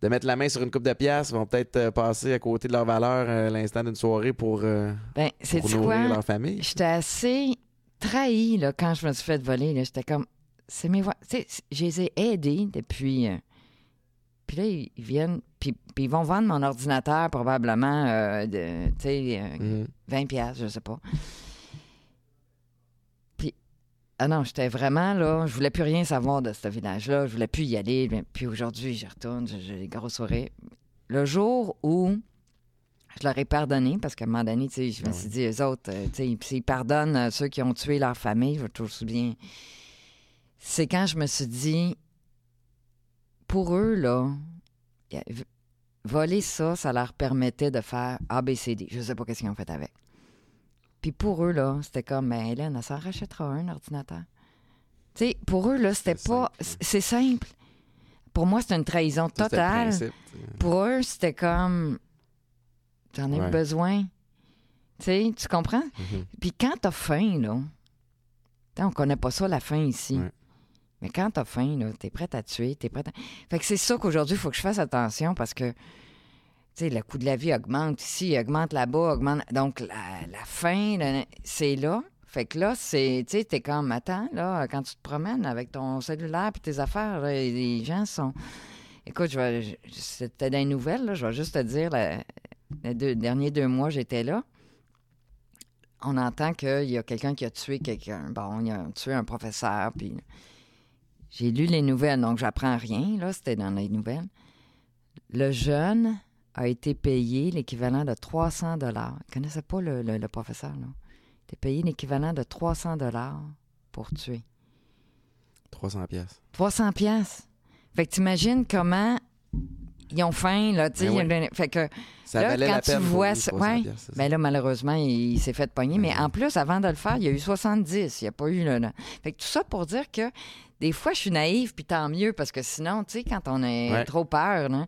de 0.02 0.08
mettre 0.08 0.26
la 0.26 0.38
main 0.38 0.47
sur 0.47 0.63
une 0.63 0.71
coupe 0.71 0.84
de 0.84 0.93
pièces, 0.93 1.34
vont 1.34 1.45
peut-être 1.45 1.89
passer 1.89 2.32
à 2.32 2.39
côté 2.39 2.69
de 2.69 2.73
leur 2.73 2.86
valeur 2.86 3.26
euh, 3.28 3.47
à 3.47 3.49
l'instant 3.49 3.84
d'une 3.84 3.95
soirée 3.95 4.32
pour, 4.32 4.62
euh, 4.63 4.93
Ben, 5.15 5.32
pour 5.60 5.69
nourrir 5.69 5.82
quoi? 5.82 6.08
leur 6.15 6.23
famille? 6.23 6.62
J'étais 6.63 6.84
assez 6.86 7.56
trahie, 7.99 8.56
là, 8.58 8.71
quand 8.71 8.93
je 8.93 9.06
me 9.06 9.12
suis 9.12 9.26
fait 9.26 9.43
voler. 9.43 9.76
J'étais 9.84 10.04
comme, 10.04 10.26
c'est 10.69 10.88
mes 10.88 11.02
voix. 11.02 11.15
Je 11.71 11.84
les 11.84 12.02
ai 12.04 12.13
aidés 12.15 12.69
depuis. 12.71 13.28
Puis 14.53 14.61
là, 14.61 14.67
ils 14.67 14.91
ils 14.97 15.03
viennent, 15.03 15.41
puis, 15.59 15.73
puis 15.95 16.03
ils 16.03 16.09
vont 16.09 16.21
vendre 16.21 16.47
mon 16.47 16.61
ordinateur 16.61 17.28
probablement, 17.32 18.05
euh, 18.05 18.45
de, 18.45 18.89
tu 18.89 18.93
sais, 18.99 19.39
euh, 19.41 19.57
Mhm. 19.82 19.88
20 20.07 20.53
je 20.53 20.67
sais 20.67 20.80
pas. 20.80 20.99
Puis 23.38 23.55
ah 24.19 24.28
non, 24.28 24.43
j'étais 24.43 24.67
vraiment 24.69 25.15
là, 25.15 25.47
je 25.47 25.53
voulais 25.55 25.71
plus 25.71 25.82
rien 25.82 26.03
savoir 26.03 26.43
de 26.43 26.53
ce 26.53 26.67
village-là, 26.67 27.25
je 27.25 27.32
voulais 27.34 27.47
plus 27.47 27.63
y 27.63 27.78
aller. 27.78 28.07
mais- 28.11 28.21
Puis 28.32 28.45
aujourd'hui, 28.45 28.93
j'y 28.93 29.07
retourne, 29.07 29.47
j'ai 29.47 29.80
des 29.80 29.88
gros 29.88 30.09
sourires. 30.09 30.49
Le 31.07 31.25
jour 31.25 31.75
où 31.82 32.15
je 33.19 33.28
leur 33.28 33.36
ai 33.39 33.45
pardonné, 33.45 33.97
parce 33.99 34.13
qu'à 34.13 34.25
un 34.25 34.28
moment 34.28 34.43
donné, 34.43 34.67
tu 34.67 34.75
sais, 34.75 34.91
je 34.91 35.03
me 35.03 35.09
Ah 35.09 35.13
suis 35.13 35.30
dit, 35.30 35.45
eux 35.45 35.65
autres, 35.65 35.89
euh, 35.91 36.05
tu 36.13 36.23
sais, 36.30 36.38
s'ils 36.41 36.61
pardonnent 36.63 37.32
ceux 37.32 37.47
qui 37.47 37.63
ont 37.63 37.73
tué 37.73 37.97
leur 37.97 38.15
famille, 38.15 38.57
je 38.59 38.63
me 38.63 38.69
toujours 38.69 38.91
souviens. 38.91 39.34
C'est 40.59 40.86
quand 40.86 41.07
je 41.07 41.17
me 41.17 41.25
suis 41.25 41.47
dit, 41.47 41.97
pour 43.47 43.75
eux, 43.75 43.95
là, 43.95 44.29
voler 46.05 46.41
ça, 46.41 46.75
ça 46.75 46.91
leur 46.93 47.13
permettait 47.13 47.71
de 47.71 47.81
faire 47.81 48.19
ABCD. 48.29 48.87
Je 48.91 49.01
sais 49.01 49.15
pas 49.15 49.25
qu'est-ce 49.25 49.39
qu'ils 49.39 49.49
ont 49.49 49.55
fait 49.55 49.69
avec. 49.69 49.93
Puis 51.01 51.11
pour 51.11 51.43
eux, 51.45 51.51
là, 51.51 51.79
c'était 51.81 52.03
comme, 52.03 52.29
ben 52.29 52.45
Hélène, 52.45 52.75
elle 52.75 52.83
s'en 52.83 52.97
rachètera 52.97 53.45
un 53.45 53.67
ordinateur. 53.69 54.21
Tu 55.15 55.25
sais, 55.27 55.37
pour 55.45 55.69
eux, 55.69 55.77
là, 55.77 55.93
c'était 55.93 56.15
pas. 56.15 56.51
simple. 56.59 56.77
C'est 56.81 57.01
simple. 57.01 57.47
Pour 58.33 58.47
moi, 58.47 58.61
c'est 58.61 58.75
une 58.75 58.83
trahison 58.85 59.29
totale. 59.29 59.89
principe. 59.89 60.13
Pour 60.59 60.83
eux, 60.85 61.01
c'était 61.03 61.33
comme. 61.33 61.99
J'en 63.15 63.31
ai 63.31 63.39
Ouais. 63.39 63.51
besoin. 63.51 64.03
Tu 64.97 65.05
sais, 65.05 65.33
tu 65.35 65.47
comprends? 65.47 65.83
Mhm. 65.83 66.25
Puis 66.41 66.51
quand 66.51 66.73
t'as 66.81 66.91
faim, 66.91 67.37
là. 67.39 67.59
on 68.79 68.89
connaît 68.91 69.15
pas 69.17 69.29
ça, 69.29 69.47
la 69.47 69.59
faim 69.59 69.83
ici. 69.83 70.17
Ouais. 70.17 70.31
Mais 71.04 71.10
quand 71.10 71.32
t'as 71.32 71.43
faim, 71.43 71.76
là, 71.78 71.88
t'es 71.99 72.10
prête 72.10 72.34
à 72.34 72.41
tuer, 72.41 72.76
t'es 72.76 72.88
prête 72.88 73.10
à... 73.10 73.12
Fait 73.49 73.60
que 73.60 73.66
c'est 73.66 73.76
ça 73.76 73.97
qu'aujourd'hui, 73.97 74.36
il 74.36 74.39
faut 74.39 74.49
que 74.49 74.56
je 74.56 74.62
fasse 74.62 74.80
attention 74.80 75.36
parce 75.36 75.54
que, 75.54 75.70
tu 75.72 75.76
sais, 76.76 76.89
le 76.89 77.01
coût 77.01 77.18
de 77.18 77.26
la 77.26 77.36
vie 77.36 77.54
augmente 77.54 78.01
ici, 78.01 78.39
augmente 78.39 78.72
là-bas, 78.72 79.16
augmente... 79.16 79.41
Donc, 79.51 79.82
la, 79.82 80.45
faim, 80.45 81.26
c'est 81.43 81.76
là. 81.76 82.01
Fait 82.26 82.45
que 82.45 82.58
là, 82.58 82.74
c'est, 82.78 83.26
tu 83.28 83.38
sais, 83.38 83.43
t'es 83.43 83.60
comme, 83.60 83.91
attends, 83.91 84.30
là, 84.32 84.66
quand 84.70 84.82
tu 84.82 84.95
te 84.95 85.01
promènes 85.01 85.45
avec 85.45 85.74
ton 85.74 85.99
cellulaire 85.99 86.54
puis 86.54 86.62
tes 86.62 86.80
affaires, 86.80 87.22
les 87.22 87.84
gens 87.84 88.06
sont... 88.06 88.34
Écoute, 89.06 89.30
je 89.30 89.38
vais, 89.38 89.78
c'était 89.91 90.49
les 90.51 90.64
nouvelles, 90.64 91.04
là, 91.04 91.16
je 91.16 91.28
vais 91.28 91.34
juste 91.34 91.56
te 91.56 91.62
dire, 91.62 91.89
les 92.86 92.93
deux, 92.93 93.14
derniers 93.14 93.51
deux 93.51 93.68
mois, 93.68 93.89
j'étais 93.89 94.24
là. 94.24 94.45
On 96.01 96.16
entend 96.16 96.54
qu'il 96.54 96.89
y 96.89 96.97
a 96.97 97.04
quelqu'un 97.04 97.36
qui 97.36 97.43
a 97.43 97.51
tué 97.51 97.80
quelqu'un. 97.80 98.30
Bon, 98.30 98.62
il 98.62 98.72
a 98.72 98.86
tué 98.95 99.12
un 99.12 99.26
professeur, 99.26 99.91
puis 99.97 100.16
j'ai 101.36 101.51
lu 101.51 101.65
les 101.65 101.81
nouvelles, 101.81 102.21
donc 102.21 102.38
j'apprends 102.38 102.77
rien, 102.77 103.17
là, 103.17 103.34
c'était 103.34 103.55
dans 103.55 103.71
les 103.71 103.89
nouvelles. 103.89 104.27
Le 105.31 105.49
jeune 105.51 106.19
a 106.53 106.67
été 106.67 106.93
payé 106.93 107.49
l'équivalent 107.49 108.05
de 108.05 108.13
300 108.13 108.77
dollars. 108.77 109.17
Il 109.27 109.34
connaissait 109.34 109.63
pas 109.63 109.81
le, 109.81 110.03
le- 110.03 110.19
le 110.19 110.27
professeur, 110.27 110.75
là. 110.75 110.86
Il 110.86 111.43
était 111.47 111.55
payé 111.55 111.81
l'équivalent 111.81 112.34
de 112.34 112.43
300 112.43 112.97
dollars 112.97 113.41
pour 113.91 114.09
tuer. 114.13 114.43
300 115.71 116.05
pièces. 116.05 116.39
300 116.51 116.91
pièces. 116.91 117.47
Fait 117.95 118.05
que 118.05 118.11
t'imagines 118.11 118.65
comment 118.67 119.17
ils 120.16 120.24
ont 120.24 120.32
faim, 120.32 120.72
là, 120.74 120.89
tu 120.89 120.99
sais. 120.99 121.05
Ben 121.07 121.11
oui. 121.16 121.24
il 121.30 121.43
y 121.43 121.45
a- 121.45 121.49
Fait 121.53 121.68
que, 121.68 121.88
Ça 122.26 122.41
Là, 122.41 122.47
valait 122.49 122.66
quand 122.68 122.74
la 122.76 122.82
tu 122.82 122.91
peine. 122.91 122.99
pour 123.01 123.09
vois 123.09 123.36
ça- 123.36 123.51
300 123.51 123.76
ouais, 123.76 123.84
ben 124.16 124.28
là, 124.32 124.38
malheureusement, 124.39 124.93
il, 124.95 125.34
il 125.34 125.39
s'est 125.39 125.53
fait 125.53 125.72
pogner. 125.72 125.99
Mais 125.99 126.14
Mhm. 126.16 126.22
en 126.22 126.30
plus, 126.30 126.57
avant 126.57 126.80
de 126.80 126.88
le 126.88 126.95
faire, 126.95 127.18
il 127.18 127.24
y 127.24 127.28
a 127.28 127.32
eu 127.32 127.38
70. 127.39 128.22
Il 128.22 128.24
n'y 128.26 128.30
a 128.30 128.32
pas 128.32 128.47
eu 128.47 128.64
le. 128.64 128.80
le- 128.80 128.89
Fait 129.24 129.32
que 129.34 129.38
tout 129.38 129.47
ça 129.47 129.64
pour 129.64 129.86
dire 129.86 130.09
que 130.11 130.32
des 130.80 130.91
fois, 130.93 131.14
je 131.14 131.20
suis 131.20 131.32
naïve, 131.32 131.74
puis 131.76 131.86
tant 131.86 132.09
mieux, 132.09 132.34
parce 132.34 132.51
que 132.51 132.61
sinon, 132.64 133.03
tu 133.03 133.20
sais, 133.20 133.24
quand 133.24 133.41
on 133.47 133.61
a 133.61 133.68
Ouais. 133.68 134.03
trop 134.05 134.26
peur, 134.26 134.70
là, 134.70 134.86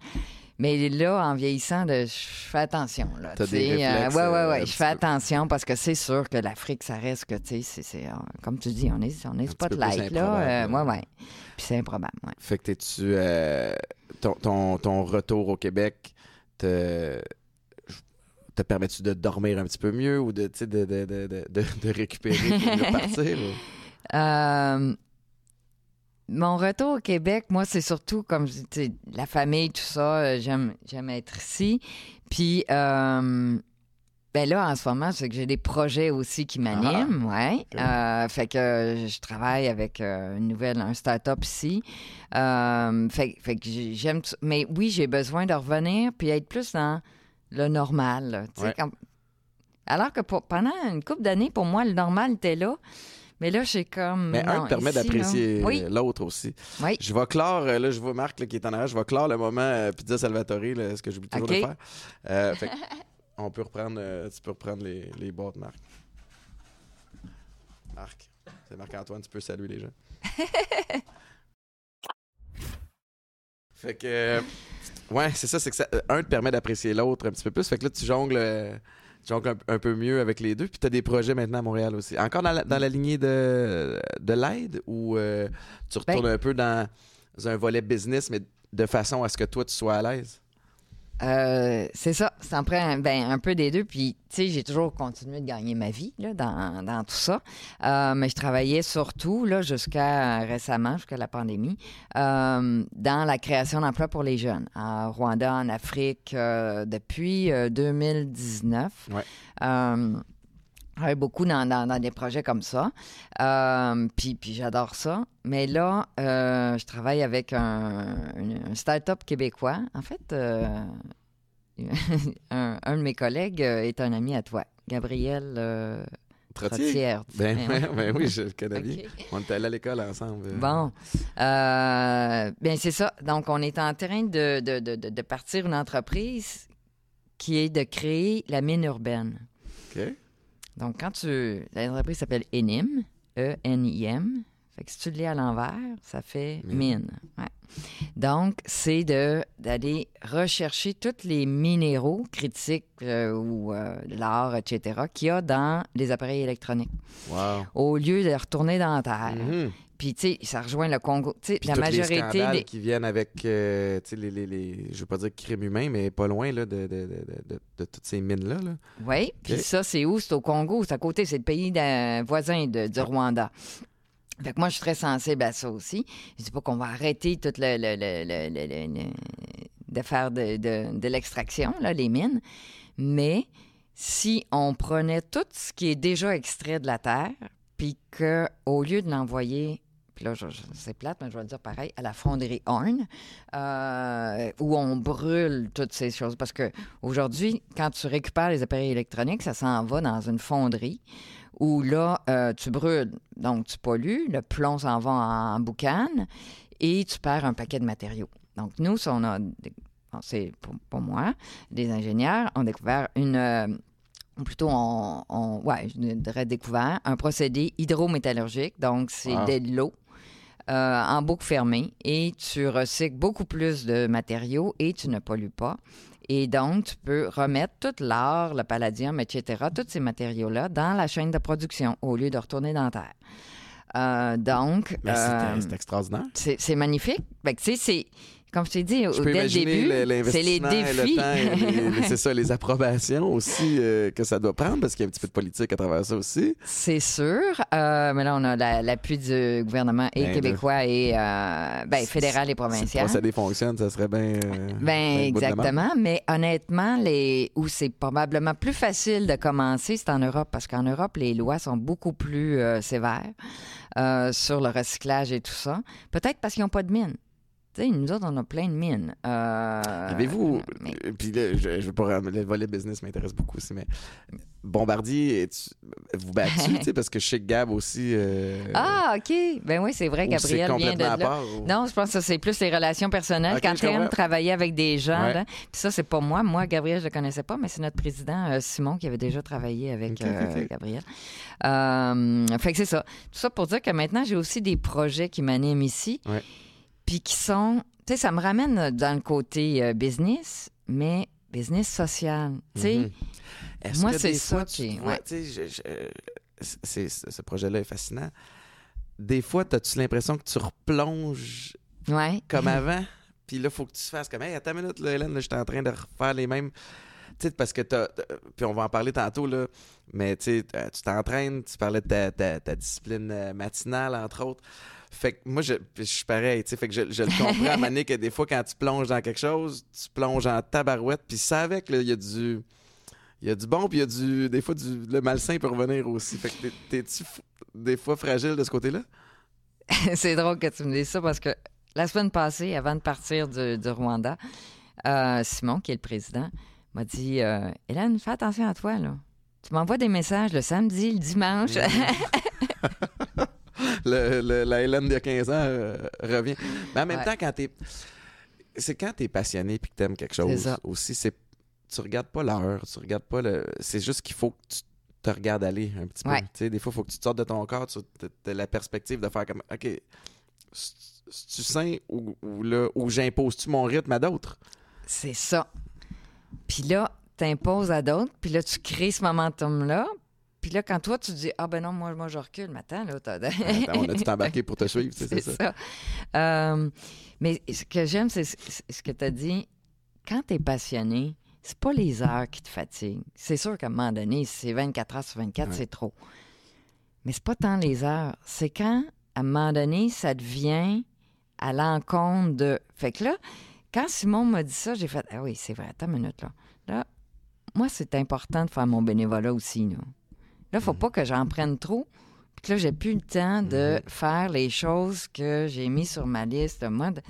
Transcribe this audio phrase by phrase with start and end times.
[0.57, 3.09] mais là, en vieillissant, je fais attention.
[3.21, 4.59] Là, T'as des réflexes, ouais, ouais, euh, ouais.
[4.61, 7.81] petit Je fais attention parce que c'est sûr que l'Afrique, ça reste que, tu sais,
[7.83, 10.39] c'est- euh, comme tu dis, on est, on est spotlight, là.
[10.65, 11.03] euh, ouais, ouais.
[11.57, 12.33] Puis c'est improbable, ouais.
[12.39, 13.01] Fait que t'es-tu.
[13.03, 13.73] euh,
[14.21, 16.13] ton, ton, ton retour au Québec
[16.57, 17.21] te.
[18.55, 22.37] Te permets-tu de dormir un petit peu mieux ou de, de, de, de, de, récupérer
[22.77, 22.87] pour
[23.35, 24.95] ou- Euh,
[26.27, 28.47] mon retour au Québec, moi, c'est surtout comme
[29.11, 30.17] la famille, tout ça.
[30.19, 31.79] euh, J'aime, j'aime être ici.
[32.29, 33.57] Puis, euh,
[34.33, 37.25] ben là, en ce moment, c'est que j'ai des projets aussi qui m'animent.
[37.25, 37.65] ouais.
[37.73, 37.79] ok.
[37.79, 41.81] Euh, fait que je travaille avec euh, une nouvelle, un start-up ici.
[42.35, 44.21] Euh, fait, fait que j'ai- j'aime.
[44.41, 47.01] Mais oui, j'ai besoin de revenir puis être plus dans
[47.51, 48.31] le normal.
[48.31, 48.73] là, Ouais.
[48.77, 48.91] quand-
[49.85, 52.75] Alors que pour- pendant une couple d'années, pour moi, le normal était là.
[53.41, 54.29] Mais là, j'ai comme.
[54.31, 56.55] Mais un non, te permet d'apprécier Oui, l'autre aussi.
[56.81, 56.95] oui.
[57.01, 59.03] Je vais clore, euh, là, je vois Marc là, qui est en arrière, je vais
[59.03, 61.75] clore le moment euh, Pizza Salvatore, là, ce que j'oublie toujours de faire.
[62.29, 62.69] Euh, fait
[63.37, 65.75] on peut reprendre, euh, tu peux reprendre les, les boîtes, Marc.
[67.93, 68.29] Marc,
[68.67, 69.91] c'est Marc-Antoine, tu peux saluer les gens.
[73.73, 74.41] fait que, euh,
[75.11, 77.51] ouais, c'est ça, c'est que ça, euh, un te permet d'apprécier l'autre un petit peu
[77.51, 77.67] plus.
[77.67, 78.37] Fait que là, tu jongles,
[79.27, 80.67] jongles un, un peu mieux avec les deux.
[80.67, 82.17] Puis tu as des projets maintenant à Montréal aussi.
[82.19, 85.47] Encore dans la, dans la lignée de, de l'aide ou euh,
[85.89, 86.87] tu Ben retournes un peu dans
[87.45, 88.41] un volet business, mais
[88.73, 90.41] de façon à ce que toi, tu sois à l'aise?
[91.23, 92.33] Euh, c'est ça.
[92.41, 93.83] Ça en prend un, ben, un peu des deux.
[93.83, 97.41] Puis, tu sais, j'ai toujours continué de gagner ma vie là, dans, dans tout ça.
[97.83, 101.77] Euh, mais je travaillais surtout, là, jusqu'à récemment, jusqu'à la pandémie,
[102.17, 104.67] euh, dans la création d'emplois pour les jeunes.
[104.75, 108.91] En Rwanda, en Afrique, euh, depuis euh, 2019.
[109.11, 109.23] Ouais.
[110.95, 112.91] Travaille beaucoup dans, dans- dans des projets comme ça.
[113.41, 115.25] Euh, puis puis j'adore ça.
[115.43, 118.15] Mais là, euh, je travaille avec un,
[118.73, 119.79] start-up québécois.
[119.93, 120.65] En fait, euh,
[122.51, 126.05] un, un de mes collègues est un ami à toi, Gabriel
[126.53, 127.17] Trottier?
[127.37, 129.03] Ben, Ben ben oui, je le connais bien.
[129.19, 129.25] OK.
[129.33, 130.53] On était allés à l'école ensemble.
[130.53, 130.91] Bon.
[131.37, 133.13] Euh, bien, c'est ça.
[133.21, 136.69] Donc, on est en train de, de, de, de- de partir une entreprise
[137.37, 139.45] qui est de créer la mine urbaine.
[139.93, 140.01] OK.
[140.77, 141.65] Donc, quand tu.
[141.75, 143.03] L'entreprise s'appelle ENIM,
[143.37, 144.43] E-N-I-M.
[144.75, 147.09] Fait que si tu le lis à l'envers, ça fait Mine.
[147.37, 147.45] Ouais.
[148.15, 155.31] Donc, c'est d'aller rechercher tous les minéraux critiques euh, ou euh, l'or, etc., qu'il y
[155.31, 156.91] a dans les appareils électroniques.
[157.29, 157.65] Wow.
[157.73, 159.35] Au lieu de retourner dans la terre.
[159.35, 159.71] Mhm.
[159.97, 161.33] Puis, tu sais, ça rejoint le Congo.
[161.41, 162.63] Tu sais, la les majorité scandales des.
[162.63, 165.89] qui viennent avec, euh, tu sais, les, les, les- je veux pas dire crimes humains,
[165.89, 167.07] mais pas loin là, de, de,
[167.47, 168.55] de, de, toutes ces mines-là.
[168.63, 168.75] Là.
[169.05, 170.19] Oui, puis ça, c'est où?
[170.19, 171.71] C'est au Congo, c'est à côté, c'est le pays
[172.27, 173.51] voisin du Rwanda.
[174.43, 176.05] Fait que moi, je suis très sensible à ça aussi.
[176.37, 179.11] Je dis pas qu'on va arrêter tout le, le- le- le-
[179.87, 182.41] de faire de, de- de l'extraction, là, les mines,
[182.97, 183.45] mais
[183.93, 187.31] si on prenait tout ce qui est déjà extrait de la terre,
[187.77, 189.81] puis qu'au lieu de l'envoyer
[190.15, 190.33] puis là,
[190.73, 193.05] c'est plate, mais je vais le dire pareil, à la fonderie Horn,
[193.53, 196.35] euh, où on brûle toutes ces choses.
[196.35, 201.01] Parce que aujourd'hui, quand tu récupères les appareils électroniques, ça s'en va dans une fonderie
[201.59, 203.13] où là, euh, tu brûles.
[203.37, 206.07] Donc, tu pollues, le plomb s'en va en, en boucan
[206.79, 208.29] et tu perds un paquet de matériaux.
[208.57, 211.33] Donc, nous, si on a, bon, c'est pour, pour moi,
[211.71, 213.35] des ingénieurs ont découvert une.
[213.35, 213.67] euh,
[214.37, 218.77] ou plutôt, on, on- ouais, je dirais découvert un procédé hydrométallurgique.
[218.79, 219.93] Donc, c'est de l'eau
[220.69, 225.49] euh, en boucle fermée et tu recycles beaucoup plus de matériaux et tu ne pollues
[225.49, 225.77] pas.
[226.27, 231.05] Et donc, tu peux remettre tout l'or, le palladium, etc., tous ces matériaux-là dans la
[231.07, 233.13] chaîne de production au lieu de retourner dans la terre.
[233.95, 236.25] Euh, donc, euh, c'est extraordinaire.
[236.33, 237.21] c'est magnifique.
[237.57, 238.07] C'est,
[238.55, 241.17] comme je t'ai dit, Je dès le début, c'est les défis.
[241.17, 245.07] Le c'est ça, les approbations aussi euh, que ça doit prendre parce qu'il y a
[245.07, 246.55] un petit peu de politique à travers ça aussi.
[246.63, 247.41] C'est sûr.
[247.73, 252.05] Euh, mais là, on a la- l'appui du gouvernement et Ben, québécois et euh, ben,
[252.05, 253.05] fédéral et Si provincial.
[253.05, 254.39] procédé fonctionne, ça serait bien.
[254.79, 255.21] Ben, marde.
[255.25, 255.89] exactement.
[255.97, 260.83] Mais honnêtement, les où c'est probablement plus facile de commencer, c'est en Europe, parce qu'en
[260.83, 263.21] Europe, les lois sont beaucoup plus sévères
[264.31, 265.81] sur le recyclage et tout ça.
[266.11, 267.15] Peut-être parce qu'ils n'ont pas de mines.
[267.75, 269.15] Sais, nous autres, on a plein de mines.
[269.25, 270.61] Euh, Avez-vous.
[270.81, 273.85] mais- euh, Puis là, je, je ram- Le volet business m'intéresse beaucoup aussi, mais
[274.63, 275.47] Bombardier,
[276.17, 276.51] vous battu,
[276.95, 278.13] parce que que Gab aussi.
[278.15, 279.31] euh, Ah, OK.
[279.63, 281.17] Ben oui, c'est vrai, Gabriel vient de là.
[281.17, 283.57] part, ou- Non, je pense que c'est plus les relations personnelles.
[283.57, 285.33] Ok, Quand tu aimes travailler avec des gens, Ouais.
[285.33, 286.41] là, puis ça, c'est pas moi.
[286.43, 289.41] Moi, Gabriel, je le connaissais pas, mais c'est notre président, euh, Simon, qui avait déjà
[289.43, 290.67] travaillé avec Ok, ok, euh, ok.
[290.69, 291.03] Gabriel.
[291.65, 293.03] Euh, fait que c'est ça.
[293.31, 296.41] Tout ça pour dire que maintenant, j'ai aussi des projets qui m'animent ici, Ouais.
[297.05, 297.81] Puis qui sont...
[298.05, 302.53] Tu sais, ça me ramène dans le côté euh, business, mais business social.
[302.75, 303.11] Tu sais, Mhm.
[303.83, 305.19] Est-ce Moi, c'est des ça qui- ouais.
[306.61, 308.29] ce projet-là est fascinant.
[309.19, 311.77] Des fois, as-tu l'impression que tu replonges
[312.07, 312.41] ouais.
[312.47, 313.03] comme avant?
[313.47, 315.39] Puis là, il faut que tu fasses comme, hey, attends une minute, là, Hélène, là,
[315.39, 316.71] je suis en train de refaire les mêmes.
[317.37, 318.07] Tu sais, parce que t'as.
[318.55, 319.67] Puis on va en parler tantôt, là.
[320.13, 324.15] Mais tu sais, euh, tu t'entraînes, tu parlais de ta, ta- ta discipline euh, matinale,
[324.15, 324.63] entre autres.
[325.15, 326.75] Fait que moi, je, je suis pareil, tu sais.
[326.77, 329.21] Fait que je, je le comprends à Mané que des fois, quand tu plonges dans
[329.21, 331.21] quelque chose, tu plonges en tabarouette.
[331.27, 332.61] Puis ça avec, là, il y a du.
[333.41, 334.49] Il y a du bon, puis il y a du.
[334.49, 336.37] Des fois, du, le malsain peut revenir aussi.
[336.37, 337.23] Fait que t'es- t'es-tu
[337.73, 339.01] des fois fragile de ce côté-là?
[340.15, 341.49] c'est drôle que tu me dises ça parce que
[341.95, 344.37] la semaine passée, avant de partir du, du Rwanda,
[345.05, 346.49] euh, Simon, qui est le président,
[346.93, 349.15] m'a dit euh, Hélène, fais attention à toi, là.
[349.61, 351.71] Tu m'envoies des messages le samedi, le dimanche.
[354.05, 356.55] le, le- la Hélène a 15 ans euh, revient.
[356.93, 357.25] Mais en même Ouais.
[357.25, 357.69] temps, quand t'es.
[358.77, 360.79] C'est quand t'es passionné puis que t'aimes quelque chose ça.
[360.83, 361.33] aussi, c'est.
[361.89, 363.65] Tu regardes pas l'heure, tu regardes pas le.
[363.79, 364.79] C'est juste qu'il faut que tu
[365.21, 366.29] te regardes aller un petit peu.
[366.31, 366.69] Ouais.
[366.69, 367.99] Des fois, il faut que tu te sortes de ton corps, tu
[368.47, 374.19] as la perspective de faire comme OK, tu sain ou, ou j'impose-tu mon rythme à
[374.19, 374.57] d'autres?
[375.07, 375.67] c'est ça.
[376.67, 380.07] Puis là, t'imposes à d'autres, puis là, tu crées ce momentum-là.
[380.65, 383.03] Puis là, quand toi, tu dis Ah ben non, moi, moi je recule, mais attends,
[383.03, 383.33] là, t'as...
[383.35, 385.51] Attends, on a tout embarqué pour te suivre, c'est ça.
[385.53, 385.75] ça.
[386.35, 386.89] Euh,
[387.39, 389.67] mais ce que j'aime, c'est c'est ce que tu as dit.
[390.27, 393.21] Quand tu es passionné, c'est pas les heures qui te fatiguent.
[393.35, 395.75] C'est sûr qu'à un moment donné, si c'est 24 heures sur 24, Ouais.
[395.75, 396.15] c'est trop.
[397.25, 398.35] Mais c'est pas tant les heures.
[398.43, 399.03] C'est quand,
[399.35, 401.03] à un moment donné, ça devient
[401.59, 402.79] à l'encontre de.
[402.95, 403.37] Fait que là,
[403.93, 406.51] quand Simon m'a dit ça, j'ai fait Ah oui, c'est vrai, attends une minute là.
[406.87, 407.05] Là,
[407.75, 409.89] moi, c'est important de faire mon bénévolat aussi.
[409.89, 409.97] Là,
[410.75, 412.07] là faut pas que j'en prenne trop.
[412.61, 416.45] Puis là, j'ai plus le temps de faire les choses que j'ai mis sur ma
[416.45, 416.83] liste.
[416.89, 417.21] Moi, de-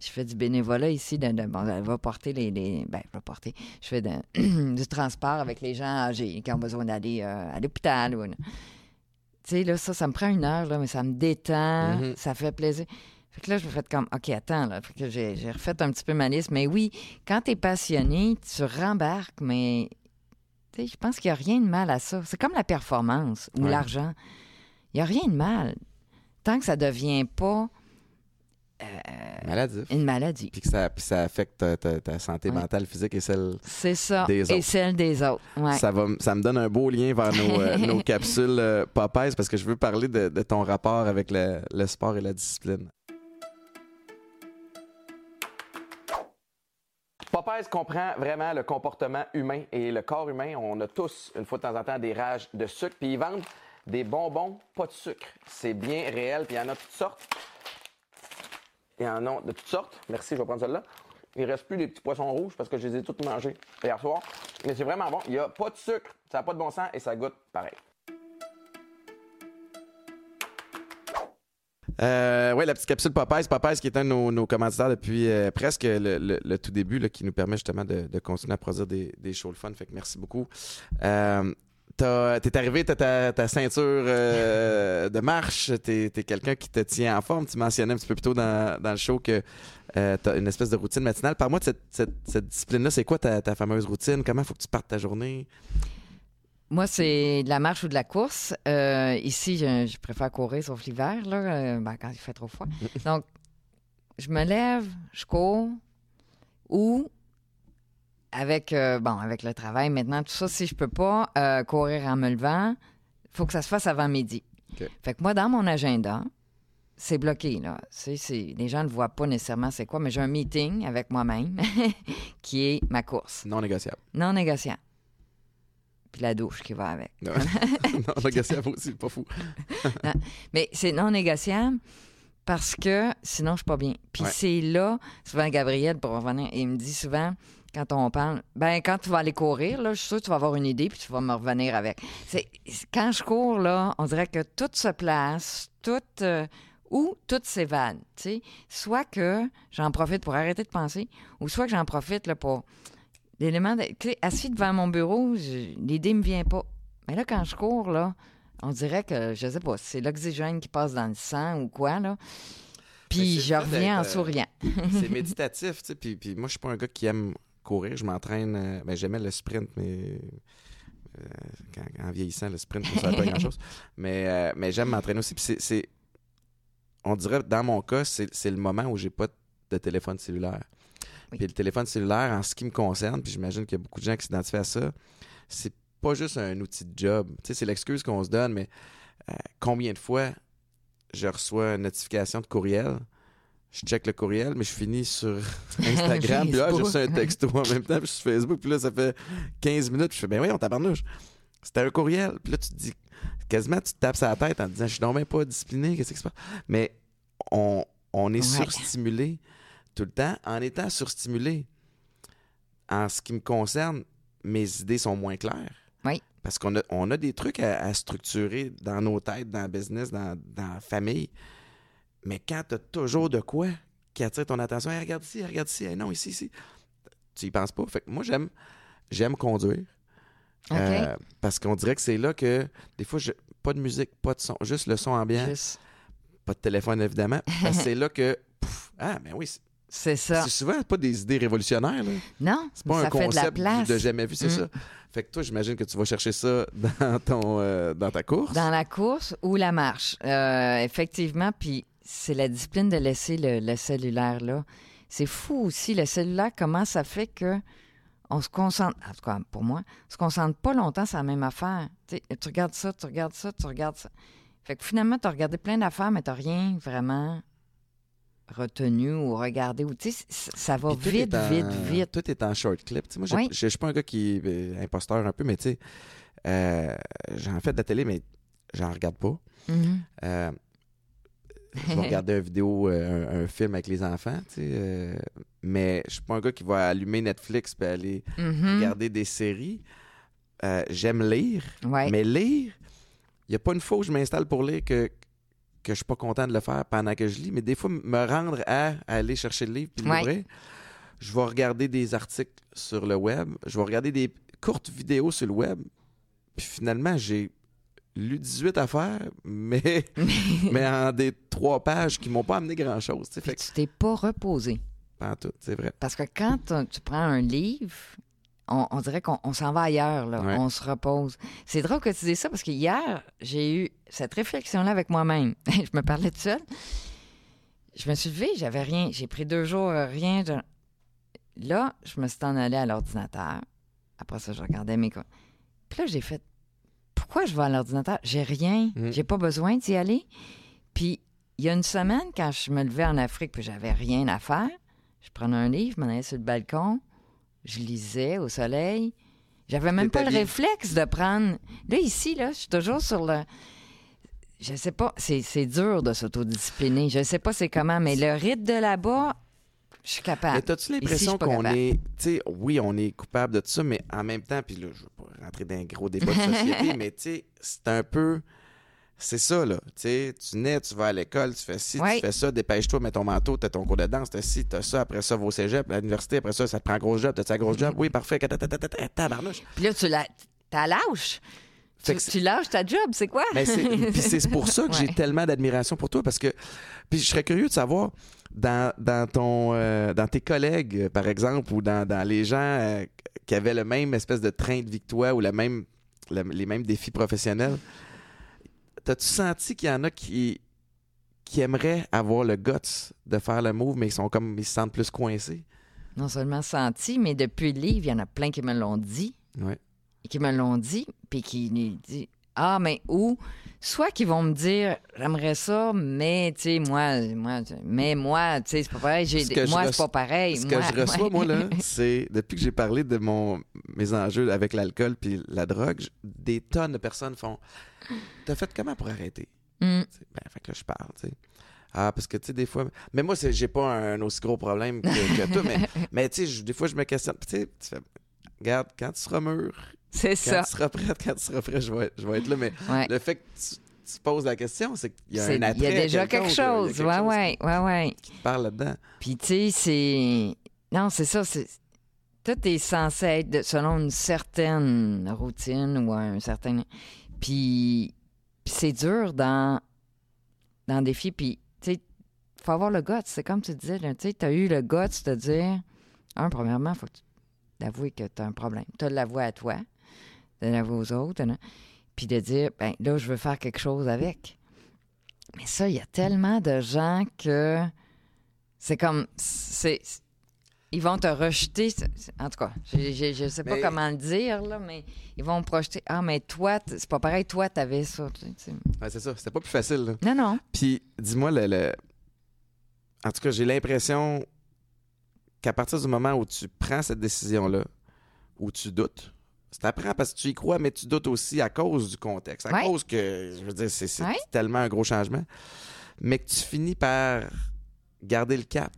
[0.00, 1.18] je fais du bénévolat ici.
[1.18, 2.50] De, de- bon, je vais porter les.
[2.50, 3.54] les- ben, je vais porter.
[3.80, 7.60] Je fais de- du transport avec les gens âgés qui ont besoin d'aller euh, à
[7.60, 8.14] l'hôpital.
[8.14, 8.34] ou- Tu
[9.44, 12.14] sais, là, ça, ça me prend une heure, là, mais ça me détend, Mhm.
[12.16, 12.84] ça fait plaisir.
[13.30, 14.80] Fait que là, je me fais comme, OK, attends, là.
[14.82, 16.50] Fait que j'ai j'ai refait un petit peu ma liste.
[16.50, 16.90] Mais oui,
[17.26, 19.88] quand tu es passionné, tu rembarques, mais
[20.78, 22.20] je pense qu'il n'y a rien de mal à ça.
[22.24, 23.70] C'est comme la performance ou Ouais.
[23.70, 24.12] l'argent.
[24.92, 25.74] Il n'y a rien de mal.
[26.42, 27.68] Tant que ça ne devient pas
[29.46, 29.84] Maladif.
[29.90, 30.50] une maladie.
[30.50, 32.56] Puis que ça, puis ça affecte ta, ta- ta santé Ouais.
[32.56, 34.24] mentale, physique et celle C'est ça.
[34.26, 34.64] Des Et autres.
[34.64, 35.42] celle des autres.
[35.56, 35.72] Ouais.
[35.78, 38.84] Ça, va, m- ça me donne un beau lien vers nos, euh, nos capsules euh,
[38.92, 42.20] Popeyes parce que je veux parler de, de ton rapport avec le, le sport et
[42.20, 42.88] la discipline.
[47.34, 50.54] Popeyes comprend vraiment le comportement humain et le corps humain.
[50.54, 52.94] On a tous, une fois de temps en temps, des rages de sucre.
[52.96, 53.42] Puis ils vendent
[53.88, 55.26] des bonbons pas de sucre.
[55.44, 56.44] C'est bien réel.
[56.46, 57.28] Puis il y en a toutes sortes.
[59.00, 60.00] Il y en a de toutes sortes.
[60.08, 60.84] Merci, je vais prendre celle-là.
[61.34, 63.98] Il reste plus des petits poissons rouges parce que je les ai tous mangés hier
[63.98, 64.20] soir.
[64.64, 65.18] Mais c'est vraiment bon.
[65.26, 66.14] Il n'y a pas de sucre.
[66.30, 67.74] Ça n'a pas de bon sens et ça goûte pareil.
[72.02, 73.48] Euh, oui, la petite capsule Popeyes.
[73.48, 77.08] Popeyes qui est un de nos, nos commanditaires depuis euh, presque le, tout début, là,
[77.08, 79.72] qui nous permet justement de, continuer à produire des, des shows le fun.
[79.74, 80.46] Fait que merci beaucoup.
[81.02, 81.52] Euh,
[81.96, 87.16] T'es arrivé, t'as ta, ta ceinture euh, de marche, t'es es, quelqu'un qui te tient
[87.16, 87.46] en forme.
[87.46, 89.40] Tu mentionnais un petit peu plus tôt dans, dans le show que
[89.96, 91.36] euh, t'as une espèce de routine matinale.
[91.36, 92.90] Parle-moi de cette, cette- cette discipline-là.
[92.90, 94.24] C'est quoi ta, ta fameuse routine?
[94.24, 95.46] Comment faut que tu partes ta journée?
[96.74, 98.52] Moi, c'est de la marche ou de la course.
[98.66, 102.48] Euh, ici, je, je préfère courir, sauf l'hiver, là, euh, ben, quand il fait trop
[102.48, 102.66] froid.
[103.04, 103.24] Donc,
[104.18, 105.68] je me lève, je cours,
[106.68, 107.08] ou
[108.32, 111.30] avec, euh, bon, avec le travail maintenant, tout ça, si je peux pas
[111.68, 112.74] courir en me levant,
[113.24, 114.42] il faut que ça se fasse avant midi.
[115.04, 116.24] Fait que moi, dans mon agenda,
[116.96, 117.78] c'est bloqué, là.
[117.88, 121.10] C'est, c'est- les gens ne voient pas nécessairement c'est quoi, mais j'ai un meeting avec
[121.10, 121.56] moi-même
[122.42, 123.44] qui est ma course.
[123.46, 123.98] Non négociable.
[124.14, 124.80] Non négociable.
[126.14, 127.10] Puis la douche qui va avec.
[127.22, 127.32] non
[128.06, 129.24] non négociable aussi, pas fou.
[130.52, 131.78] Mais c'est non négociable
[132.44, 133.94] parce que sinon, je suis pas bien.
[134.12, 134.30] Puis Ouais.
[134.32, 137.34] c'est là, souvent Gabriel, pour revenir, il me dit souvent,
[137.74, 140.30] quand on parle, ben quand tu vas aller courir, là, je suis sûre que tu
[140.30, 141.98] vas avoir une idée puis tu vas me revenir avec.
[142.28, 142.46] C'est,
[142.92, 145.98] quand je cours, là, on dirait que tout se place, tout...
[146.22, 146.46] euh,
[146.92, 148.42] ou tout s'évade, tu sais.
[148.68, 149.42] Soit que
[149.72, 151.08] j'en profite pour arrêter de penser,
[151.40, 152.62] ou soit que j'en profite là, pour
[153.40, 153.82] l'élément de...
[154.02, 156.64] sais, assis devant mon bureau, l'idée me vient pas.
[157.08, 158.14] Mais là, quand je cours, là,
[158.62, 162.00] on dirait que, je sais pas, c'est l'oxygène qui passe dans le sang ou quoi,
[162.00, 162.16] là.
[163.08, 164.46] Puis c'est je reviens en euh, souriant.
[165.00, 165.94] c'est méditatif, tu sais.
[165.94, 167.96] Puis, puis moi, je suis pas un gars qui aime courir.
[167.96, 168.56] Je m'entraîne.
[168.56, 170.18] euh, ben, j'aimais le sprint, mais.
[171.20, 171.24] euh,
[171.74, 173.58] quand- en vieillissant, le sprint, ça ne sert pas grand-chose.
[173.96, 175.34] Mais, euh, mais j'aime m'entraîner aussi.
[175.34, 175.88] Puis c'est- c'est.
[177.04, 179.26] On dirait, dans mon cas, c'est c'est le moment où j'ai pas
[179.70, 180.64] de téléphone cellulaire.
[181.32, 181.38] Oui.
[181.38, 184.00] Puis le téléphone cellulaire, en ce qui me concerne, puis j'imagine qu'il y a beaucoup
[184.00, 184.92] de gens qui s'identifient à ça,
[185.48, 187.28] c'est pas juste un outil de job.
[187.42, 188.68] Tu sais, c'est l'excuse qu'on se donne, mais
[189.30, 190.30] euh, combien de fois
[191.12, 192.98] je reçois une notification de courriel,
[193.70, 195.38] je check le courriel, mais je finis sur
[195.78, 198.60] Instagram, puis là, j'ai reçu un texto en même temps, puis je suis sur Facebook,
[198.60, 199.16] puis là, ça fait
[199.60, 201.02] 15 minutes, puis je fais, ben oui, on tabarnouche.
[201.62, 202.92] C'était un courriel, puis là, tu te dis,
[203.48, 205.96] quasiment, tu te tapes la tête en te disant, je suis donc même pas discipliné,
[205.96, 206.32] qu'est-ce qui se passe?
[206.68, 206.94] Mais
[207.50, 208.42] on, on est Ouais.
[208.64, 209.38] surstimulé
[209.94, 210.36] tout le temps.
[210.44, 211.66] En étant surstimulé,
[212.88, 214.04] en ce qui me concerne,
[214.42, 215.74] mes idées sont moins claires.
[216.04, 216.22] Oui.
[216.42, 219.68] Parce qu'on a, on a des trucs à, à structurer dans nos têtes, dans le
[219.68, 221.30] business, dans, dans la famille.
[222.24, 223.68] Mais quand tu as toujours de quoi
[224.12, 226.50] qui attire ton attention, Hey, regarde ici, regarde ici, Hey, non, ici, ici,
[227.34, 227.84] tu y penses pas?
[227.86, 228.50] Fait que moi, j'aime,
[229.10, 229.84] j'aime conduire.
[230.72, 232.66] Euh, parce qu'on dirait que c'est là que,
[232.96, 233.32] des fois, je-
[233.62, 235.78] pas de musique, pas de son, juste le son ambiant, Juste-
[236.44, 237.40] pas de téléphone, évidemment.
[237.62, 238.36] Parce que c'est là que,
[238.98, 239.50] ah, mais oui,
[239.96, 240.42] c'est, ça.
[240.42, 242.10] c'est souvent pas des idées révolutionnaires, là.
[242.40, 243.88] Non, C'est pas ça un fait de la concept place.
[243.88, 244.50] de jamais vu, c'est Mm.
[244.50, 244.68] ça.
[245.12, 248.52] Fait que toi, j'imagine que tu vas chercher ça dans, ton, euh, dans ta course.
[248.52, 250.16] Dans la course ou la marche.
[250.24, 254.64] Euh, effectivement, puis c'est la discipline de laisser le, le cellulaire là.
[255.08, 257.60] C'est fou aussi, le cellulaire, comment ça fait que
[258.30, 261.22] on se concentre, en tout cas pour moi, on se concentre pas longtemps sur la
[261.22, 261.88] même affaire.
[262.08, 264.08] Tu regardes ça, tu regardes ça, tu regardes ça.
[264.64, 267.40] Fait que finalement, tu as regardé plein d'affaires, mais tu rien vraiment
[268.48, 269.84] retenu ou regardé.
[269.84, 272.10] Ou, tu sais, c- ça va vite, en- vite, vite.
[272.12, 273.08] Tout est en short clip.
[273.08, 273.48] Tu sais, moi, Oui.
[273.50, 275.78] je je suis pas un gars qui est euh, imposteur un peu, mais tu sais,
[276.46, 276.94] euh,
[277.36, 278.20] j'en fais de la télé, mais
[278.74, 279.38] j'en regarde pas.
[279.68, 280.00] Mhm.
[280.24, 280.52] Euh,
[281.74, 285.18] je vais regarder une vidéo, euh, un, un film avec les enfants, tu sais,
[285.62, 288.76] mais je suis pas un gars qui va allumer Netflix et aller Mhm.
[288.76, 289.82] regarder des séries.
[290.90, 292.10] J'aime lire, Ouais.
[292.10, 292.72] mais lire,
[293.48, 295.10] il n'y a pas une fois où je m'installe pour lire que,
[295.84, 297.90] que je suis pas content de le faire pendant que je lis, mais des fois,
[297.90, 300.18] me rendre à, à aller chercher le livre puis Ouais.
[300.18, 300.44] l'ouvrir,
[301.20, 305.46] je vais regarder des articles sur le web, je vais regarder des courtes vidéos sur
[305.46, 305.78] le web,
[306.56, 307.50] puis finalement, j'ai
[308.16, 310.04] lu 18 affaires, mais,
[310.72, 313.28] mais en des trois pages qui m'ont pas amené grand-chose.
[313.30, 314.80] Fait que, tu t'es pas reposé.
[315.18, 315.92] pas en tout, c'est vrai.
[316.00, 316.58] Parce que quand
[316.90, 317.94] tu prends un livre,
[318.68, 320.40] on, on dirait qu'on on s'en va ailleurs, là.
[320.40, 320.56] Ouais.
[320.58, 321.36] on se repose.
[321.66, 325.54] C'est drôle que tu dises ça parce que hier, j'ai eu cette réflexion-là avec moi-même.
[325.70, 326.60] je me parlais toute seule.
[327.96, 329.08] Je me suis levée, j'avais rien.
[329.12, 330.42] J'ai pris deux jours, euh, rien.
[330.42, 330.60] de-
[331.56, 333.60] Là, je me suis en allée à l'ordinateur.
[334.18, 335.10] Après ça, je regardais mes...
[335.10, 335.22] Puis
[335.98, 336.42] là, j'ai fait,
[337.14, 338.18] pourquoi je vais à l'ordinateur?
[338.24, 338.90] J'ai rien.
[338.96, 339.10] Mm.
[339.12, 340.26] J'ai pas besoin d'y aller.
[340.94, 341.20] Puis,
[341.58, 344.40] il y a une semaine, quand je me levais en Afrique puis j'avais rien à
[344.40, 344.68] faire,
[345.20, 347.00] je prenais un livre, je m'en allais sur le balcon,
[347.64, 349.14] je lisais au soleil.
[349.68, 351.56] J'avais même pas le réflexe de prendre.
[351.88, 353.42] Là, ici, là, je suis toujours sur le.
[354.60, 357.08] Je sais pas, c'est c'est dur de s'autodiscipliner.
[357.08, 359.34] Je sais pas c'est comment, mais le rythme de là-bas,
[360.04, 360.56] je suis capable.
[360.56, 361.94] Mais t'as-tu l'impression qu'on est.
[361.94, 364.88] Tu sais, oui, on est coupable de tout ça, mais en même temps, puis là,
[364.92, 368.02] je veux pas rentrer dans un gros débat de société, mais tu sais, c'est un
[368.02, 368.40] peu.
[369.16, 369.76] C'est ça, là.
[369.86, 372.16] Tu sais, tu nais, tu vas à l'école, tu fais ci, Ouais.
[372.16, 374.82] tu fais ça, dépêche-toi, mets ton manteau, t'as ton cours de danse, t'as ci, t'as
[374.82, 377.16] ça, après ça, va au cégep, à l'université, après ça, ça te prend un gros
[377.16, 378.38] job, t'as un gros job, oui, parfait,
[379.14, 379.62] tabarnouche.
[379.76, 380.26] Puis là, tu la,
[380.68, 381.40] t'as lâches.
[381.98, 383.44] Fait Tu, lâches ta job, c'est quoi?
[383.54, 386.52] Mais c'est, puis c'est pour ça que j'ai tellement d'admiration pour toi parce que
[387.08, 388.10] puis je serais curieux de savoir
[388.54, 393.06] dans, dans ton euh, dans tes collègues par exemple ou dans, dans les gens euh,
[393.46, 395.84] qui avaient le même espèce de train de toi ou le même
[396.30, 397.78] les mêmes défis professionnels.
[399.04, 400.60] T'as-tu senti qu'il y en a qui,
[401.44, 404.72] qui aimeraient avoir le guts de faire le move, mais ils sont comme ils se
[404.72, 405.64] sentent plus coincés?
[406.16, 408.96] Non seulement senti, mais depuis le livre, il y en a plein qui me l'ont
[408.96, 409.34] dit.
[409.60, 409.78] Ouais.
[410.28, 413.36] Qui me l'ont dit, puis qui disent Ah, mais où?
[413.80, 418.70] Soit qu'ils vont me dire J'aimerais ça, mais tu sais, moi, moi, mais moi, tu
[418.70, 419.26] sais, c'est pas pareil.
[419.26, 420.56] J'ai, Ce moi, c'est pas pareil.
[420.56, 423.60] Ce Moi- que je reçois, moi, là, c'est depuis que j'ai parlé de mon,
[423.94, 427.58] mes enjeux avec l'alcool puis la drogue, des tonnes de personnes font
[428.46, 429.48] T'as fait comment pour arrêter?
[429.80, 430.00] Mm.
[430.00, 430.04] Ben,
[430.50, 431.34] fait que là, je parle, tu sais.
[431.92, 432.86] Ah, parce que, tu sais, des fois.
[433.12, 435.76] Mais moi, c'est- j'ai pas un aussi gros problème que, que toi, mais,
[436.12, 437.36] mais tu sais, des fois, je me questionne.
[437.46, 438.00] Tu sais, tu fais,
[438.58, 439.72] regarde, quand tu seras mûr,
[440.16, 440.62] C'est quand ça.
[440.64, 442.56] tu seras prête, quand tu seras prêt, je vais, je vais être là.
[442.56, 443.06] Mais Ouais.
[443.08, 443.76] le fait que tu,
[444.12, 445.78] tu poses la question, c'est qu'il y a un attrait.
[445.78, 446.92] il y a déjà quelque chose.
[446.96, 448.16] quelque Ouais, chose ouais, ouais, ouais.
[448.22, 448.94] qui te parle là-dedans.
[449.20, 450.54] Puis, tu sais, c'est.
[450.92, 451.44] Non, c'est ça.
[451.44, 451.66] C'est...
[452.44, 456.82] Tout est censé être de- selon une certaine routine ou un certain.
[457.40, 458.14] Puis,
[458.64, 459.80] puis c'est dur dans,
[460.86, 461.32] dans des filles.
[461.32, 462.00] Puis, tu sais,
[462.62, 463.14] faut avoir le guts.
[463.24, 465.80] C'est comme tu disais, tu sais, as eu le guts de dire.
[466.36, 467.06] Un, premièrement, il faut
[467.80, 468.84] d'avouer que tu as un problème.
[468.98, 469.76] Tu as de l'avouer à toi,
[470.64, 471.56] de l'avouer aux autres, hein.
[472.16, 474.58] puis de dire, ben là, je veux faire quelque chose avec.
[475.56, 477.78] Mais ça, il y a tellement de gens que
[478.78, 479.26] c'est comme.
[479.36, 480.00] c'est
[480.90, 481.92] Ils vont te rejeter.
[482.40, 485.04] En tout cas, je ne sais pas Mais- comment le dire, là, mais
[485.36, 486.02] ils vont me projeter.
[486.06, 488.24] Ah, mais toi, c'est pas pareil, toi, t'avais ça.
[488.24, 489.34] Ouais, c'est ça.
[489.36, 490.14] C'était pas plus facile, là.
[490.24, 490.58] Non, non.
[490.72, 491.92] Puis, dis-moi, le, le-
[493.24, 494.44] en tout cas, j'ai l'impression
[495.62, 497.84] qu'à partir du moment où tu prends cette décision-là,
[498.58, 499.33] où tu doutes,
[499.74, 502.66] tu t'apprends parce que tu y crois, mais tu doutes aussi à cause du contexte,
[502.66, 502.84] à Ouais.
[502.84, 504.36] cause que, je veux dire, c'est Ouais.
[504.52, 505.44] tellement un gros changement,
[506.20, 507.42] mais que tu finis par
[508.22, 508.92] garder le cap,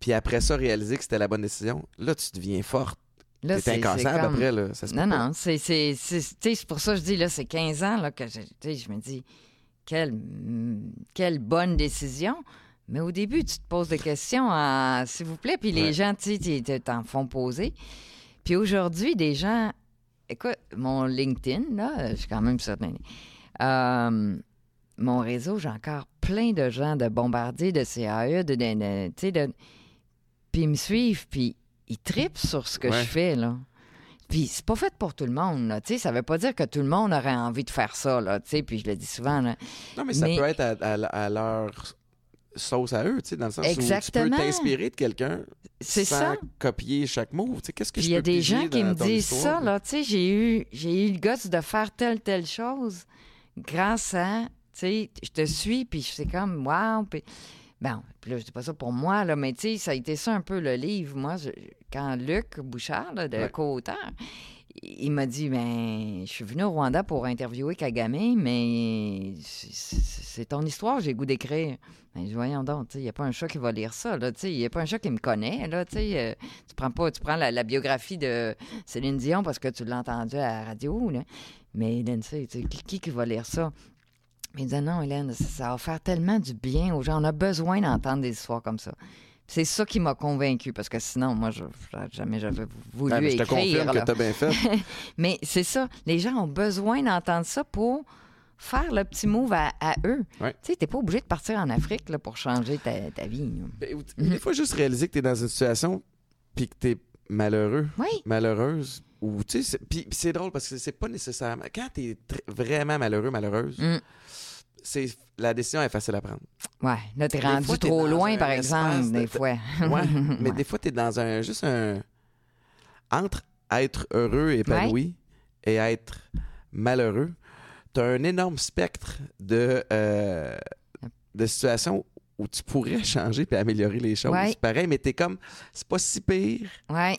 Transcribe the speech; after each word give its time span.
puis 0.00 0.12
après 0.12 0.40
ça, 0.40 0.56
réaliser 0.56 0.96
que 0.96 1.02
c'était 1.02 1.18
la 1.18 1.28
bonne 1.28 1.42
décision, 1.42 1.86
là, 1.98 2.14
tu 2.14 2.28
deviens 2.34 2.62
forte. 2.62 2.98
C'est- 3.46 3.68
incassable 3.76 4.20
comme- 4.22 4.34
après, 4.34 4.50
là. 4.52 4.72
Ça 4.74 4.86
se 4.86 4.94
Non, 4.94 5.06
non, 5.06 5.30
c'est 5.34 6.66
pour 6.66 6.80
ça 6.80 6.92
que 6.94 7.00
je 7.00 7.04
dis, 7.04 7.16
là, 7.16 7.28
c'est 7.28 7.44
15 7.44 7.82
ans 7.82 7.98
là, 8.00 8.10
que 8.10 8.26
je, 8.26 8.40
je 8.62 8.88
me 8.90 8.98
dis, 8.98 9.22
quelle, 9.84 10.12
mm, 10.12 10.92
quelle 11.12 11.38
bonne 11.38 11.76
décision. 11.76 12.36
Mais 12.88 13.00
au 13.00 13.12
début, 13.12 13.44
tu 13.44 13.58
te 13.58 13.66
poses 13.68 13.88
des 13.88 13.98
questions, 13.98 14.48
s'il 15.06 15.26
vous 15.26 15.36
plaît, 15.36 15.58
puis 15.58 15.72
les 15.72 15.82
Ouais. 15.84 15.92
gens, 15.92 16.14
tu 16.14 16.38
t'en 16.82 17.02
font 17.04 17.26
poser. 17.26 17.74
Puis 18.44 18.56
aujourd'hui, 18.56 19.16
des 19.16 19.34
gens, 19.34 19.72
écoute, 20.28 20.58
mon 20.76 21.04
LinkedIn, 21.04 21.74
là, 21.74 22.10
je 22.10 22.16
suis 22.16 22.28
quand 22.28 22.42
même 22.42 22.58
certaine. 22.60 22.98
Euh, 23.62 24.36
mon 24.98 25.18
réseau, 25.20 25.58
j'ai 25.58 25.68
encore 25.68 26.06
plein 26.20 26.52
de 26.52 26.70
gens 26.70 26.96
de 26.96 27.08
bombardiers, 27.08 27.72
de 27.72 27.84
CAE, 27.84 28.44
de, 28.44 28.54
de- 28.54 29.30
de- 29.30 29.52
puis 30.52 30.62
ils 30.62 30.68
me 30.68 30.74
suivent, 30.74 31.26
puis 31.28 31.56
ils 31.88 31.98
tripent 31.98 32.38
sur 32.38 32.68
ce 32.68 32.78
que 32.78 32.88
Ouais. 32.88 33.02
je 33.02 33.06
fais, 33.08 33.34
là. 33.34 33.56
Puis 34.28 34.46
c'est 34.46 34.64
pas 34.64 34.76
fait 34.76 34.94
pour 34.98 35.14
tout 35.14 35.26
le 35.26 35.32
monde, 35.32 35.68
là. 35.68 35.80
Tu 35.80 35.94
sais, 35.94 35.98
ça 35.98 36.12
veut 36.12 36.22
pas 36.22 36.38
dire 36.38 36.54
que 36.54 36.64
tout 36.64 36.78
le 36.80 36.88
monde 36.88 37.12
aurait 37.12 37.34
envie 37.34 37.64
de 37.64 37.70
faire 37.70 37.94
ça, 37.96 38.20
là. 38.20 38.40
Tu 38.40 38.48
sais, 38.50 38.62
puis 38.62 38.78
je 38.78 38.86
le 38.86 38.96
dis 38.96 39.06
souvent, 39.06 39.40
là. 39.40 39.56
Non, 39.98 40.04
mais 40.04 40.14
ça 40.14 40.26
peut 40.26 40.44
être 40.44 40.60
à, 40.60 40.70
à- 40.80 41.24
à 41.24 41.28
leur 41.30 41.94
sauce 42.56 42.92
à 42.92 43.04
eux, 43.04 43.20
tu 43.22 43.30
sais, 43.30 43.36
dans 43.36 43.46
le 43.46 43.52
sens 43.52 43.66
où 43.66 43.80
tu 43.80 44.10
peux 44.12 44.30
t'inspirer 44.30 44.90
de 44.90 44.94
quelqu'un 44.94 45.40
sans 45.80 46.04
ça. 46.04 46.36
copier 46.58 47.06
chaque 47.06 47.32
mot. 47.32 47.46
Tu 47.56 47.60
sais, 47.66 47.72
qu'est-ce 47.72 47.92
que 47.92 48.00
il 48.00 48.10
y 48.10 48.16
a 48.16 48.22
des 48.22 48.40
gens 48.42 48.68
qui 48.68 48.82
me 48.84 48.94
disent 48.94 49.26
ça, 49.26 49.60
là? 49.60 49.80
Tu 49.80 49.88
sais, 49.88 50.02
j'ai 50.02 50.30
eu, 50.60 50.66
j'ai 50.72 51.08
eu 51.08 51.12
le 51.12 51.18
gosse 51.18 51.46
de 51.48 51.60
faire 51.60 51.90
telle, 51.90 52.20
telle 52.20 52.46
chose 52.46 53.04
grâce 53.58 54.14
à, 54.14 54.42
tu 54.72 54.80
sais, 54.80 55.10
je 55.22 55.28
te 55.30 55.44
suis, 55.44 55.84
puis 55.84 56.02
c'est 56.02 56.26
comme, 56.26 56.66
wow. 56.66 57.04
Puis, 57.04 57.22
bon, 57.80 58.02
puis 58.20 58.30
là, 58.32 58.38
je 58.38 58.44
dis 58.44 58.52
pas 58.52 58.62
ça 58.62 58.74
pour 58.74 58.92
moi, 58.92 59.24
là, 59.24 59.36
mais 59.36 59.52
tu 59.52 59.60
sais, 59.72 59.78
ça 59.78 59.90
a 59.92 59.94
été 59.94 60.16
ça 60.16 60.32
un 60.34 60.40
peu 60.40 60.58
le 60.60 60.74
livre. 60.74 61.16
Moi, 61.16 61.36
je- 61.36 61.50
quand 61.92 62.16
Luc 62.16 62.58
Bouchard, 62.60 63.14
là, 63.14 63.28
de 63.28 63.36
Ouais. 63.36 63.50
co-auteur, 63.50 64.10
il 64.82 65.12
m'a 65.12 65.26
dit, 65.26 65.48
ben, 65.48 66.22
je 66.26 66.30
suis 66.30 66.44
venu 66.44 66.64
au 66.64 66.70
Rwanda 66.70 67.02
pour 67.04 67.26
interviewer 67.26 67.76
Kagame, 67.76 68.34
mais 68.36 69.34
c'est- 69.40 70.44
ton 70.46 70.62
histoire, 70.62 71.00
j'ai 71.00 71.14
goût 71.14 71.26
d'écrire. 71.26 71.76
Ben, 72.14 72.28
voyons 72.32 72.64
donc, 72.64 72.94
il 72.94 73.00
n'y 73.00 73.08
a 73.08 73.12
pas 73.12 73.24
un 73.24 73.30
chat 73.30 73.48
qui 73.48 73.58
va 73.58 73.72
lire 73.72 73.92
ça, 73.94 74.18
il 74.42 74.56
n'y 74.56 74.64
a 74.64 74.70
pas 74.70 74.80
un 74.80 74.84
chat 74.84 74.98
qui 74.98 75.10
me 75.10 75.18
connaît, 75.18 75.66
là, 75.68 75.84
euh, 75.96 76.34
tu 76.68 76.74
prends 76.76 76.90
pas, 76.90 77.10
tu 77.10 77.20
prends 77.20 77.36
la, 77.36 77.62
biographie 77.62 78.18
de 78.18 78.54
Céline 78.86 79.16
Dion 79.16 79.42
parce 79.42 79.58
que 79.58 79.68
tu 79.68 79.84
l'as 79.84 79.98
entendue 79.98 80.36
à 80.36 80.60
la 80.60 80.64
radio, 80.64 81.10
là, 81.10 81.22
mais 81.74 82.02
Lindsay, 82.02 82.46
qui, 82.46 82.66
qui 82.66 83.00
qui 83.00 83.10
va 83.10 83.24
lire 83.24 83.46
ça? 83.46 83.72
Il 84.56 84.64
disait, 84.64 84.80
non, 84.80 85.02
Hélène, 85.02 85.32
ça, 85.32 85.44
ça 85.44 85.68
va 85.70 85.78
faire 85.78 86.00
tellement 86.00 86.38
du 86.38 86.54
bien 86.54 86.94
aux 86.94 87.02
gens, 87.02 87.20
on 87.20 87.24
a 87.24 87.32
besoin 87.32 87.80
d'entendre 87.80 88.22
des 88.22 88.30
histoires 88.30 88.62
comme 88.62 88.78
ça. 88.78 88.94
C'est 89.46 89.64
ça 89.66 89.84
qui 89.84 90.00
m'a 90.00 90.14
convaincu 90.14 90.72
parce 90.72 90.88
que 90.88 90.98
sinon, 90.98 91.34
moi, 91.34 91.50
je, 91.50 91.64
jamais 92.12 92.40
j'avais 92.40 92.64
voulu 92.94 93.12
Ah, 93.14 93.20
mais 93.20 93.30
je 93.30 93.36
te 93.36 93.42
écrire. 93.42 93.84
confirme 93.84 94.04
que 94.04 94.12
bien 94.18 94.32
fait. 94.32 94.50
Mais 95.18 95.38
c'est 95.42 95.62
ça, 95.64 95.88
les 96.06 96.18
gens 96.18 96.34
ont 96.36 96.46
besoin 96.48 97.02
d'entendre 97.02 97.44
ça 97.44 97.62
pour 97.62 98.04
faire 98.56 98.90
le 98.92 99.04
petit 99.04 99.26
move 99.26 99.52
à, 99.52 99.72
à 99.80 99.94
eux. 100.06 100.24
Ouais. 100.40 100.52
Tu 100.62 100.72
sais, 100.72 100.76
t'es 100.76 100.86
pas 100.86 100.96
obligé 100.98 101.20
de 101.20 101.26
partir 101.26 101.58
en 101.58 101.68
Afrique 101.68 102.08
là, 102.08 102.18
pour 102.18 102.36
changer 102.38 102.78
ta, 102.78 103.10
ta 103.10 103.26
vie. 103.26 103.50
Ben, 103.78 103.94
ou 103.94 104.02
Des 104.16 104.38
fois, 104.38 104.52
juste 104.54 104.72
réaliser 104.72 105.08
que 105.08 105.12
t'es 105.12 105.22
dans 105.22 105.34
une 105.34 105.48
situation 105.48 106.02
puis 106.54 106.68
que 106.68 106.74
t'es 106.80 106.96
malheureux, 107.28 107.86
Oui, 107.98 108.22
malheureuse. 108.24 109.02
Ou, 109.20 109.42
tu 109.44 109.62
sais, 109.62 109.62
c'est- 109.62 109.78
puis 109.88 110.06
c'est 110.10 110.32
drôle 110.32 110.50
parce 110.52 110.68
que 110.68 110.76
c'est 110.76 110.92
pas 110.92 111.08
nécessairement... 111.08 111.64
Quand 111.74 111.88
t'es 111.92 112.16
tr- 112.28 112.40
vraiment 112.46 112.98
malheureux, 112.98 113.30
malheureuse, 113.30 113.78
Mm. 113.78 113.98
C'est 114.84 115.06
la 115.38 115.52
décision 115.54 115.82
est 115.82 115.88
facile 115.88 116.14
à 116.14 116.20
prendre. 116.20 116.38
ouais. 116.82 116.98
Là, 117.16 117.26
t'es 117.28 117.40
rendu 117.40 117.64
fois, 117.66 117.76
trop 117.78 118.06
loin, 118.06 118.36
par 118.36 118.50
exemple, 118.50 119.06
de- 119.06 119.10
des 119.20 119.26
fois. 119.26 119.56
Ouais, 119.80 120.02
mais 120.38 120.50
Ouais. 120.50 120.56
des 120.56 120.62
fois, 120.64 120.78
t'es 120.78 120.92
dans 120.92 121.18
un... 121.18 121.42
Juste 121.42 121.64
un... 121.64 122.00
Entre 123.10 123.42
être 123.70 124.06
heureux 124.12 124.52
et 124.52 124.60
épanoui 124.60 125.14
et 125.64 125.74
être 125.76 126.20
malheureux, 126.72 127.32
t'as 127.92 128.04
un 128.04 128.22
énorme 128.22 128.58
spectre 128.58 129.18
de, 129.40 129.82
euh, 129.92 130.56
de 131.34 131.46
situations 131.46 132.04
où 132.38 132.46
tu 132.46 132.62
pourrais 132.62 133.02
changer 133.04 133.46
puis 133.46 133.56
améliorer 133.56 133.98
les 133.98 134.14
choses. 134.16 134.32
Ouais. 134.32 134.54
Pareil, 134.60 134.86
mais 134.86 134.98
t'es 134.98 135.12
comme... 135.12 135.38
C'est 135.72 135.86
pas 135.88 135.98
si 135.98 136.20
pire. 136.20 136.68
Ouais. 136.90 137.16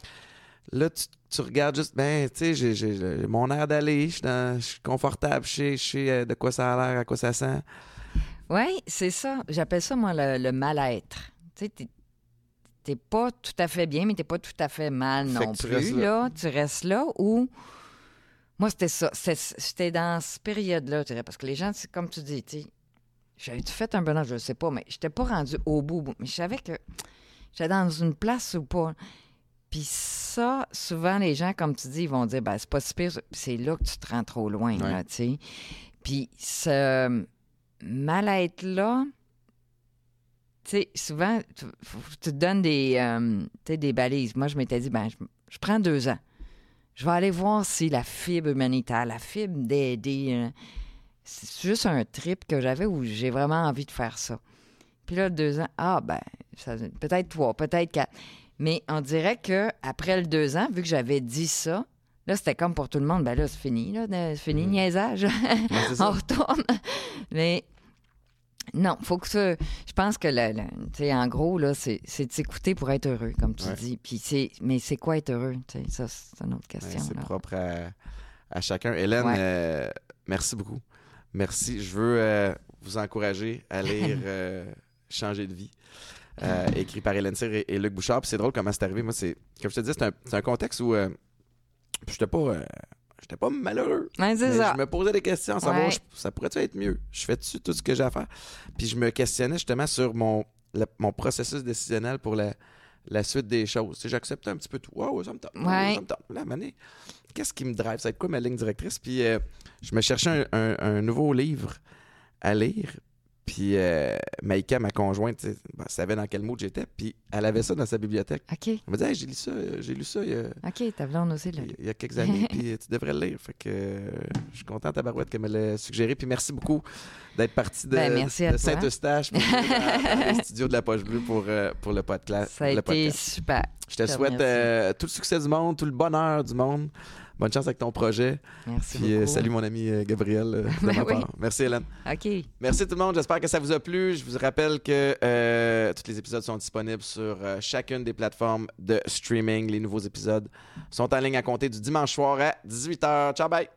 Là, 0.72 0.90
tu, 0.90 1.06
tu 1.36 1.42
regardes 1.42 1.76
juste, 1.76 1.96
ben, 1.96 2.30
tu 2.30 2.38
sais, 2.40 2.54
j'ai- 2.54 2.74
j'ai 2.76 2.96
j'ai 2.98 3.28
mon 3.28 3.50
air 3.52 3.68
d'aller, 3.68 4.08
je 4.08 4.14
suis 4.14 4.22
dans- 4.22 4.60
je 4.60 4.66
suis 4.66 4.80
confortable, 4.82 5.46
je 5.46 5.76
sais, 5.78 6.10
euh, 6.10 6.26
de 6.26 6.34
quoi 6.34 6.52
ça 6.52 6.74
a 6.74 6.78
l'air, 6.92 7.00
à 7.00 7.06
quoi 7.06 7.18
ça 7.18 7.34
sent. 7.34 7.62
Oui, 8.50 8.80
c'est 8.86 9.10
ça. 9.12 9.42
J'appelle 9.50 9.82
ça, 9.82 9.96
moi, 9.96 10.14
le, 10.14 10.38
le 10.42 10.52
mal-être. 10.52 11.18
Tu 11.56 11.66
sais, 11.66 11.70
t'es- 11.70 11.90
t'es 12.84 12.96
pas 12.96 13.32
tout 13.32 13.54
à 13.58 13.68
fait 13.68 13.88
bien, 13.88 14.06
mais 14.06 14.14
t'es 14.14 14.24
pas 14.24 14.38
tout 14.38 14.52
à 14.60 14.70
fait 14.70 14.90
mal 14.92 15.28
Fait 15.30 15.46
non 15.46 15.52
tu 15.54 15.66
plus. 15.68 15.76
restes 15.76 15.92
là. 15.96 16.02
là. 16.24 16.30
Tu 16.30 16.48
restes 16.48 16.84
là 16.84 17.06
où... 17.18 17.50
Moi, 18.60 18.70
c'était 18.70 18.88
ça. 18.88 19.10
C'est- 19.14 19.56
J'étais 19.60 19.92
dans 19.92 20.22
cette 20.22 20.42
période-là, 20.44 21.00
je 21.02 21.06
dirais, 21.08 21.24
parce 21.24 21.38
que 21.38 21.46
les 21.46 21.56
gens, 21.56 21.72
c'est 21.74 21.92
comme 21.92 22.10
tu 22.10 22.22
dis, 22.22 22.42
tu 22.44 22.62
sais, 22.62 22.68
j'avais-tu 23.38 23.72
fait 23.74 23.94
un 23.96 24.02
bonheur, 24.02 24.24
je 24.24 24.36
ne 24.36 24.40
sais 24.40 24.54
pas, 24.54 24.70
mais 24.72 24.86
j'étais 24.88 25.10
pas 25.10 25.24
rendu 25.26 25.58
au 25.66 25.82
bout. 25.82 26.04
Mais 26.20 26.26
je 26.26 26.32
savais 26.36 26.58
que 26.58 26.72
j'étais 27.52 27.68
dans 27.68 27.90
une 27.90 28.14
place 28.14 28.54
ou 28.54 28.64
pas. 28.64 28.94
Puis 29.76 29.84
ça, 29.84 30.66
souvent, 30.72 31.18
les 31.18 31.36
gens, 31.36 31.52
comme 31.52 31.76
tu 31.76 31.90
dis, 31.90 32.04
ils 32.04 32.10
vont 32.10 32.26
dire, 32.26 32.42
ben 32.42 32.58
c'est 32.58 32.70
pas 32.70 32.80
si 32.80 32.94
pire. 32.94 33.12
C'est 33.32 33.58
là 33.58 33.76
que 33.76 33.84
tu 33.84 33.98
te 33.98 34.08
rends 34.08 34.24
trop 34.24 34.50
loin, 34.50 34.78
Ouais. 34.80 34.90
là, 34.90 35.04
tu 35.04 35.14
sais. 35.14 35.38
Puis 36.02 36.30
ce 36.38 37.26
mal-être-là, 37.84 39.04
tu 40.64 40.72
sais, 40.78 40.90
souvent, 40.96 41.42
tu, 41.58 41.66
te 42.20 42.30
donnes 42.30 42.62
des, 42.62 42.96
euh, 43.00 43.42
des 43.66 43.92
balises. 43.92 44.34
Moi, 44.38 44.48
je 44.48 44.56
m'étais 44.56 44.80
dit, 44.80 44.90
ben, 44.90 45.10
je, 45.10 45.18
je 45.50 45.58
prends 45.58 45.82
deux 45.82 46.08
ans. 46.08 46.20
je 46.94 47.04
vais 47.04 47.12
aller 47.12 47.32
voir 47.32 47.66
si 47.66 47.90
la 47.90 48.04
fibre 48.06 48.52
humanitaire, 48.52 49.06
la 49.06 49.20
fibre 49.20 49.58
d'aider, 49.58 50.30
euh, 50.32 50.50
c'est 51.26 51.68
juste 51.68 51.86
un 51.86 52.06
trip 52.06 52.46
que 52.48 52.62
j'avais 52.62 52.86
où 52.86 53.04
j'ai 53.04 53.30
vraiment 53.30 53.64
envie 53.64 53.84
de 53.86 53.92
faire 53.92 54.18
ça. 54.18 54.40
Puis 55.06 55.18
là, 55.18 55.30
deux 55.30 55.60
ans, 55.60 55.68
ah 55.78 56.00
ben, 56.02 56.22
ça- 56.56 56.78
peut-être 57.02 57.28
trois, 57.28 57.54
peut-être 57.54 57.92
quatre. 57.92 58.14
Mais 58.60 58.84
on 58.88 59.02
dirait 59.02 59.38
que 59.38 59.70
après 59.84 60.20
le 60.22 60.28
deux 60.28 60.56
ans, 60.58 60.68
vu 60.72 60.82
que 60.82 60.88
j'avais 60.88 61.20
dit 61.22 61.48
ça, 61.48 61.86
là, 62.28 62.36
c'était 62.36 62.56
comme 62.56 62.74
pour 62.74 62.88
tout 62.90 63.00
le 63.00 63.06
monde, 63.06 63.24
ben 63.24 63.36
là, 63.36 63.48
c'est 63.48 63.60
fini, 63.60 63.92
là, 63.92 64.06
c'est 64.10 64.36
fini 64.38 64.62
le 64.62 64.68
Mhm. 64.68 64.74
niaisage. 64.74 65.26
On 66.00 66.12
retourne. 66.12 66.64
Mais 67.32 67.64
non, 68.74 68.98
faut 69.04 69.18
que 69.18 69.28
ça. 69.28 69.54
Je 69.54 69.94
pense 69.96 70.18
que, 70.18 70.28
le, 70.28 70.54
le- 70.54 71.12
en 71.14 71.28
gros, 71.28 71.58
là, 71.58 71.74
c'est 71.74 72.02
de 72.26 72.32
s'écouter 72.32 72.76
pour 72.76 72.90
être 72.92 73.06
heureux, 73.08 73.34
comme 73.40 73.56
tu 73.56 73.66
Ouais. 73.68 73.76
dis. 73.76 73.98
Puis 73.98 74.18
c'est, 74.18 74.52
mais 74.62 74.80
c'est 74.80 74.98
quoi 74.98 75.18
être 75.18 75.30
heureux? 75.32 75.56
Ça, 75.90 76.08
c'est 76.08 76.44
une 76.44 76.54
autre 76.54 76.64
Ouais, 76.74 76.80
question. 76.80 77.00
c'est 77.00 77.14
propre 77.20 77.54
à, 77.54 77.90
à 78.50 78.62
chacun. 78.62 78.94
Hélène, 78.94 79.26
Ouais. 79.26 79.36
euh, 79.38 79.90
merci 80.28 80.56
beaucoup. 80.56 80.82
Merci. 81.34 81.82
Je 81.82 81.96
veux 81.96 82.18
euh, 82.20 82.54
vous 82.82 82.98
encourager 82.98 83.66
à 83.70 83.82
lire 83.82 84.18
euh, 84.26 84.66
Changer 85.10 85.46
de 85.46 85.54
vie, 85.54 85.70
euh, 86.44 86.68
écrit 86.76 87.02
par 87.02 87.14
Hélène 87.16 87.36
Cyr 87.36 87.54
et, 87.54 87.66
et 87.68 87.80
Luc 87.80 87.94
Bouchard. 87.94 88.22
Puis 88.22 88.30
c'est 88.30 88.38
drôle 88.38 88.52
comment 88.52 88.72
c'est 88.72 88.84
arrivé. 88.84 89.02
Moi, 89.04 89.14
c'est 89.14 89.36
comme 89.62 89.72
je 89.72 89.76
te 89.76 89.82
dis, 89.82 89.92
c'est 89.94 90.34
un, 90.36 90.42
contexte 90.42 90.80
où 90.82 90.94
euh, 90.94 91.10
j'étais 92.08 92.28
pas. 92.28 92.38
euh, 92.38 92.64
J'étais 93.22 93.38
pas 93.38 93.50
malheureux. 93.50 94.10
Ouais, 94.20 94.36
ça. 94.36 94.74
je 94.74 94.78
me 94.78 94.86
posais 94.86 95.12
des 95.12 95.22
questions 95.22 95.56
à 95.56 95.60
savoir, 95.60 95.86
Ouais. 95.86 95.92
je- 95.92 95.98
ça 96.14 96.30
pourrait-tu 96.32 96.60
être 96.60 96.76
mieux? 96.76 97.00
Je 97.12 97.26
fais-tu 97.26 97.60
tout 97.60 97.74
ce 97.74 97.82
que 97.82 97.96
j'ai 97.96 98.04
à 98.04 98.12
faire? 98.12 98.28
Puis 98.78 98.86
je 98.88 98.96
me 98.98 99.10
questionnais 99.10 99.56
justement 99.56 99.88
sur 99.88 100.14
mon, 100.14 100.44
mon 101.00 101.12
processus 101.12 101.64
décisionnel 101.64 102.20
pour 102.20 102.36
la, 102.36 102.54
la 103.08 103.24
suite 103.24 103.48
des 103.48 103.66
choses. 103.66 104.00
J'acceptais 104.06 104.50
un 104.52 104.58
petit 104.58 104.70
peu 104.70 104.78
tout. 104.78 104.92
Wow, 104.94 105.24
ça 105.24 105.34
me 105.34 105.40
tente. 105.40 105.52
Ouais. 105.56 105.96
ça 105.96 106.02
me 106.02 106.06
tente. 106.06 106.20
Là, 106.30 106.44
qu'est-ce 107.34 107.54
qui 107.54 107.66
me 107.66 107.74
drive? 107.74 107.98
Ça 108.00 108.10
va 108.10 108.12
être 108.12 108.18
quoi 108.20 108.30
ma 108.30 108.40
ligne 108.40 108.58
directrice? 108.58 109.00
Puis 109.00 109.24
euh, 109.26 109.40
je 109.82 109.96
me 109.96 110.02
cherchais 110.02 110.46
un, 110.52 110.60
un- 110.60 110.76
un 110.80 111.02
nouveau 111.02 111.34
livre 111.34 111.74
à 112.42 112.54
lire. 112.54 112.92
Puis 113.46 113.78
euh, 113.78 114.18
Maïka, 114.42 114.80
ma 114.80 114.90
conjointe, 114.90 115.46
ben, 115.78 115.86
savait 115.88 116.16
dans 116.16 116.26
quel 116.26 116.42
mood 116.42 116.60
j'étais. 116.60 116.86
Puis 116.98 117.16
elle 117.32 117.46
avait 117.46 117.62
ça 117.62 117.76
dans 117.76 117.86
sa 117.86 117.98
bibliothèque. 118.00 118.42
OK, 118.52 118.68
Elle 118.68 118.80
me 118.88 118.98
dit 118.98 119.04
Hey, 119.04 119.14
j'ai 119.16 119.28
lu 119.28 119.34
ça, 119.34 119.52
euh, 119.52 119.78
j'ai 119.82 119.94
lu 119.94 120.04
ça 120.04 120.24
il 120.24 120.30
y 120.30 120.34
a, 120.34 120.46
OK, 120.68 120.96
ta 120.96 121.06
blonde 121.06 121.32
aussi, 121.32 121.52
là. 121.52 121.62
il 121.78 121.86
y 121.86 121.90
a 121.90 121.94
quelques 121.94 122.18
années, 122.18 122.48
puis 122.50 122.76
tu 122.78 122.90
devrais 122.90 123.14
le 123.14 123.20
lire. 123.28 123.38
Fait 123.40 123.54
que 123.54 123.70
euh, 123.70 124.10
je 124.52 124.56
suis 124.58 124.66
content, 124.66 124.92
Tabarouette, 124.92 125.30
qu'elle 125.30 125.42
me 125.42 125.48
l'ait 125.48 125.78
suggéré. 125.78 126.16
Puis 126.16 126.26
merci 126.26 126.54
beaucoup 126.54 126.82
d'être 127.38 127.54
parti 127.54 127.86
de, 127.88 127.96
Ben, 127.96 128.26
de. 128.26 128.58
Saint-Eustache 128.58 129.32
dans, 129.32 129.40
les 129.40 130.34
studios 130.44 130.68
de 130.68 130.74
la 130.74 130.82
Poche 130.82 131.04
Bleue 131.04 131.20
pour, 131.20 131.44
euh, 131.48 131.72
pour 131.82 131.94
le, 131.94 132.02
podca- 132.02 132.48
Ça 132.48 132.66
a 132.66 132.72
le 132.74 132.80
été 132.80 132.82
podcast. 132.82 133.18
super. 133.18 133.62
Je 133.88 133.96
te 133.96 134.02
je 134.04 134.08
te 134.08 134.12
souhaite 134.12 134.98
tout 134.98 135.06
le 135.06 135.12
succès 135.12 135.40
du 135.40 135.48
monde, 135.48 135.78
tout 135.78 135.86
le 135.86 135.92
bonheur 135.92 136.44
du 136.44 136.56
monde. 136.56 136.90
Bonne 137.38 137.52
chance 137.52 137.68
avec 137.68 137.78
ton 137.78 137.92
projet. 137.92 138.40
Merci 138.66 138.98
Puis 138.98 139.14
euh, 139.14 139.20
beaucoup. 139.22 139.32
salut 139.32 139.50
mon 139.50 139.64
ami 139.64 139.90
euh, 139.90 140.04
Gabriel 140.06 140.54
euh, 140.56 140.62
de 140.64 140.70
Ben 140.86 140.96
ma 140.96 141.04
oui. 141.04 141.14
part. 141.14 141.30
Merci 141.38 141.64
Hélène. 141.64 141.84
OK. 142.10 142.28
Merci 142.62 142.88
tout 142.88 142.96
le 142.96 143.00
monde. 143.04 143.16
J'espère 143.16 143.40
que 143.40 143.48
ça 143.48 143.60
vous 143.60 143.72
a 143.72 143.80
plu. 143.80 144.16
Je 144.16 144.24
vous 144.24 144.38
rappelle 144.38 144.80
que 144.80 145.16
euh, 145.24 145.92
tous 145.94 146.10
les 146.10 146.18
épisodes 146.18 146.44
sont 146.44 146.58
disponibles 146.58 147.04
sur 147.04 147.38
euh, 147.42 147.58
chacune 147.60 148.04
des 148.04 148.14
plateformes 148.14 148.68
de 148.80 149.00
streaming. 149.06 149.70
Les 149.70 149.80
nouveaux 149.80 150.00
épisodes 150.00 150.48
sont 150.90 151.14
en 151.14 151.20
ligne 151.20 151.38
à 151.38 151.42
compter 151.42 151.68
du 151.70 151.80
dimanche 151.82 152.14
soir 152.14 152.40
à 152.40 152.56
18h. 152.68 153.34
Ciao, 153.36 153.50
bye! 153.50 153.68